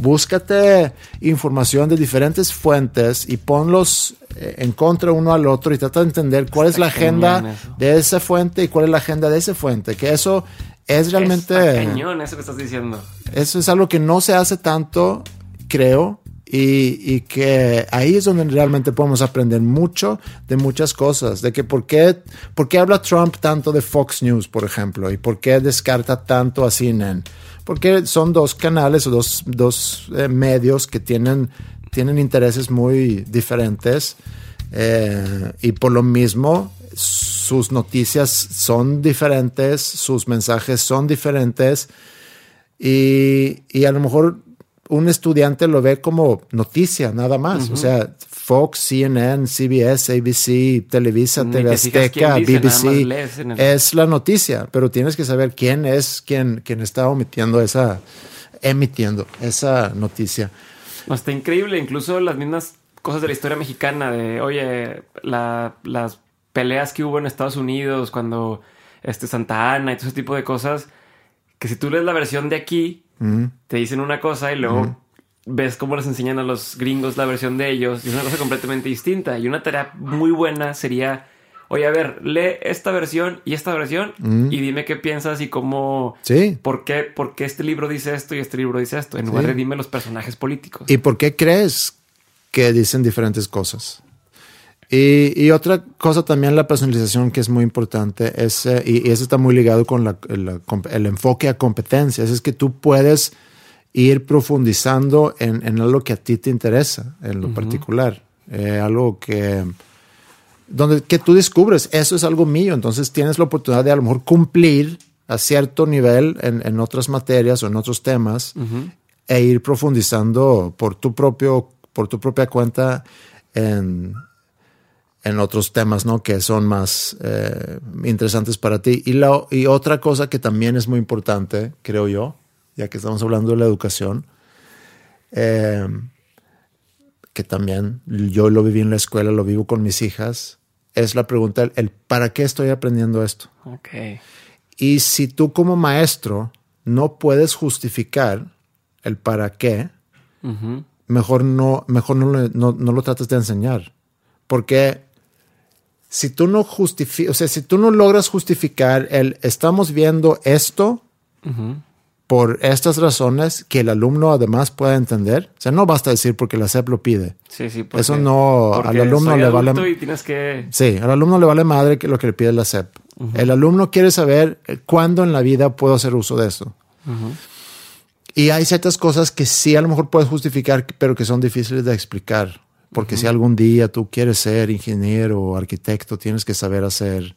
[0.00, 6.00] Búscate información de diferentes fuentes y ponlos eh, en contra uno al otro y trata
[6.00, 9.38] de entender cuál es la agenda de esa fuente y cuál es la agenda de
[9.38, 9.96] esa fuente.
[9.96, 10.44] Que eso
[10.86, 11.54] es realmente...
[11.54, 13.02] cañón eso que estás diciendo.
[13.32, 15.24] Eso es algo que no se hace tanto,
[15.66, 21.52] creo, y, y, que ahí es donde realmente podemos aprender mucho de muchas cosas, de
[21.52, 22.22] que por qué,
[22.54, 26.64] por qué habla Trump tanto de Fox News, por ejemplo, y por qué descarta tanto
[26.64, 27.24] a CNN
[27.66, 31.50] porque son dos canales o dos, dos eh, medios que tienen,
[31.90, 34.14] tienen intereses muy diferentes
[34.70, 41.88] eh, y por lo mismo sus noticias son diferentes, sus mensajes son diferentes
[42.78, 44.38] y, y a lo mejor
[44.88, 47.70] un estudiante lo ve como noticia nada más.
[47.70, 48.14] O sea,
[48.46, 53.10] Fox, CNN, CBS, ABC, Televisa, TV Azteca, BBC,
[53.56, 58.00] es la noticia, pero tienes que saber quién es quien, quien está omitiendo esa,
[58.62, 60.52] emitiendo esa noticia.
[61.12, 66.20] está increíble, incluso las mismas cosas de la historia mexicana, de, oye, las
[66.52, 68.62] peleas que hubo en Estados Unidos cuando
[69.02, 70.88] este, Santa Ana y todo ese tipo de cosas,
[71.58, 73.02] que si tú lees la versión de aquí,
[73.66, 75.00] te dicen una cosa y luego
[75.46, 78.36] ves cómo les enseñan a los gringos la versión de ellos y es una cosa
[78.36, 79.38] completamente distinta.
[79.38, 81.28] Y una tarea muy buena sería,
[81.68, 84.12] oye, a ver, lee esta versión y esta versión
[84.50, 86.16] y dime qué piensas y cómo...
[86.22, 86.58] Sí.
[86.60, 89.18] ¿por qué, por este libro dice esto y este libro dice esto?
[89.18, 90.90] En lugar de dime los personajes políticos.
[90.90, 91.94] ¿Y por qué crees
[92.50, 94.02] que dicen diferentes cosas?
[94.88, 99.36] Y, otra cosa también la personalización que es muy importante es, eh, y, eso está
[99.36, 103.32] muy ligado con el enfoque a competencias, es que tú puedes
[103.96, 109.18] ir profundizando en, en algo que a ti te interesa, en lo particular, eh, algo
[109.18, 109.64] que,
[110.68, 114.02] donde, que tú descubres, eso es algo mío, entonces tienes la oportunidad de a lo
[114.02, 118.52] mejor cumplir a cierto nivel en, en otras materias o en otros temas
[119.26, 123.02] e ir profundizando por tu propio, por tu propia cuenta
[123.54, 124.14] en,
[125.24, 126.22] en otros temas, ¿no?
[126.22, 129.02] Que son más eh, interesantes para ti.
[129.06, 132.36] Y, la, y otra cosa que también es muy importante, creo yo,
[132.76, 134.26] ya que estamos hablando de la educación,
[135.32, 135.88] eh,
[137.32, 140.58] que también yo lo viví en la escuela, lo vivo con mis hijas,
[140.94, 143.50] es la pregunta, el, ¿para qué estoy aprendiendo esto?
[143.64, 144.20] Okay.
[144.76, 146.52] Y si tú como maestro
[146.84, 148.54] no puedes justificar
[149.02, 149.90] el para qué,
[151.06, 153.92] mejor, no, mejor no, no, lo trates de enseñar.
[154.46, 155.02] Porque
[156.08, 161.02] si tú no justificas, o sea, si tú no logras justificar el estamos viendo esto
[162.26, 166.56] por estas razones que el alumno además pueda entender, o sea, no basta decir porque
[166.56, 167.36] la SEP lo pide.
[167.48, 169.72] Sí, sí, Eso no, al alumno le vale.
[170.24, 170.66] que...
[170.70, 172.88] Sí, al alumno le vale madre que lo que le pide la SEP.
[173.34, 176.74] El alumno quiere saber cuándo en la vida puedo hacer uso de eso.
[178.34, 181.84] Y hay ciertas cosas que sí a lo mejor puedes justificar, pero que son difíciles
[181.84, 182.60] de explicar.
[182.92, 187.36] Porque si algún día tú quieres ser ingeniero o arquitecto, tienes que saber hacer,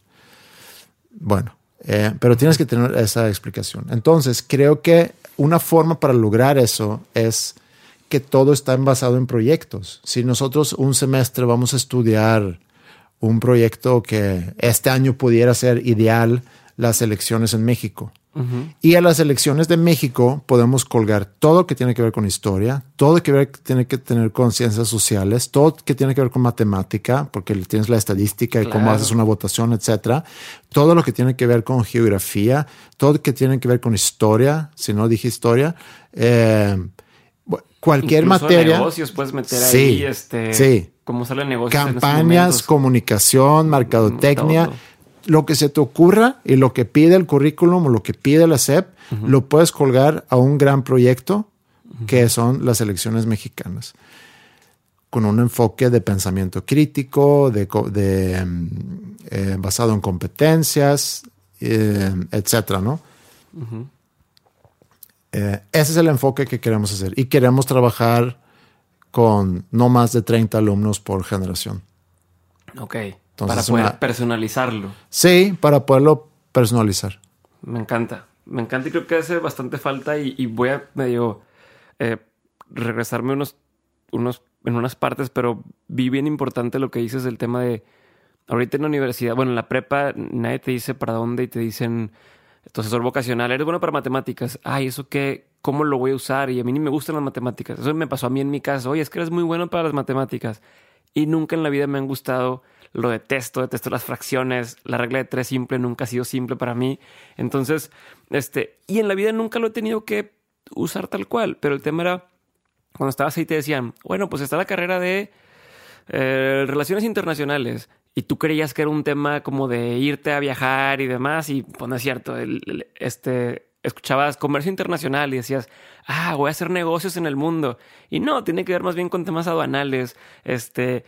[1.12, 3.86] bueno, eh, pero tienes que tener esa explicación.
[3.90, 7.56] Entonces, creo que una forma para lograr eso es
[8.10, 10.02] que todo está basado en proyectos.
[10.04, 12.60] Si nosotros un semestre vamos a estudiar
[13.20, 16.44] un proyecto que este año pudiera ser ideal,
[16.76, 18.12] las elecciones en México,
[18.82, 22.84] y a las elecciones de México podemos colgar todo que tiene que ver con historia,
[22.96, 27.28] todo que tiene que tener con ciencias sociales, todo que tiene que ver con matemática,
[27.32, 30.24] porque tienes la estadística y cómo haces una votación, etcétera.
[30.70, 32.68] Todo lo que tiene que ver con geografía,
[32.98, 35.76] todo que tiene que ver con historia, si no dije historia.
[36.14, 36.78] Eh,
[37.80, 38.78] cualquier materia.
[38.78, 40.92] negocios puedes meter ahí, este, sí.
[41.04, 41.78] cómo sale el negocio.
[41.78, 44.70] Campañas, comunicación, mercadotecnia
[45.30, 48.48] lo que se te ocurra y lo que pide el currículum o lo que pide
[48.48, 48.88] la SEP,
[49.26, 51.48] lo puedes colgar a un gran proyecto
[52.08, 53.94] que son las elecciones mexicanas,
[55.10, 58.68] con un enfoque de pensamiento crítico, de, mm,
[59.30, 61.24] eh, basado en competencias,
[61.60, 63.00] eh, etcétera, ¿no?
[65.32, 67.14] Eh, ese es el enfoque que queremos hacer.
[67.18, 68.40] Y queremos trabajar
[69.12, 71.82] con no más de 30 alumnos por generación.
[72.80, 72.96] Ok
[73.48, 74.90] para poder personalizarlo.
[75.10, 77.20] Sí, para poderlo personalizar.
[77.62, 78.26] Me encanta.
[78.46, 81.42] Me encanta y creo que hace bastante falta y, voy a medio
[82.00, 82.18] eh,
[82.72, 83.56] regresarme unos,
[84.12, 87.84] unos, en unas partes, pero vi bien importante lo que dices del tema de
[88.48, 91.60] ahorita en la universidad, bueno, en la prepa nadie te dice para dónde y te
[91.60, 92.12] dicen
[92.72, 94.60] tu asesor vocacional, eres bueno para matemáticas.
[94.64, 95.48] Ay, ¿eso qué?
[95.62, 96.50] ¿Cómo lo voy a usar?
[96.50, 97.80] Y a mí ni me gustan las matemáticas.
[97.80, 98.92] Eso me pasó a mí en mi caso.
[98.92, 100.62] Oye, es que eres muy bueno para las matemáticas.
[101.14, 102.62] Y nunca en la vida me han gustado
[102.94, 106.76] lo detesto, detesto las fracciones, la regla de tres simple nunca ha sido simple para
[106.76, 107.00] mí.
[107.38, 107.92] Entonces,
[108.30, 110.34] este, y en la vida nunca lo he tenido que
[110.76, 112.26] usar tal cual, pero el tema era,
[112.94, 115.32] cuando estabas ahí te decían, bueno, pues está la carrera de
[116.10, 117.90] eh, relaciones internacionales.
[118.16, 121.62] Y tú creías que era un tema como de irte a viajar y demás, y
[121.62, 122.36] pues no es cierto,
[122.96, 125.70] este, escuchabas comercio internacional y decías,
[126.08, 127.78] ah, voy a hacer negocios en el mundo.
[128.10, 131.06] Y no, tiene que ver más bien con temas aduanales, este,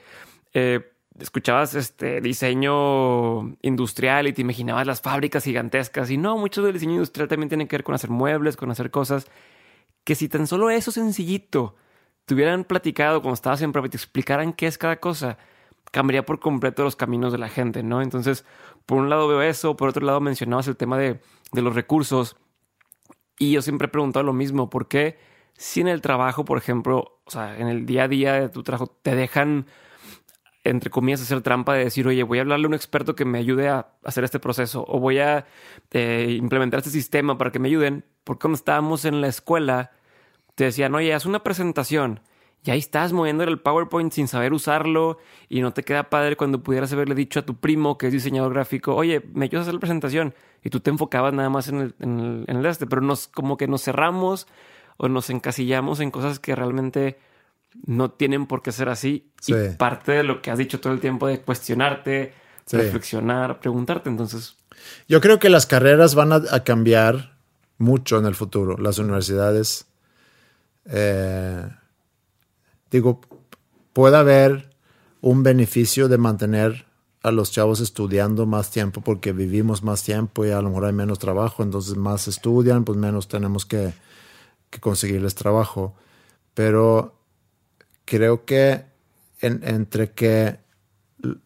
[0.53, 0.90] eh,
[1.21, 6.09] escuchabas este diseño industrial y te imaginabas las fábricas gigantescas.
[6.09, 8.91] Y no, mucho del diseño industrial también tiene que ver con hacer muebles, con hacer
[8.91, 9.27] cosas
[10.03, 11.75] que si tan solo eso sencillito
[12.25, 15.37] te hubieran platicado cuando estabas en prueba y te explicaran qué es cada cosa,
[15.91, 18.01] cambiaría por completo los caminos de la gente, ¿no?
[18.01, 18.45] Entonces,
[18.85, 21.19] por un lado veo eso, por otro lado mencionabas el tema de,
[21.51, 22.37] de los recursos.
[23.37, 25.17] Y yo siempre he preguntado lo mismo, ¿por qué
[25.61, 28.63] si en el trabajo, por ejemplo, o sea, en el día a día de tu
[28.63, 29.67] trabajo, te dejan
[30.63, 33.39] entre comillas, hacer trampa de decir, oye, voy a hablarle a un experto que me
[33.39, 35.45] ayude a hacer este proceso o voy a
[35.91, 38.05] eh, implementar este sistema para que me ayuden.
[38.23, 39.91] Porque cuando estábamos en la escuela,
[40.55, 42.19] te decían, oye, haz una presentación.
[42.63, 45.17] Y ahí estás moviendo el PowerPoint sin saber usarlo
[45.49, 48.53] y no te queda padre cuando pudieras haberle dicho a tu primo que es diseñador
[48.53, 50.35] gráfico, oye, me ayudas a hacer la presentación.
[50.63, 53.27] Y tú te enfocabas nada más en el, en el, en el este, pero nos,
[53.27, 54.47] como que nos cerramos
[54.97, 57.17] o nos encasillamos en cosas que realmente
[57.85, 59.31] no tienen por qué ser así.
[59.47, 62.33] Y parte de lo que has dicho todo el tiempo de cuestionarte,
[62.71, 64.09] reflexionar, preguntarte.
[64.09, 64.55] Entonces.
[65.07, 67.37] Yo creo que las carreras van a, cambiar
[67.77, 68.77] mucho en el futuro.
[68.77, 69.87] Las universidades.
[70.85, 71.67] Eh,
[72.89, 73.21] digo,
[73.93, 74.69] puede haber
[75.21, 76.85] un beneficio de mantener
[77.23, 80.93] a los chavos estudiando más tiempo porque vivimos más tiempo y a lo mejor hay
[80.93, 83.93] menos trabajo, entonces más estudian, pues menos tenemos que,
[84.71, 85.93] que conseguirles trabajo.
[86.55, 87.20] Pero
[88.05, 88.85] creo que
[89.41, 90.59] entre que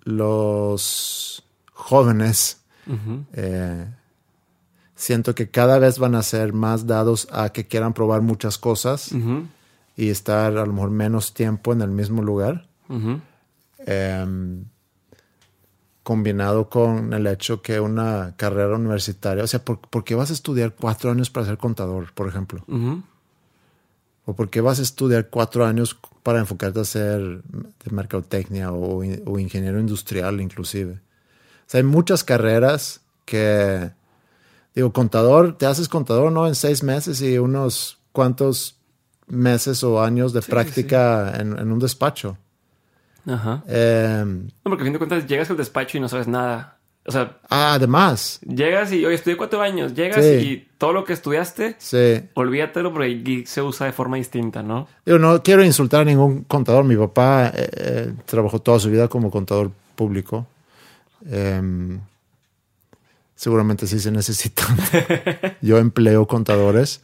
[0.03, 2.61] los jóvenes
[3.33, 3.87] eh,
[4.95, 9.11] siento que cada vez van a ser más dados a que quieran probar muchas cosas
[9.95, 12.67] y estar a lo mejor menos tiempo en el mismo lugar.
[13.79, 14.65] Em,
[16.03, 20.75] combinado con el hecho que una carrera universitaria, o sea, ¿por, qué vas a estudiar
[20.75, 22.63] cuatro años para ser contador, por ejemplo?
[24.25, 29.03] ¿O por qué vas a estudiar cuatro años para enfocarte a ser de mercadotecnia o,
[29.25, 30.93] o ingeniero industrial inclusive?
[30.93, 33.91] O sea, hay muchas carreras que,
[34.73, 36.47] digo, contador, te haces contador, ¿no?
[36.47, 38.79] En seis meses y unos cuantos
[39.27, 42.37] meses o años de práctica En, en, un despacho.
[43.27, 43.63] Ajá.
[43.67, 46.77] Eh, no, porque a fin de cuentas llegas al despacho y no sabes nada.
[47.07, 48.39] O sea, ah, además.
[48.47, 49.93] Llegas y, oye, estudié cuatro años.
[49.93, 52.21] Llegas y todo lo que estudiaste, sí.
[52.33, 54.87] olvídatelo porque se usa de forma distinta, ¿no?
[55.05, 56.83] Yo no quiero insultar a ningún contador.
[56.83, 60.47] Mi papá eh, eh, trabajó toda su vida como contador público.
[61.29, 61.99] Em,
[63.35, 64.75] seguramente sí se necesitan.
[65.61, 67.01] Yo empleo contadores,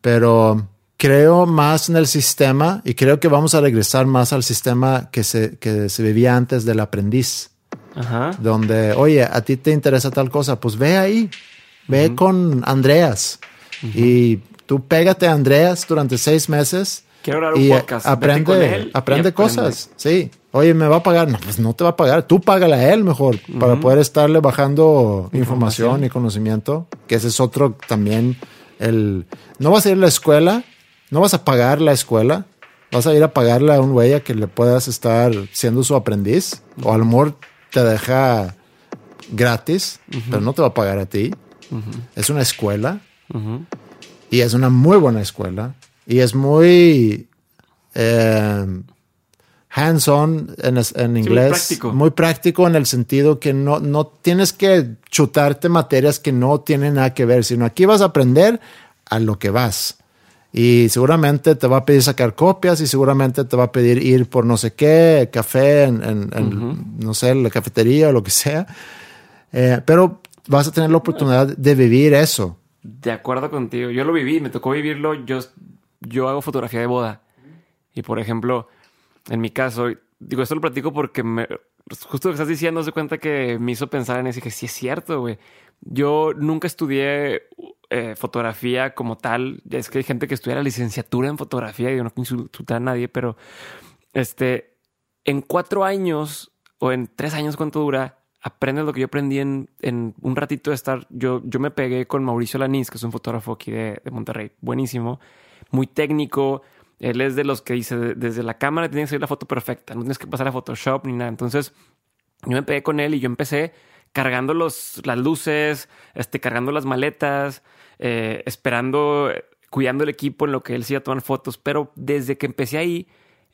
[0.00, 5.08] pero creo más en el sistema y creo que vamos a regresar más al sistema
[5.10, 7.49] que se, que se vivía antes del aprendiz.
[7.94, 8.30] Ajá.
[8.38, 11.30] Donde, oye, a ti te interesa tal cosa, pues ve ahí,
[11.88, 13.40] ve con Andreas
[13.82, 14.36] y
[14.66, 17.04] tú pégate a Andreas durante seis meses.
[17.22, 18.06] Quiero un podcast.
[18.06, 19.90] Aprende, aprende cosas.
[19.96, 20.30] Sí.
[20.52, 21.28] Oye, ¿me va a pagar?
[21.28, 22.24] No, pues no te va a pagar.
[22.24, 26.02] Tú págale a él mejor para poder estarle bajando información.
[26.02, 26.88] y conocimiento.
[27.06, 28.36] Que ese es otro también.
[28.78, 29.26] El,
[29.58, 30.64] no vas a ir a la escuela,
[31.10, 32.46] no vas a pagar la escuela,
[32.90, 35.94] vas a ir a pagarle a un güey a que le puedas estar siendo su
[35.94, 36.62] aprendiz.
[36.82, 37.34] O a lo mejor
[37.70, 38.54] te deja
[39.32, 41.32] gratis, pero no te va a pagar a ti.
[42.16, 43.00] Es una escuela
[44.30, 45.74] y es una muy buena escuela
[46.06, 47.28] y es muy
[47.94, 48.66] eh,
[49.70, 51.78] hands-on en, inglés.
[51.84, 52.66] muy, práctico.
[52.66, 57.24] en el sentido que no, no tienes que chutarte materias que no tienen nada que
[57.24, 58.60] ver, sino aquí vas a aprender
[59.06, 59.99] a lo que vas.
[60.52, 64.28] Y seguramente te va a pedir sacar copias y seguramente te va a pedir ir
[64.28, 68.66] por no sé qué, café, en, no sé, la cafetería o lo que sea.
[69.52, 72.58] Eh, pero vas a tener la oportunidad de vivir eso.
[72.82, 73.90] De acuerdo contigo.
[73.90, 75.14] Yo lo viví, me tocó vivirlo.
[75.24, 75.38] Yo,
[76.00, 77.22] yo hago fotografía de boda.
[77.94, 78.68] Y por ejemplo,
[79.28, 79.88] en mi caso,
[80.18, 81.46] digo, esto lo platico porque me,
[82.08, 84.50] justo lo que estás diciendo, se cuenta que me hizo pensar en eso y dije,
[84.50, 85.38] sí es cierto, güey.
[85.80, 87.42] Yo nunca estudié
[87.90, 89.62] eh, fotografía como tal.
[89.68, 92.80] Es que hay gente que estudia la licenciatura en fotografía y yo no insultar a
[92.80, 93.36] nadie, pero
[94.12, 94.76] este,
[95.24, 98.18] en cuatro años o en tres años, ¿cuánto dura?
[98.42, 101.06] Aprendes lo que yo aprendí en, en, un ratito de estar.
[101.10, 104.52] Yo, yo me pegué con Mauricio Lanís, que es un fotógrafo aquí de, de Monterrey,
[104.60, 105.20] buenísimo,
[105.70, 106.62] muy técnico.
[107.00, 109.94] Él es de los que dice desde la cámara tienes que salir la foto perfecta,
[109.94, 111.28] no tienes que pasar a Photoshop ni nada.
[111.28, 111.74] Entonces,
[112.44, 113.72] yo me pegué con él y yo empecé
[114.12, 117.62] cargando los, las luces, este, cargando las maletas,
[117.98, 119.30] eh, esperando,
[119.70, 121.58] cuidando el equipo en lo que él sí a tomar fotos.
[121.58, 123.06] Pero desde que empecé ahí,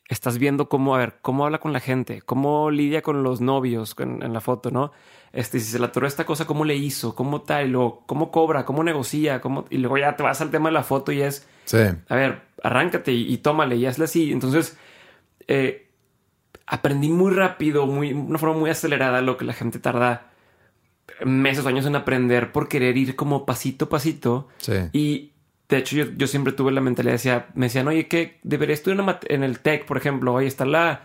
[0.08, 3.94] estás viendo cómo, a ver, cómo habla con la gente, cómo lidia con los novios
[3.98, 4.92] en, la foto, ¿no?
[5.32, 8.64] Este, si se le atoró esta cosa, cómo le hizo, cómo tal, luego, cómo cobra,
[8.64, 11.46] cómo negocia, cómo, y luego ya te vas al tema de la foto y es,
[11.64, 11.78] sí.
[12.08, 14.32] a ver, arráncate y, tómale y hazle así.
[14.32, 14.78] Entonces,
[15.48, 15.88] eh,
[16.66, 20.30] aprendí muy rápido, muy, una forma muy acelerada lo que la gente tarda
[21.24, 24.48] meses o años en aprender por querer ir como pasito a pasito.
[24.92, 25.32] Y
[25.68, 29.42] de hecho, yo, siempre tuve la mentalidad, decía, me decían, oye, que debería estudiar en
[29.42, 31.02] el TEC, por ejemplo, ahí está la,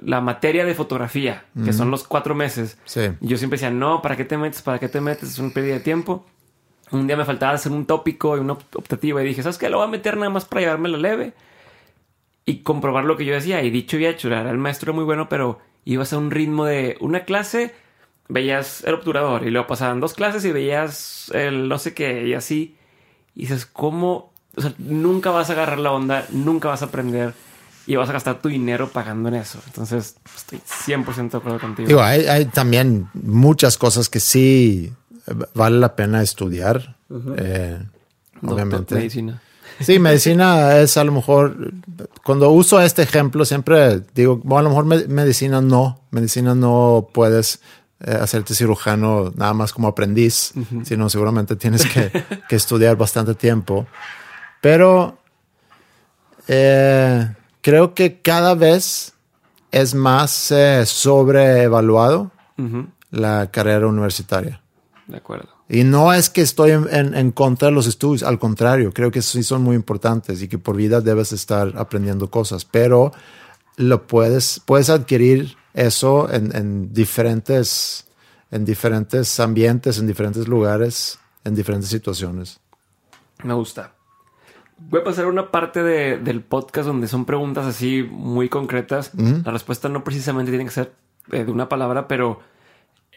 [0.00, 2.78] la materia de fotografía, que son los cuatro meses.
[3.20, 4.62] Y yo siempre decía, no, ¿para qué te metes?
[4.62, 5.30] ¿Para qué te metes?
[5.30, 6.24] Es un pérdida de tiempo.
[6.90, 9.68] Un día me faltaba hacer un tópico y una optativa y dije, ¿sabes qué?
[9.68, 11.34] Lo voy a meter nada más para llevarme la leve
[12.46, 13.62] y comprobar lo que yo decía.
[13.62, 16.96] Y dicho y hecho, era el maestro muy bueno, pero ibas a un ritmo de
[17.00, 17.74] una clase
[18.28, 22.34] veías el obturador y luego pasaban dos clases y veías el no sé qué y
[22.34, 22.76] así.
[23.34, 24.32] Y dices, ¿cómo?
[24.56, 27.32] O sea, nunca vas a agarrar la onda, nunca vas a aprender
[27.86, 29.58] y vas a gastar tu dinero pagando en eso.
[29.66, 31.88] Entonces, estoy 100% de acuerdo contigo.
[31.88, 34.92] Digo, hay, también muchas cosas que sí
[35.54, 36.96] vale la pena estudiar.
[37.38, 37.78] Eh,
[38.42, 38.94] obviamente.
[38.94, 39.40] medicina.
[39.80, 41.72] Sí, medicina es a lo mejor,
[42.24, 47.60] cuando uso este ejemplo, siempre digo, bueno, a lo mejor medicina no, medicina no puedes
[48.00, 50.52] eh, hacerte cirujano nada más como aprendiz,
[50.84, 52.12] sino seguramente tienes que,
[52.48, 53.88] estudiar bastante tiempo.
[54.60, 55.18] Pero
[56.46, 57.28] eh,
[57.60, 59.14] creo que cada vez
[59.72, 62.30] es más eh, sobreevaluado
[63.10, 64.60] la carrera universitaria.
[65.08, 65.48] De acuerdo.
[65.68, 69.22] Y no es que estoy en, en, contra de los estudios, al contrario, creo que
[69.22, 73.12] sí son muy importantes y que por vida debes estar aprendiendo cosas, pero
[73.76, 78.08] lo puedes, puedes adquirir eso en, diferentes,
[78.50, 82.60] en diferentes ambientes, en diferentes lugares, en diferentes situaciones.
[83.44, 83.92] Me gusta.
[84.78, 89.12] Voy a pasar a una parte del podcast donde son preguntas así muy concretas.
[89.14, 90.92] La respuesta no precisamente tiene que ser
[91.32, 92.40] eh, de una palabra, pero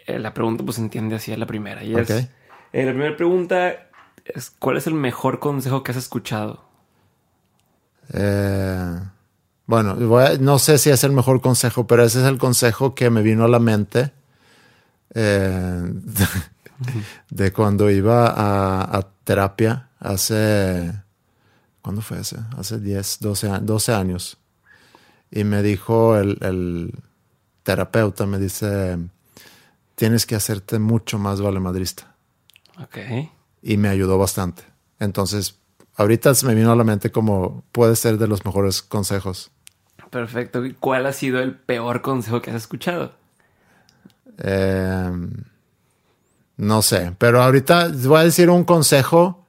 [0.08, 1.84] eh, la pregunta pues entiende así a la primera.
[1.84, 2.28] Y es, eh,
[2.74, 3.90] la primera pregunta
[4.26, 6.64] es, ¿cuál es el mejor consejo que has escuchado?
[8.14, 9.00] Eh,
[9.72, 9.96] bueno,
[10.40, 13.46] no sé si es el mejor consejo, pero ese es el consejo que me vino
[13.46, 14.12] a la mente
[15.14, 15.84] eh,
[17.30, 20.94] de, cuando iba a, terapia hace...
[21.82, 22.38] ¿Cuándo fue ese?
[22.58, 24.38] Hace 10, 12, 12 años.
[25.32, 26.94] Y me dijo el, el
[27.64, 29.00] terapeuta, me dice,
[29.96, 32.14] tienes que hacerte mucho más valemadrista.
[32.84, 32.98] Ok.
[33.64, 34.64] Y me ayudó bastante.
[35.00, 35.56] Entonces,
[35.96, 39.52] ahorita se me vino a la mente como puede ser de los mejores consejos.
[40.12, 40.64] Perfecto.
[40.66, 43.14] ¿Y cuál ha sido el peor consejo que has escuchado?
[44.38, 45.32] Em,
[46.58, 49.48] no sé, pero ahorita te voy a decir un consejo.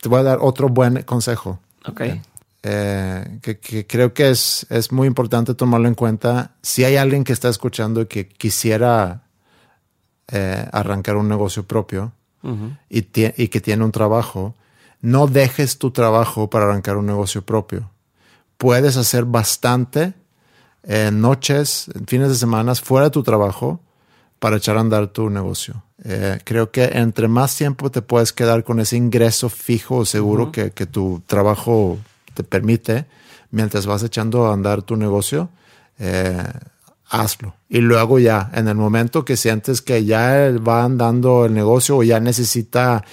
[0.00, 1.60] te voy a dar otro buen consejo.
[1.86, 2.02] Ok.
[2.62, 6.50] Eh, que, creo que es, es muy importante tomarlo en cuenta.
[6.62, 9.22] Si hay alguien que está escuchando y que quisiera
[10.28, 12.12] eh, arrancar un negocio propio
[12.88, 14.56] y, y que tiene un trabajo,
[15.00, 17.88] no dejes tu trabajo para arrancar un negocio propio
[18.60, 20.12] puedes hacer bastante
[20.82, 23.80] en noches, fines de semana, fuera de tu trabajo,
[24.38, 25.82] para echar a andar tu negocio.
[26.04, 30.52] Eh, creo que entre más tiempo te puedes quedar con ese ingreso fijo o seguro
[30.52, 31.98] que, tu trabajo
[32.34, 33.06] te permite,
[33.50, 35.48] mientras vas echando a andar tu negocio,
[35.98, 36.44] eh,
[37.08, 37.54] hazlo.
[37.70, 42.02] Y luego ya, en el momento que sientes que ya va andando el negocio o
[42.02, 43.06] ya necesita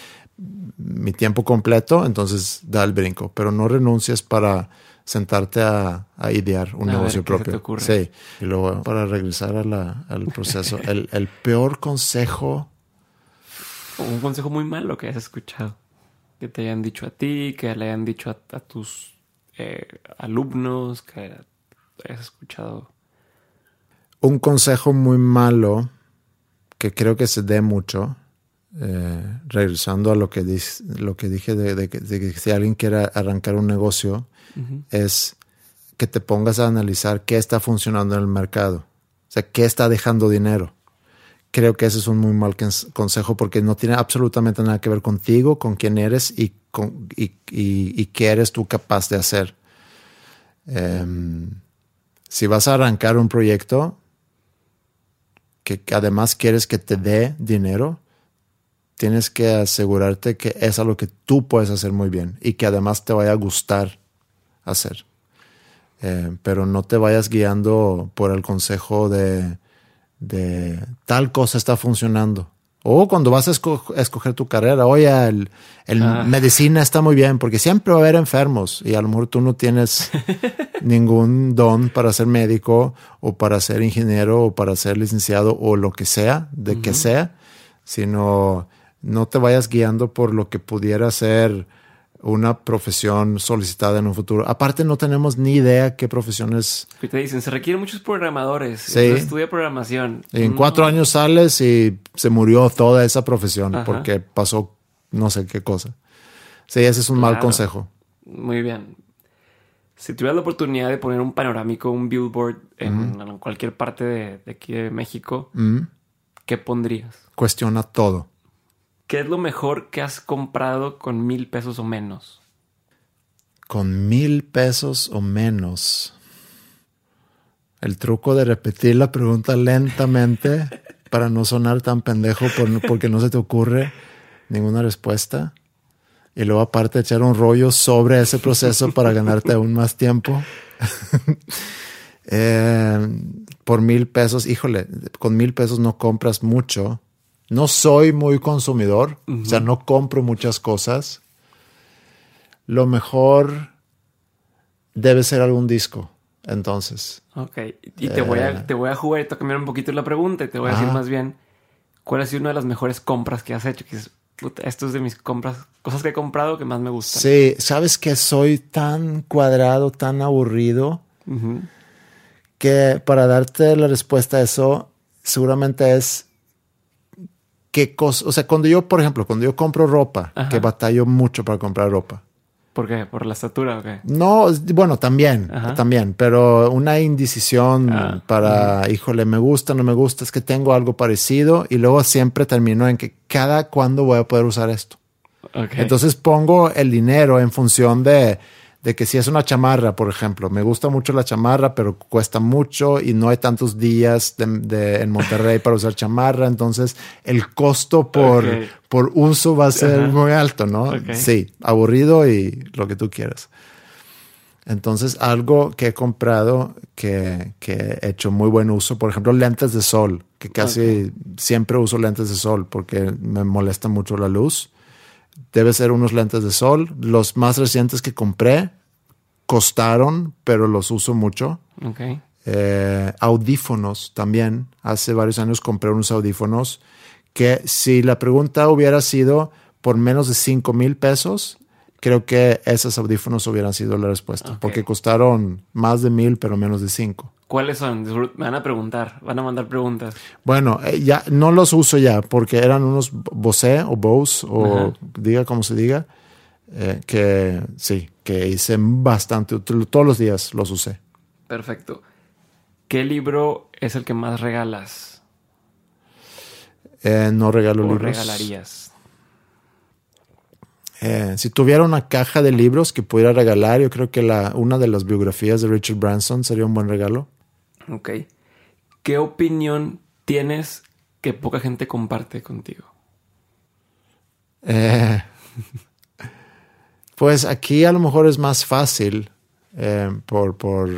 [0.78, 4.70] mi tiempo completo, entonces da el brinco, pero no renuncies para
[5.08, 7.64] sentarte a, idear un negocio propio.
[7.80, 8.12] Sí.
[8.42, 12.70] Y luego, para regresar al proceso, el, peor consejo.
[13.98, 15.78] Un consejo muy malo que hayas escuchado.
[16.42, 19.18] Que te hayan dicho a ti, que le hayan dicho a, tus
[19.58, 19.88] eh,
[20.18, 21.34] alumnos, que
[22.08, 22.92] hayas escuchado.
[24.20, 25.90] Un consejo muy malo
[26.78, 28.18] que creo que se dé mucho.
[28.80, 30.44] Eh, regresando a lo que,
[31.00, 32.00] lo que dije de, que
[32.34, 34.28] si alguien quiere arrancar un negocio,
[34.92, 35.36] es
[35.98, 38.78] que te pongas a analizar qué está funcionando en el mercado.
[38.78, 40.74] O sea, qué está dejando dinero.
[41.52, 42.56] Creo que ese es un muy mal
[42.94, 48.06] consejo porque no tiene absolutamente nada que ver contigo, con quién eres y, con, y,
[48.08, 49.56] qué eres tú capaz de hacer.
[50.68, 51.50] Em,
[52.30, 53.98] si vas a arrancar un proyecto
[55.64, 58.00] que además quieres que te dé dinero,
[58.98, 63.06] tienes que asegurarte que es algo que tú puedes hacer muy bien y que además
[63.06, 64.00] te vaya a gustar
[64.72, 65.06] hacer.
[66.02, 69.58] Eh, pero no te vayas guiando por el consejo de,
[70.20, 72.50] de tal cosa está funcionando.
[72.90, 75.50] O cuando vas a, escoger tu carrera, oye, el,
[76.02, 76.24] ah.
[76.26, 79.42] medicina está muy bien, porque siempre va a haber enfermos y a lo mejor tú
[79.42, 80.10] no tienes
[80.82, 85.92] ningún don para ser médico o para ser ingeniero o para ser licenciado o lo
[85.92, 87.36] que sea, de que sea,
[87.84, 88.70] sino
[89.02, 91.68] no te vayas guiando por lo que pudiera ser
[92.22, 94.48] una profesión solicitada en un futuro.
[94.48, 96.88] Aparte, no tenemos ni idea qué profesiones.
[97.00, 97.42] ¿Qué te dicen?
[97.42, 98.82] Se requieren muchos programadores.
[98.82, 99.00] Sí.
[99.00, 100.26] Estudia programación.
[100.32, 104.76] en cuatro años sales y se murió toda esa profesión porque pasó
[105.12, 105.96] no sé qué cosa.
[106.68, 107.88] Sí, ese es un mal consejo.
[108.26, 108.98] Muy bien.
[109.96, 114.74] Si tuvieras la oportunidad de poner un panorámico, un billboard en, cualquier parte de, aquí
[114.74, 115.52] de México,
[116.46, 117.18] ¿qué pondrías?
[117.36, 118.28] Cuestiona todo.
[119.08, 122.42] ¿Qué es lo mejor que has comprado con mil pesos o menos?
[123.66, 126.14] Con mil pesos o menos.
[127.80, 130.68] El truco de repetir la pregunta lentamente
[131.10, 132.48] para no sonar tan pendejo
[132.86, 133.94] porque no se te ocurre
[134.50, 135.54] ninguna respuesta.
[136.36, 140.44] Y luego aparte echar un rollo sobre ese proceso para ganarte aún más tiempo.
[142.30, 143.08] Eh,
[143.64, 144.86] por mil pesos, híjole,
[145.18, 147.00] con mil pesos no compras mucho
[147.50, 151.22] no soy muy consumidor, o sea, no compro muchas cosas.
[152.66, 153.70] Lo mejor
[154.94, 156.10] debe ser algún disco,
[156.44, 157.22] entonces.
[157.36, 157.58] Ok,
[157.98, 158.64] y te, voy, a, eh.
[158.68, 160.74] te voy a jugar y te cambiar un poquito la pregunta y te voy a
[160.74, 161.36] decir más bien,
[162.04, 163.86] ¿cuál ha sido una de las mejores compras que has hecho?
[163.86, 164.12] Que es,
[164.64, 167.22] esto es de mis compras, cosas que he comprado que más me gustan.
[167.22, 171.02] Sí, sabes que soy tan cuadrado, tan aburrido,
[172.58, 174.90] que para darte la respuesta a eso,
[175.24, 176.27] seguramente es
[177.78, 181.46] qué cosa, o sea, cuando yo, por ejemplo, cuando yo compro ropa, que batallo mucho
[181.46, 182.24] para comprar ropa.
[182.74, 183.06] ¿Por qué?
[183.06, 184.00] ¿Por la estatura o qué?
[184.04, 190.24] No, bueno, también, también, pero una indecisión ah, para, híjole, me gusta, no me gusta,
[190.24, 194.24] es que tengo algo parecido y luego siempre termino en que cada cuándo voy a
[194.24, 194.98] poder usar esto.
[195.54, 198.40] Entonces pongo el dinero en función de,
[198.88, 202.40] de que si es una chamarra, por ejemplo, me gusta mucho la chamarra, pero cuesta
[202.40, 208.14] mucho y no hay tantos días de, en Monterrey para usar chamarra, entonces el costo
[208.14, 208.46] por,
[208.88, 210.94] por uso va a ser muy alto, ¿no?
[211.14, 213.50] Sí, aburrido y lo que tú quieras.
[214.66, 219.74] Entonces, algo que he comprado que, que, he hecho muy buen uso, por ejemplo, lentes
[219.74, 224.70] de sol, que casi siempre uso lentes de sol porque me molesta mucho la luz.
[225.52, 226.96] Debe ser unos lentes de sol.
[227.02, 228.72] Los más recientes que compré
[229.48, 231.60] costaron, pero los uso mucho.
[232.46, 234.68] Eh, audífonos también.
[234.84, 236.82] Hace varios años compré unos audífonos
[237.34, 241.58] que si la pregunta hubiera sido por menos de 5 mil pesos,
[242.00, 246.82] creo que esos audífonos hubieran sido la respuesta, porque costaron más de mil, pero menos
[246.82, 247.32] de cinco.
[247.48, 248.04] ¿Cuáles son?
[248.04, 250.16] Me van a preguntar, van a mandar preguntas.
[250.44, 255.46] Bueno, eh, ya no los uso ya, porque eran unos Bose o Bose, o diga
[255.46, 256.06] como se diga,
[256.72, 261.00] eh, que sí, que hice bastante, todos los días los usé.
[261.48, 262.02] Perfecto.
[262.90, 265.24] ¿Qué libro es el que más regalas?
[267.04, 268.18] Eh, no regalo ¿O libros.
[268.18, 268.92] regalarías?
[271.00, 274.78] Eh, si tuviera una caja de libros que pudiera regalar, yo creo que la, una
[274.78, 277.30] de las biografías de Richard Branson sería un buen regalo.
[277.88, 278.10] Ok.
[279.04, 280.84] ¿Qué opinión tienes
[281.22, 282.84] que poca gente comparte contigo?
[284.64, 285.24] Eh,
[287.18, 289.32] pues aquí a lo mejor es más fácil
[289.76, 290.90] eh, por, por,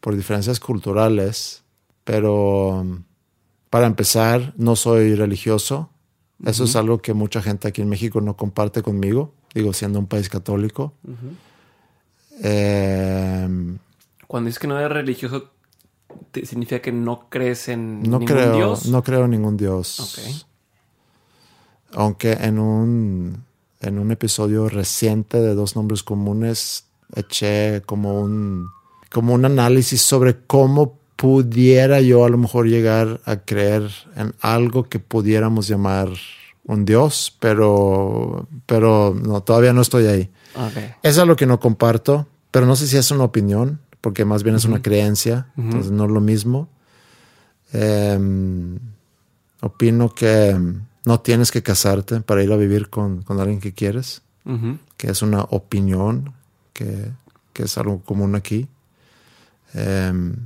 [0.00, 1.64] por diferencias culturales,
[2.04, 2.86] pero
[3.68, 5.90] para empezar, no soy religioso.
[6.44, 10.06] Eso es algo que mucha gente aquí en México no comparte conmigo, digo, siendo un
[10.06, 10.92] país católico.
[12.40, 13.78] Em,
[14.28, 15.50] Cuando dices que no eres religioso,
[16.32, 18.86] ¿significa que no crees en no ningún creo, Dios?
[18.86, 20.46] No creo en ningún Dios.
[21.92, 23.44] Aunque en un,
[23.80, 28.68] en un episodio reciente de Dos Nombres Comunes eché como un,
[29.10, 34.84] como un análisis sobre cómo pudiera yo a lo mejor llegar a creer en algo
[34.84, 36.08] que pudiéramos llamar
[36.64, 40.30] un Dios, pero, pero no, todavía no estoy ahí.
[41.02, 44.42] Eso es lo que no comparto, pero no sé si es una opinión, porque más
[44.42, 46.68] bien es una creencia, entonces no es lo mismo.
[47.72, 48.78] Em,
[49.60, 50.56] opino que
[51.06, 54.22] no tienes que casarte para ir a vivir con, alguien que quieres,
[54.96, 56.34] que es una opinión,
[56.72, 57.12] que,
[57.52, 58.68] que es algo común aquí.
[59.72, 60.36] Em,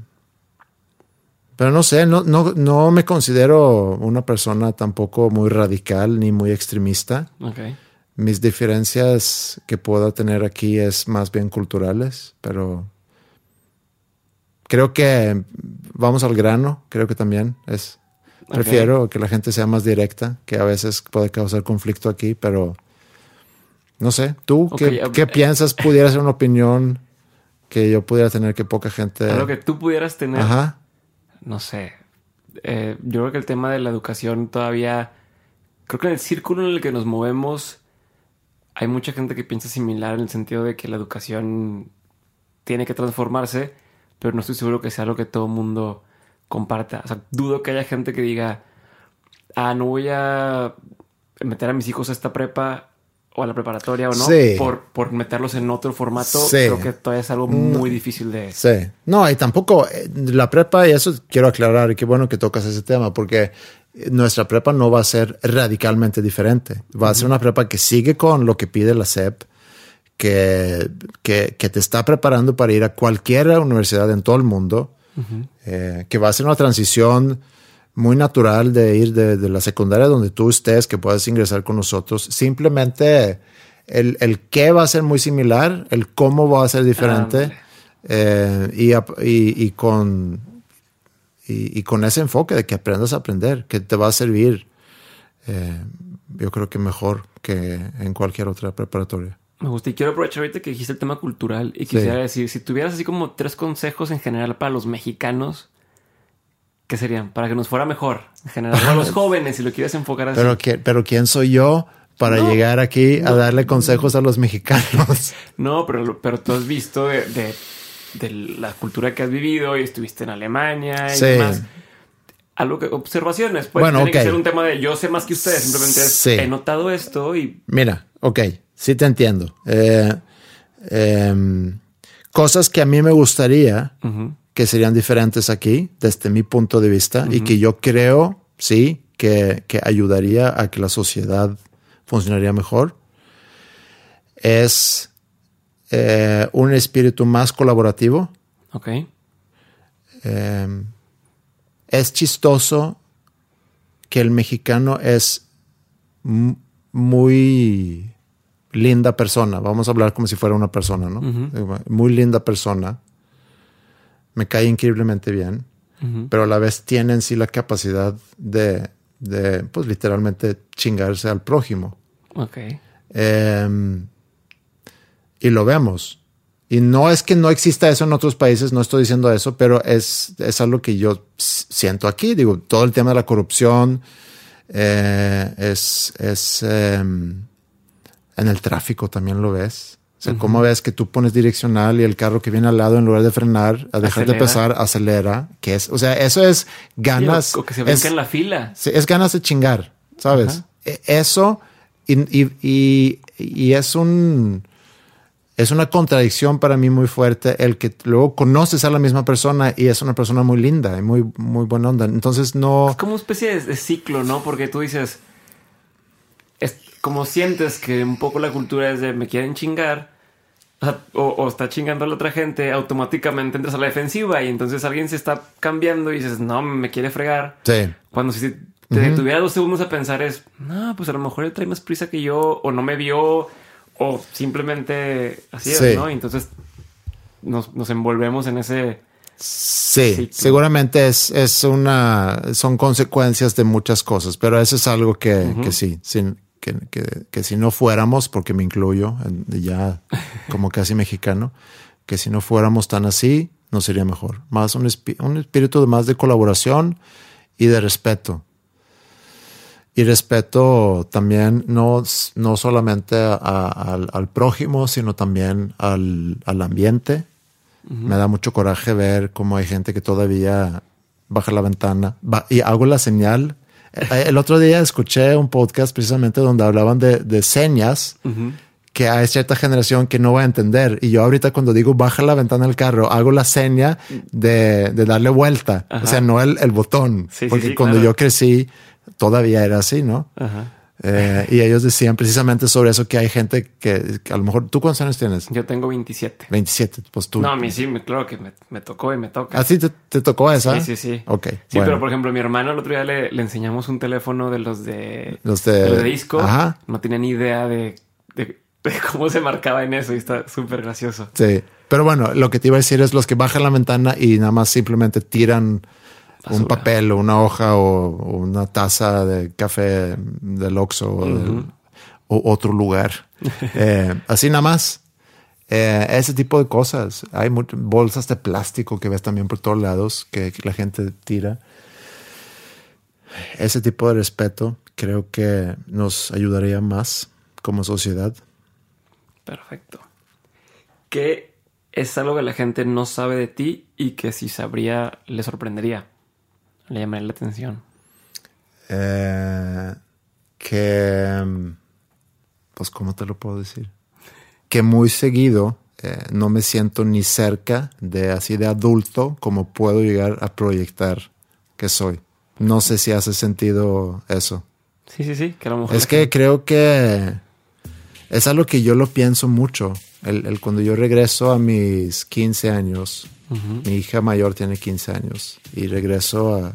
[1.56, 6.52] pero no sé, no, no, no me considero una persona tampoco muy radical ni muy
[6.52, 7.30] extremista.
[8.16, 12.86] Mis diferencias que puedo tener aquí es más bien culturales, pero
[14.68, 15.42] creo que
[15.94, 17.99] vamos al grano, creo que también es.
[18.50, 22.76] Prefiero que la gente sea más directa, que a veces puede causar conflicto aquí, pero
[23.98, 26.98] no sé, ¿tú qué, qué piensas pudiera ser una opinión
[27.68, 29.32] que yo pudiera tener que poca gente...
[29.36, 30.40] Lo que tú pudieras tener.
[30.40, 30.78] Ajá.
[31.42, 31.92] No sé,
[32.62, 35.12] eh, yo creo que el tema de la educación todavía,
[35.86, 37.80] creo que en el círculo en el que nos movemos
[38.74, 41.90] hay mucha gente que piensa similar en el sentido de que la educación
[42.64, 43.74] tiene que transformarse,
[44.18, 46.02] pero no estoy seguro que sea lo que todo el mundo
[46.50, 47.00] comparta.
[47.04, 48.64] O sea, dudo que haya gente que diga,
[49.54, 50.74] ah, no voy a
[51.40, 52.88] meter a mis hijos a esta prepa
[53.36, 54.26] o a la preparatoria o no,
[54.58, 58.50] por, por meterlos en otro formato, creo que todavía es algo muy difícil de...
[58.52, 62.36] Sí, no, y tampoco eh, la prepa, y eso quiero aclarar, y qué bueno que
[62.36, 63.52] tocas ese tema, porque
[64.10, 68.16] nuestra prepa no va a ser radicalmente diferente, va a ser una prepa que sigue
[68.16, 69.44] con lo que pide la SEP,
[70.16, 70.90] que,
[71.22, 74.96] que, que te está preparando para ir a cualquier universidad en todo el mundo,
[75.66, 77.40] eh, que va a ser una transición
[77.94, 82.22] muy natural de ir de, la secundaria donde tú estés, que puedas ingresar con nosotros.
[82.22, 83.40] Simplemente
[83.86, 87.52] el, el qué va a ser muy similar, el cómo va a ser diferente.
[88.04, 90.40] Eh, y, y, con,
[91.46, 94.66] y, con ese enfoque de que aprendas a aprender, que te va a servir,
[95.46, 95.82] eh,
[96.36, 99.38] yo creo que mejor que en cualquier otra preparatoria.
[99.60, 102.60] Me gusta y quiero aprovechar ahorita que dijiste el tema cultural y quisiera decir, si
[102.60, 105.70] tuvieras así como tres consejos en general para los mexicanos
[106.90, 107.30] ¿Qué serían?
[107.30, 108.80] Para que nos fuera mejor en general.
[108.84, 110.40] a los jóvenes, si lo quieres enfocar así.
[110.40, 111.86] Pero, pero ¿quién soy yo
[112.18, 115.32] para llegar aquí a darle consejos a los mexicanos?
[115.56, 117.54] no, pero, pero tú has visto de,
[118.58, 121.26] la cultura que has vivido y estuviste en Alemania y sí.
[121.26, 121.62] demás.
[122.56, 123.68] Algo que observaciones.
[123.68, 125.62] Pues bueno, tiene que ser un tema de yo sé más que ustedes.
[125.62, 127.62] Simplemente he notado esto y.
[127.68, 128.40] Mira, ok,
[128.80, 129.54] sí te entiendo.
[129.66, 130.14] Eh,
[130.88, 131.78] em,
[132.32, 133.92] cosas que a mí me gustaría
[134.54, 139.64] que serían diferentes aquí, desde mi punto de vista, y que yo creo, sí, que,
[139.82, 141.58] ayudaría a que la sociedad
[142.06, 142.96] funcionaría mejor,
[144.36, 145.10] es
[145.90, 148.32] eh, un espíritu más colaborativo.
[148.72, 148.88] Ok.
[150.22, 150.86] Em,
[151.86, 152.98] es chistoso
[154.08, 155.48] que el mexicano es
[156.92, 158.10] muy
[158.72, 161.20] linda persona, vamos a hablar como si fuera una persona, ¿no?
[161.88, 163.00] Muy linda persona,
[164.34, 165.64] me cae increíblemente bien,
[166.28, 168.88] pero a la vez tiene en sí la capacidad de,
[169.18, 171.98] de pues literalmente chingarse al prójimo.
[172.34, 172.58] Ok.
[173.10, 174.06] Em,
[175.40, 176.20] y lo vemos.
[176.68, 179.82] Y no es que no exista eso en otros países, no estoy diciendo eso, pero
[179.82, 182.34] es, es algo que yo siento aquí.
[182.34, 184.00] Digo, todo el tema de la corrupción
[184.68, 187.42] eh, es, es em,
[188.40, 189.98] en el tráfico también lo ves.
[190.18, 192.98] O sea, ¿cómo ves que tú pones direccional y el carro que viene al lado,
[192.98, 195.48] en lugar de frenar, a dejar de pesar, acelera?
[195.60, 197.54] Que es, o sea, eso es ganas.
[197.54, 198.74] o, que se venga en la fila.
[198.84, 200.62] Es ganas de chingar, ¿sabes?
[200.84, 201.60] E, eso,
[202.06, 204.62] y, y, y, es un.
[205.56, 209.74] Es una contradicción para mí muy fuerte el que luego conoces a la misma persona
[209.76, 212.04] y es una persona muy linda y muy, muy buena onda.
[212.04, 212.90] Entonces no.
[212.90, 214.42] Es como una especie de, de ciclo, ¿no?
[214.42, 215.18] Porque tú dices
[217.00, 220.10] como sientes que un poco la cultura es de me quieren chingar
[221.12, 225.08] o, está chingando a la otra gente, automáticamente entras a la defensiva y entonces alguien
[225.08, 227.58] se está cambiando y dices, no, me quiere fregar.
[227.64, 227.92] Sí.
[228.10, 228.54] Cuando si
[228.88, 231.80] te detuviera dos segundos a pensar es, no, pues a lo mejor él trae más
[231.80, 233.48] prisa que yo o no me vio
[233.98, 236.08] o simplemente así es, ¿no?
[236.08, 236.48] Y entonces
[237.42, 239.00] nos, nos envolvemos en ese...
[239.36, 245.54] Sí, seguramente es, es una, son consecuencias de muchas cosas, pero eso es algo que,
[245.62, 249.16] que sí, sin, que, que, si no fuéramos, porque me incluyo
[249.48, 250.02] ya
[250.50, 251.52] como casi mexicano,
[252.06, 254.42] que si no fuéramos tan así, no sería mejor.
[254.50, 254.88] Más un,
[255.20, 256.98] un espíritu de más de colaboración
[257.56, 258.44] y de respeto.
[259.94, 262.02] Y respeto también no,
[262.34, 267.24] no solamente al, al, prójimo, sino también al, al ambiente.
[267.88, 270.82] Me da mucho coraje ver cómo hay gente que todavía
[271.28, 272.16] baja la ventana
[272.48, 273.56] y hago la señal
[273.92, 278.16] el otro día escuché un podcast precisamente donde hablaban de, señas
[278.92, 280.98] que hay cierta generación que no va a entender.
[281.00, 283.98] Y yo ahorita cuando digo baja la ventana del carro, hago la seña
[284.32, 285.86] de, darle vuelta.
[286.02, 287.28] O sea, no el, botón.
[287.48, 288.68] porque cuando yo crecí
[289.16, 290.28] todavía era así, ¿no?
[290.36, 290.79] Ajá.
[291.02, 294.80] Eh, y ellos decían precisamente sobre eso que hay gente que, a lo mejor, ¿tú
[294.80, 295.48] cuántos años tienes?
[295.50, 296.46] Yo tengo 27.
[296.50, 297.40] 27, pues tú.
[297.40, 299.58] No, a mí sí, claro que me, tocó y me toca.
[299.58, 300.78] ¿Ah, sí te, tocó esa?
[300.80, 301.22] Sí, sí, sí.
[301.26, 301.48] Ok.
[301.68, 304.84] Sí, pero por ejemplo, mi hermano el otro día le, enseñamos un teléfono de los
[304.84, 306.40] de, los de, disco.
[306.40, 306.78] Ajá.
[306.86, 307.96] No tenía ni idea de,
[309.12, 311.28] cómo se marcaba en eso y está súper gracioso.
[311.32, 311.62] Sí.
[311.88, 314.38] Pero bueno, lo que te iba a decir es los que bajan la ventana y
[314.38, 315.82] nada más simplemente tiran
[316.48, 321.10] un papel o una hoja o, una taza de café del Oxxo
[322.28, 323.28] o, otro lugar.
[323.74, 325.00] Eh, así nada más.
[325.70, 327.24] Eh, ese tipo de cosas.
[327.32, 331.60] Hay bolsas de plástico que ves también por todos lados que, la gente tira.
[333.58, 337.30] Ese tipo de respeto creo que nos ayudaría más
[337.62, 338.34] como sociedad.
[339.44, 340.00] Perfecto.
[341.08, 341.54] ¿Qué
[341.92, 346.06] es algo que la gente no sabe de ti y que si sabría le sorprendería?
[346.90, 347.82] Le llamaría la atención?
[348.90, 349.94] Eh,
[350.58, 351.72] que,
[352.74, 353.88] pues, ¿cómo te lo puedo decir?
[354.68, 360.02] Que muy seguido eh, no me siento ni cerca de así de adulto como puedo
[360.02, 361.30] llegar a proyectar
[361.76, 362.20] que soy.
[362.58, 364.64] No sé si hace sentido eso.
[365.06, 365.54] Sí, sí, sí.
[365.58, 367.34] Que es que creo que
[368.30, 369.92] es algo que yo lo pienso mucho.
[370.22, 373.26] El, cuando yo regreso a mis 15 años,
[373.84, 376.72] mi hija mayor tiene 15 años y regreso a,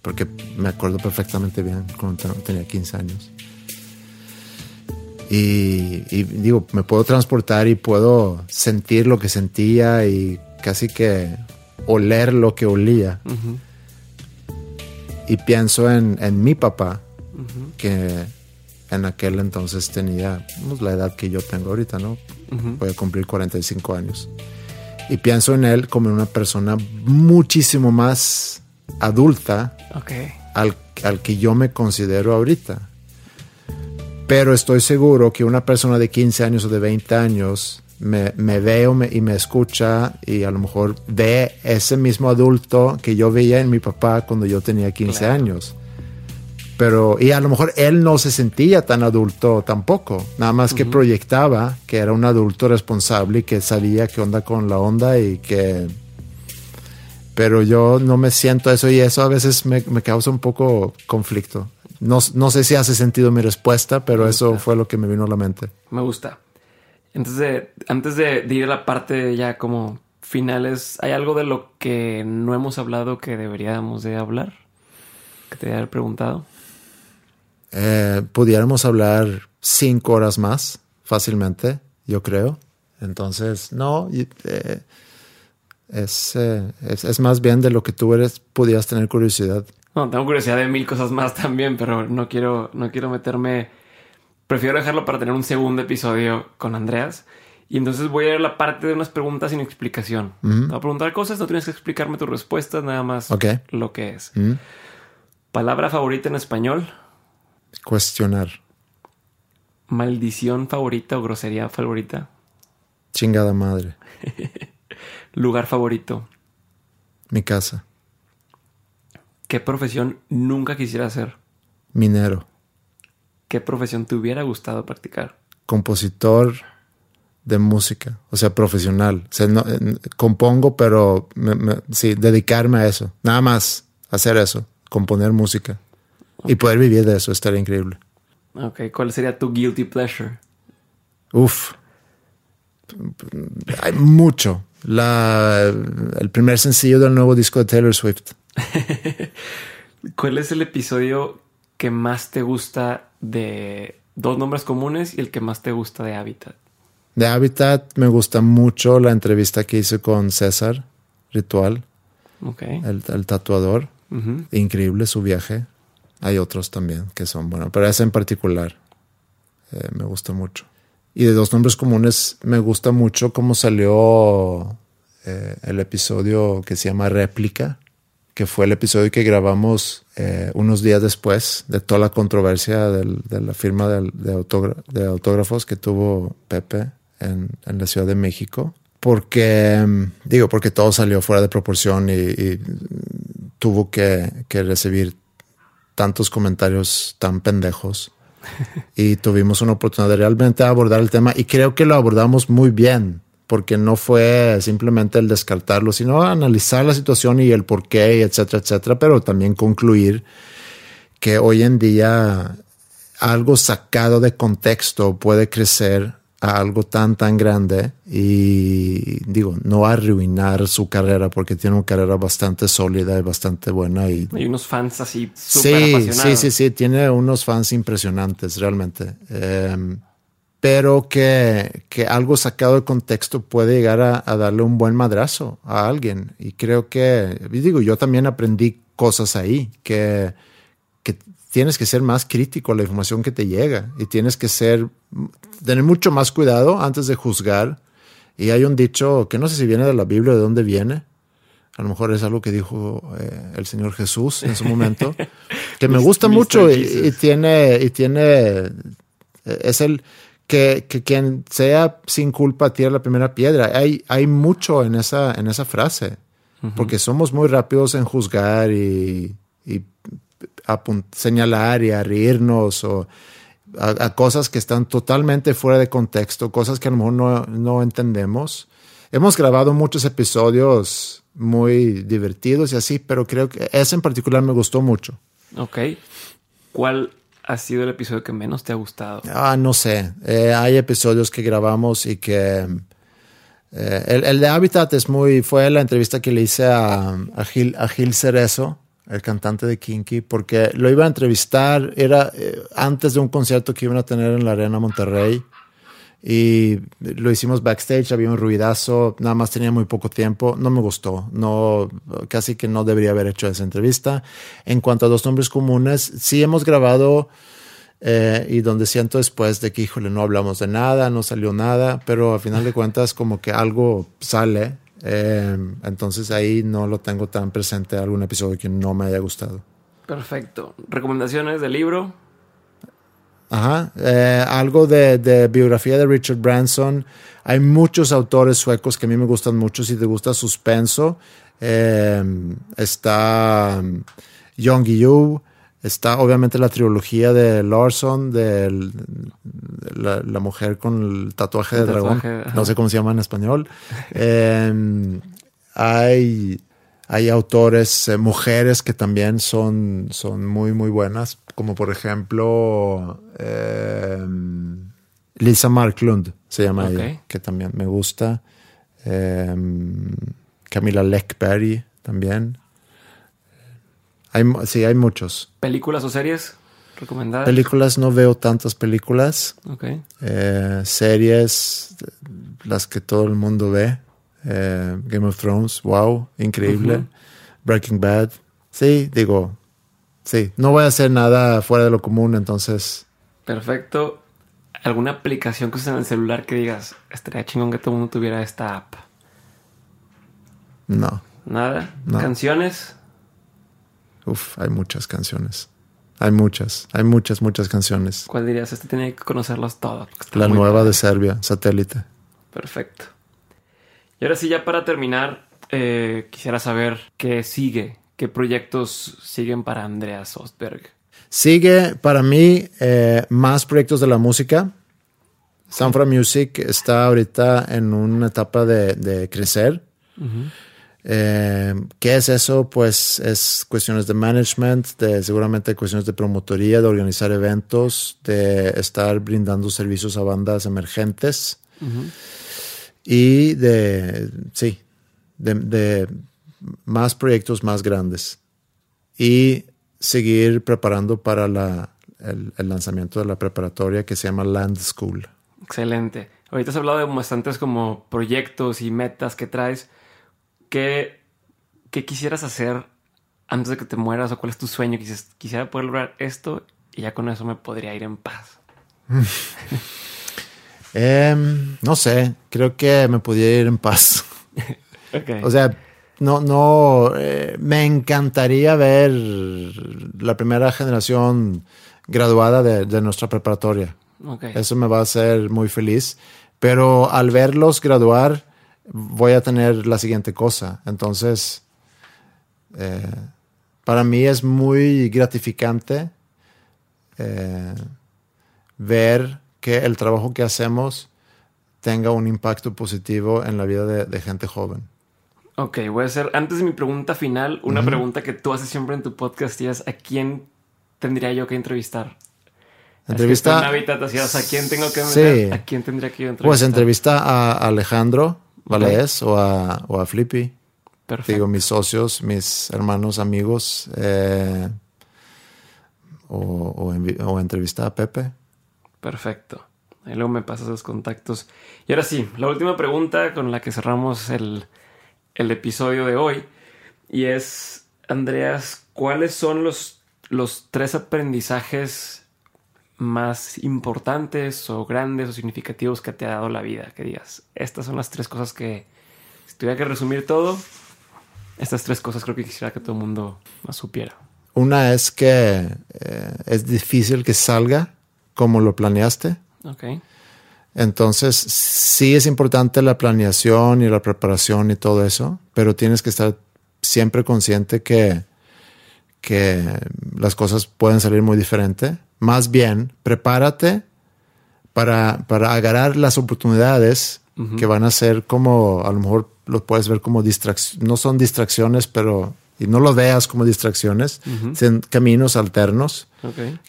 [0.00, 0.26] porque
[0.56, 3.30] me acuerdo perfectamente bien cuando tenía 15 años.
[5.30, 11.34] Y, digo, me puedo transportar y puedo sentir lo que sentía y casi que
[11.86, 13.20] oler lo que olía.
[15.26, 17.00] Y pienso en, mi papá,
[17.76, 18.24] que
[18.90, 22.16] en aquel entonces tenía pues, la edad que yo tengo ahorita, ¿no?
[22.78, 24.28] Voy a cumplir 45 años
[25.08, 28.62] y pienso en él como una persona muchísimo más
[29.00, 29.76] adulta
[30.54, 32.88] al, al, que yo me considero ahorita.
[34.26, 38.60] Pero estoy seguro que una persona de 15 años o de 20 años me, me
[38.60, 43.60] ve y me escucha y a lo mejor ve ese mismo adulto que yo veía
[43.60, 45.74] en mi papá cuando yo tenía 15 años.
[46.76, 50.84] Pero, y a lo mejor él no se sentía tan adulto tampoco, nada más que
[50.84, 55.38] proyectaba que era un adulto responsable y que sabía qué onda con la onda y
[55.38, 55.86] que...
[57.36, 61.68] Pero yo no me siento eso y eso a veces me, causa un poco conflicto.
[62.00, 65.24] No, no, sé si hace sentido mi respuesta, pero eso fue lo que me vino
[65.24, 65.70] a la mente.
[65.90, 66.38] Me gusta.
[67.12, 71.72] Entonces, antes de, de ir a la parte ya como finales, ¿hay algo de lo
[71.78, 74.52] que no hemos hablado que deberíamos de hablar?
[75.50, 76.44] Que te haya preguntado.
[77.76, 82.58] Eh, pudiéramos hablar cinco horas más, fácilmente, yo creo.
[83.00, 84.80] Entonces, no, eh,
[85.88, 89.64] es, es, más bien de lo que tú eres, podías tener curiosidad.
[89.94, 93.70] No, tengo curiosidad de mil cosas más también, pero no quiero, no quiero meterme.
[94.46, 97.26] Prefiero dejarlo para tener un segundo episodio con Andreas.
[97.68, 100.34] Y entonces voy a ir a la parte de unas preguntas sin explicación.
[100.42, 103.30] Te voy a preguntar cosas, no tienes que explicarme tus respuestas, nada más
[103.70, 104.32] lo que es.
[105.50, 106.86] Palabra favorita en español.
[107.84, 108.60] Cuestionar.
[109.88, 112.30] Maldición favorita o grosería favorita.
[113.12, 113.96] Chingada madre.
[115.34, 116.28] Lugar favorito.
[117.30, 117.84] Mi casa.
[119.48, 121.36] ¿Qué profesión nunca quisiera hacer?
[121.92, 122.46] Minero.
[123.48, 125.38] ¿Qué profesión te hubiera gustado practicar?
[125.66, 126.54] Compositor
[127.44, 129.28] de música, o sea, profesional.
[130.16, 131.28] compongo, pero
[131.90, 133.12] sí, dedicarme a eso.
[133.22, 135.78] Nada más hacer eso, componer música.
[136.44, 137.98] Y poder vivir de eso estaría increíble.
[138.54, 140.38] Ok, ¿cuál sería tu guilty pleasure?
[141.32, 141.72] Uf,
[143.82, 144.62] hay mucho.
[144.84, 145.72] La,
[146.20, 148.32] el primer sencillo del nuevo disco de Taylor Swift.
[150.16, 151.40] ¿Cuál es el episodio
[151.76, 156.14] que más te gusta de Dos Nombres Comunes y el que más te gusta de
[156.14, 156.54] Habitat?
[157.14, 160.84] De Habitat me gusta mucho la entrevista que hice con César
[161.32, 161.82] Ritual,
[162.44, 162.80] okay.
[162.84, 163.88] el, tatuador.
[164.52, 165.66] Increíble su viaje.
[166.24, 168.78] Hay otros también que son buenos, pero ese en particular
[169.72, 170.64] eh, me gusta mucho.
[171.14, 174.74] Y de dos nombres comunes me gusta mucho cómo salió
[175.26, 177.78] eh, el episodio que se llama Réplica,
[178.32, 183.40] que fue el episodio que grabamos eh, unos días después de toda la controversia de
[183.42, 186.90] la firma de, autógrafos que tuvo Pepe
[187.20, 188.72] en, la Ciudad de México.
[188.98, 189.86] Porque,
[190.24, 192.58] digo, porque todo salió fuera de proporción y,
[193.58, 195.14] tuvo que, que recibir
[195.94, 198.10] tantos comentarios tan pendejos.
[198.96, 203.22] Y tuvimos una oportunidad de abordar el tema y creo que lo abordamos muy bien
[203.46, 208.62] porque no fue simplemente el descartarlo, sino analizar la situación y el por qué, etcétera,
[208.62, 210.24] etcétera, pero también concluir
[211.20, 212.56] que hoy en día
[213.20, 216.14] algo sacado de contexto puede crecer
[216.44, 222.68] algo tan, tan grande y digo, no arruinar su carrera porque tiene una carrera bastante
[222.68, 224.10] sólida y bastante buena.
[224.10, 229.14] Y, Hay unos fans así sí, Sí, sí, sí, tiene unos fans impresionantes realmente.
[229.30, 229.98] Em,
[230.60, 235.86] pero que, que, algo sacado de contexto puede llegar a, darle un buen madrazo a
[235.88, 236.34] alguien.
[236.38, 240.32] Y creo que, digo, yo también aprendí cosas ahí que
[241.54, 244.88] tienes que ser más crítico a la información que te llega y tienes que ser
[245.64, 247.80] tener mucho más cuidado antes de juzgar.
[248.36, 250.64] Y hay un dicho que no sé si viene de la Biblia o de dónde
[250.64, 251.04] viene.
[251.76, 255.14] A lo mejor es algo que dijo eh, el Señor Jesús en su momento,
[255.78, 258.72] que me gusta mucho y, tiene, y tiene, eh,
[259.44, 260.02] es el
[260.48, 263.70] que, que, quien sea sin culpa tira la primera piedra.
[263.78, 266.16] Hay, hay mucho en esa, en esa frase,
[266.74, 269.82] porque somos muy rápidos en juzgar y, y
[271.12, 273.06] señalar y a reírnos o
[273.78, 277.82] a, cosas que están totalmente fuera de contexto, cosas que a lo mejor no, no
[277.82, 278.68] entendemos.
[279.12, 284.52] Hemos grabado muchos episodios muy divertidos y así, pero creo que ese en particular me
[284.52, 285.18] gustó mucho.
[285.56, 285.78] Ok.
[286.72, 287.10] ¿Cuál
[287.44, 289.22] ha sido el episodio que menos te ha gustado?
[289.32, 290.12] Ah, no sé.
[290.24, 292.66] Eh, hay episodios que grabamos y que...
[293.72, 295.42] Eh, el, el, de Habitat es muy...
[295.42, 299.78] Fue la entrevista que le hice a, a, Gil, a Gil Cerezo el cantante de
[299.78, 304.02] Kinky, porque lo iba a entrevistar, era eh, antes de un concierto que iban a
[304.04, 305.42] tener en la Arena Monterrey.
[306.26, 310.80] Y lo hicimos backstage, había un ruidazo, nada más tenía muy poco tiempo, no me
[310.80, 311.90] gustó, no,
[312.28, 314.22] casi que no debería haber hecho esa entrevista.
[314.64, 317.28] En cuanto a dos nombres comunes, sí hemos grabado
[318.00, 322.00] eh, y donde siento después de que, híjole, no hablamos de nada, no salió nada,
[322.06, 327.28] pero a final de cuentas como que algo sale eh, entonces ahí no lo tengo
[327.28, 329.60] tan presente algún episodio que no me haya gustado.
[330.06, 330.74] Perfecto.
[330.88, 332.14] ¿Recomendaciones del libro?
[333.50, 333.92] Ajá.
[333.98, 337.04] Eh, algo de, biografía de Richard Branson.
[337.44, 339.84] Hay muchos autores suecos que a mí me gustan mucho.
[339.84, 341.18] Si te gusta suspenso,
[341.60, 342.24] eh,
[342.78, 343.82] está
[344.58, 345.42] Jon Guillou.
[345.84, 348.90] Está obviamente la trilogía de Larson, de
[349.94, 352.22] la, mujer con el tatuaje de dragón.
[352.54, 353.68] no sé cómo se llama en español.
[354.12, 355.20] Em,
[355.74, 356.58] hay,
[357.06, 364.88] hay autores, eh, mujeres que también son, son muy, muy buenas, como por ejemplo em,
[365.34, 368.40] Lisa Marklund, se llama ella, que también me gusta.
[369.04, 370.12] Em,
[370.70, 372.56] Camila Leckberry también.
[374.34, 375.52] Hay, sí, hay muchos.
[375.60, 376.56] ¿Películas o series?
[376.98, 377.46] ¿Recomendadas?
[377.46, 379.54] Películas no veo tantas películas.
[379.64, 379.84] Ok.
[380.20, 381.96] Eh, series,
[382.64, 383.98] las que todo el mundo ve.
[384.44, 387.04] Eh, Game of Thrones, wow, increíble.
[387.62, 388.32] Breaking Bad.
[388.70, 389.56] Sí, digo,
[390.24, 390.52] sí.
[390.56, 393.06] No voy a hacer nada fuera de lo común, entonces.
[393.44, 394.20] Perfecto.
[394.82, 398.10] ¿Alguna aplicación que uses en el celular que digas, estaría chingón que todo el mundo
[398.10, 398.94] tuviera esta app?
[400.88, 401.22] No.
[401.46, 401.94] ¿Nada?
[402.04, 402.18] No.
[402.18, 402.96] ¿Canciones?
[404.26, 405.68] Uf, hay muchas canciones.
[406.18, 408.24] Hay muchas, hay muchas, muchas canciones.
[408.28, 408.72] ¿Cuál dirías?
[408.72, 410.06] Este tenía que conocerlos todos.
[410.08, 410.88] porque está La nueva padre.
[410.88, 412.04] de Serbia, satélite.
[412.52, 413.04] Perfecto.
[414.20, 419.84] Y ahora sí, ya para terminar, eh, quisiera saber qué sigue, qué proyectos siguen para
[419.84, 420.82] Andreas Ostberg.
[421.28, 424.70] Sigue para mí eh, más proyectos de la música.
[425.68, 429.82] Sanfra Music está ahorita en una etapa de, de crecer.
[431.06, 432.70] Eh, ¿Qué es eso?
[432.70, 439.20] Pues es cuestiones de management, de seguramente cuestiones de promotoría, de organizar eventos, de estar
[439.20, 441.60] brindando servicios a bandas emergentes
[443.04, 444.78] y de, sí,
[445.36, 446.08] de, de
[446.86, 448.38] más proyectos más grandes.
[449.18, 449.66] Y
[450.00, 455.28] seguir preparando para la, el, el lanzamiento de la preparatoria que se llama Land School.
[455.62, 456.30] Excelente.
[456.50, 459.90] Ahorita has hablado de bastantes como proyectos y metas que traes.
[460.74, 461.20] ¿Qué,
[461.92, 462.86] qué quisieras hacer
[463.46, 464.32] antes de que te mueras?
[464.32, 464.98] ¿O cuál es tu sueño?
[464.98, 468.58] Quisies- quisiera poder lograr esto y ya con eso me podría ir en paz.
[470.94, 474.24] Em, no sé, creo que me pudiera ir en paz.
[475.44, 475.76] O sea,
[476.18, 481.62] no, no, eh, me encantaría ver la primera generación
[482.08, 483.94] graduada de, de nuestra preparatoria.
[484.54, 486.18] Eso me va a hacer muy feliz.
[486.58, 488.42] Pero al verlos graduar,
[488.92, 490.82] voy a tener la siguiente cosa.
[490.86, 491.62] Entonces,
[492.76, 493.02] eh,
[493.84, 496.10] para mí es muy gratificante
[497.18, 497.74] eh,
[498.78, 501.08] ver que el trabajo que hacemos
[501.80, 504.82] tenga un impacto positivo en la vida de, de gente joven.
[505.56, 508.96] Ok, voy a hacer, antes de mi pregunta final, una pregunta que tú haces siempre
[508.96, 510.46] en tu podcast y es ¿a quién
[510.98, 512.16] tendría yo que entrevistar?
[513.06, 513.50] Entrevista.
[513.50, 515.20] Es que en Habitat, así, ¿a quién tengo que Sí.
[515.20, 515.52] meter?
[515.54, 516.48] ¿A quién tendría que yo entrevistar?
[516.48, 520.52] Pues entrevista a Alejandro Valés o, a, o a Flippy.
[521.06, 521.32] Perfecto.
[521.32, 524.70] digo, mis socios, mis hermanos, amigos, eh,
[526.28, 528.32] o, o, a Pepe.
[529.00, 529.66] Perfecto.
[530.06, 531.48] Ahí luego me pasas los contactos.
[531.86, 534.66] Y ahora sí, la última pregunta con la que cerramos el,
[535.34, 536.44] el episodio de hoy.
[537.10, 542.23] Y es, Andreas, ¿cuáles son los, los tres aprendizajes
[542.98, 546.92] más importantes o grandes o significativos que te ha dado la vida?
[546.94, 548.86] Que digas, estas son las tres cosas que,
[549.46, 550.58] si tuviera que resumir todo,
[551.58, 554.16] estas tres cosas creo que quisiera que todo el mundo las supiera.
[554.54, 555.68] Una es que
[556.00, 557.94] eh, es difícil que salga
[558.34, 559.36] como lo planeaste.
[559.64, 559.84] Ok.
[560.74, 566.10] Entonces, sí es importante la planeación y la preparación y todo eso, pero tienes que
[566.10, 566.36] estar
[566.82, 568.24] siempre consciente que,
[569.20, 569.62] que
[570.16, 571.96] las cosas pueden salir muy diferente.
[572.18, 573.82] Más bien, prepárate
[574.72, 577.20] para, para agarrar las oportunidades
[577.58, 581.18] que van a ser como, a lo mejor lo puedes ver como distracciones, no son
[581.18, 584.20] distracciones, pero, y no lo veas como distracciones,
[584.54, 586.06] son caminos alternos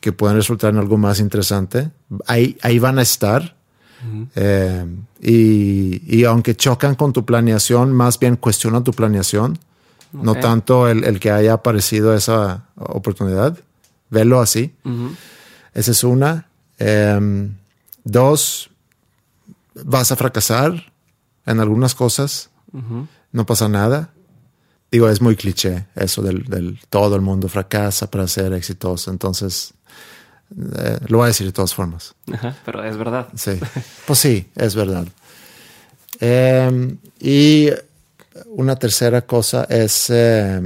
[0.02, 1.92] que pueden resultar en algo más interesante.
[2.26, 3.56] Ahí, ahí van a estar.
[4.36, 4.86] Eh,
[5.22, 9.58] y, y aunque chocan con tu planeación, más bien cuestionan tu planeación,
[10.14, 13.58] no tanto el, el que haya aparecido esa oportunidad.
[14.10, 14.74] Velo así.
[15.76, 16.47] Esa es una.
[16.80, 17.49] Eh,
[18.03, 18.72] dos,
[19.76, 20.91] vas a fracasar
[21.45, 22.49] en algunas cosas.
[23.31, 24.10] No pasa nada.
[24.91, 29.11] Digo, es muy cliché eso del, del todo el mundo fracasa para ser exitoso.
[29.11, 29.73] Entonces,
[30.77, 32.15] eh, lo voy a decir de todas formas.
[32.31, 33.27] Ajá, pero es verdad.
[33.35, 33.60] Sí.
[34.07, 35.07] Pues sí, es verdad.
[36.19, 37.69] Eh, y
[38.47, 40.61] una tercera cosa es, eh,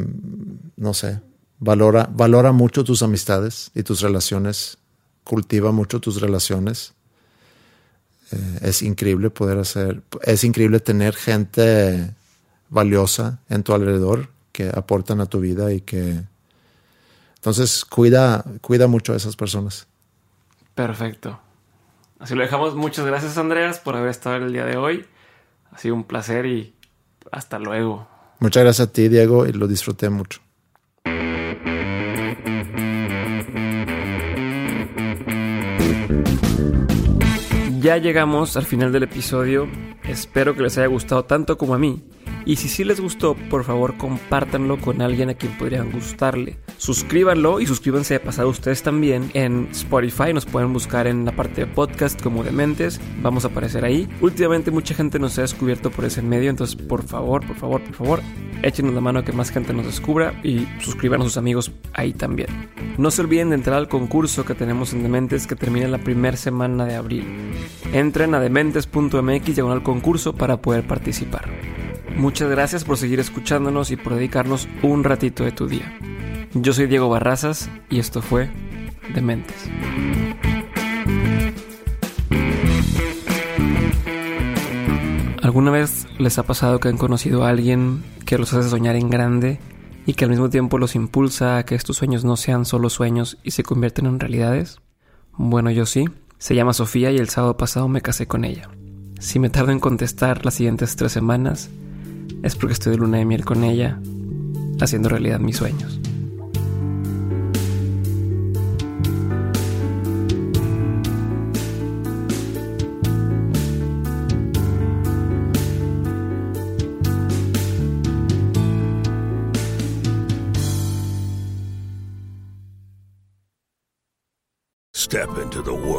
[0.78, 1.20] no sé,
[1.60, 4.78] valora, valora mucho tus amistades y tus relaciones.
[5.30, 6.96] Cultiva mucho tus relaciones.
[8.32, 12.16] Eh, es increíble poder hacer, es increíble tener gente
[12.70, 16.24] valiosa en tu alrededor que aportan a tu vida y que...
[17.36, 19.86] Entonces, cuida, cuida mucho a esas personas.
[20.74, 21.40] Perfecto.
[22.18, 22.74] Así lo dejamos.
[22.74, 25.06] Muchas gracias, Andreas, por haber estado el día de hoy.
[25.72, 26.74] Ha sido un placer y
[27.32, 28.08] hasta luego.
[28.40, 30.42] Muchas gracias a ti, Diego, y lo disfruté mucho.
[37.82, 39.70] Ya llegamos al final del episodio.
[40.04, 42.04] Espero que les haya gustado tanto como a mí.
[42.46, 46.58] Y si sí les gustó, por favor compártanlo con alguien a quien podrían gustarle.
[46.78, 50.34] Suscríbanlo y suscríbanse de pasado ustedes también en Spotify.
[50.34, 53.00] Nos pueden buscar en la parte de podcast como Dementes.
[53.22, 54.08] Vamos a aparecer ahí.
[54.22, 57.94] Últimamente mucha gente nos ha descubierto por ese medio, entonces por favor, por favor, por
[57.94, 58.22] favor,
[58.64, 62.14] échenos la mano a que más gente nos descubra y suscriban a sus amigos ahí
[62.14, 62.50] también.
[62.98, 66.38] No se olviden de entrar al concurso que tenemos en Dementes que termina la primera
[66.38, 67.26] semana de abril.
[67.94, 71.50] Entren a dementes.mx y al concurso para poder participar.
[72.16, 75.98] Muchas gracias por seguir escuchándonos y por dedicarnos un ratito de tu día.
[76.54, 78.50] Yo soy Diego Barrazas y esto fue
[79.14, 79.70] Dementes.
[85.42, 89.10] ¿Alguna vez les ha pasado que han conocido a alguien que los hace soñar en
[89.10, 89.60] grande
[90.06, 93.38] y que al mismo tiempo los impulsa a que estos sueños no sean solo sueños
[93.44, 94.80] y se convierten en realidades?
[95.34, 96.06] Bueno, yo sí.
[96.38, 98.70] Se llama Sofía y el sábado pasado me casé con ella.
[99.20, 101.70] Si me tardo en contestar las siguientes tres semanas,
[102.44, 104.00] es porque estoy de luna de miel con ella,
[104.80, 106.00] haciendo realidad mis sueños.
[125.10, 125.99] Step into the world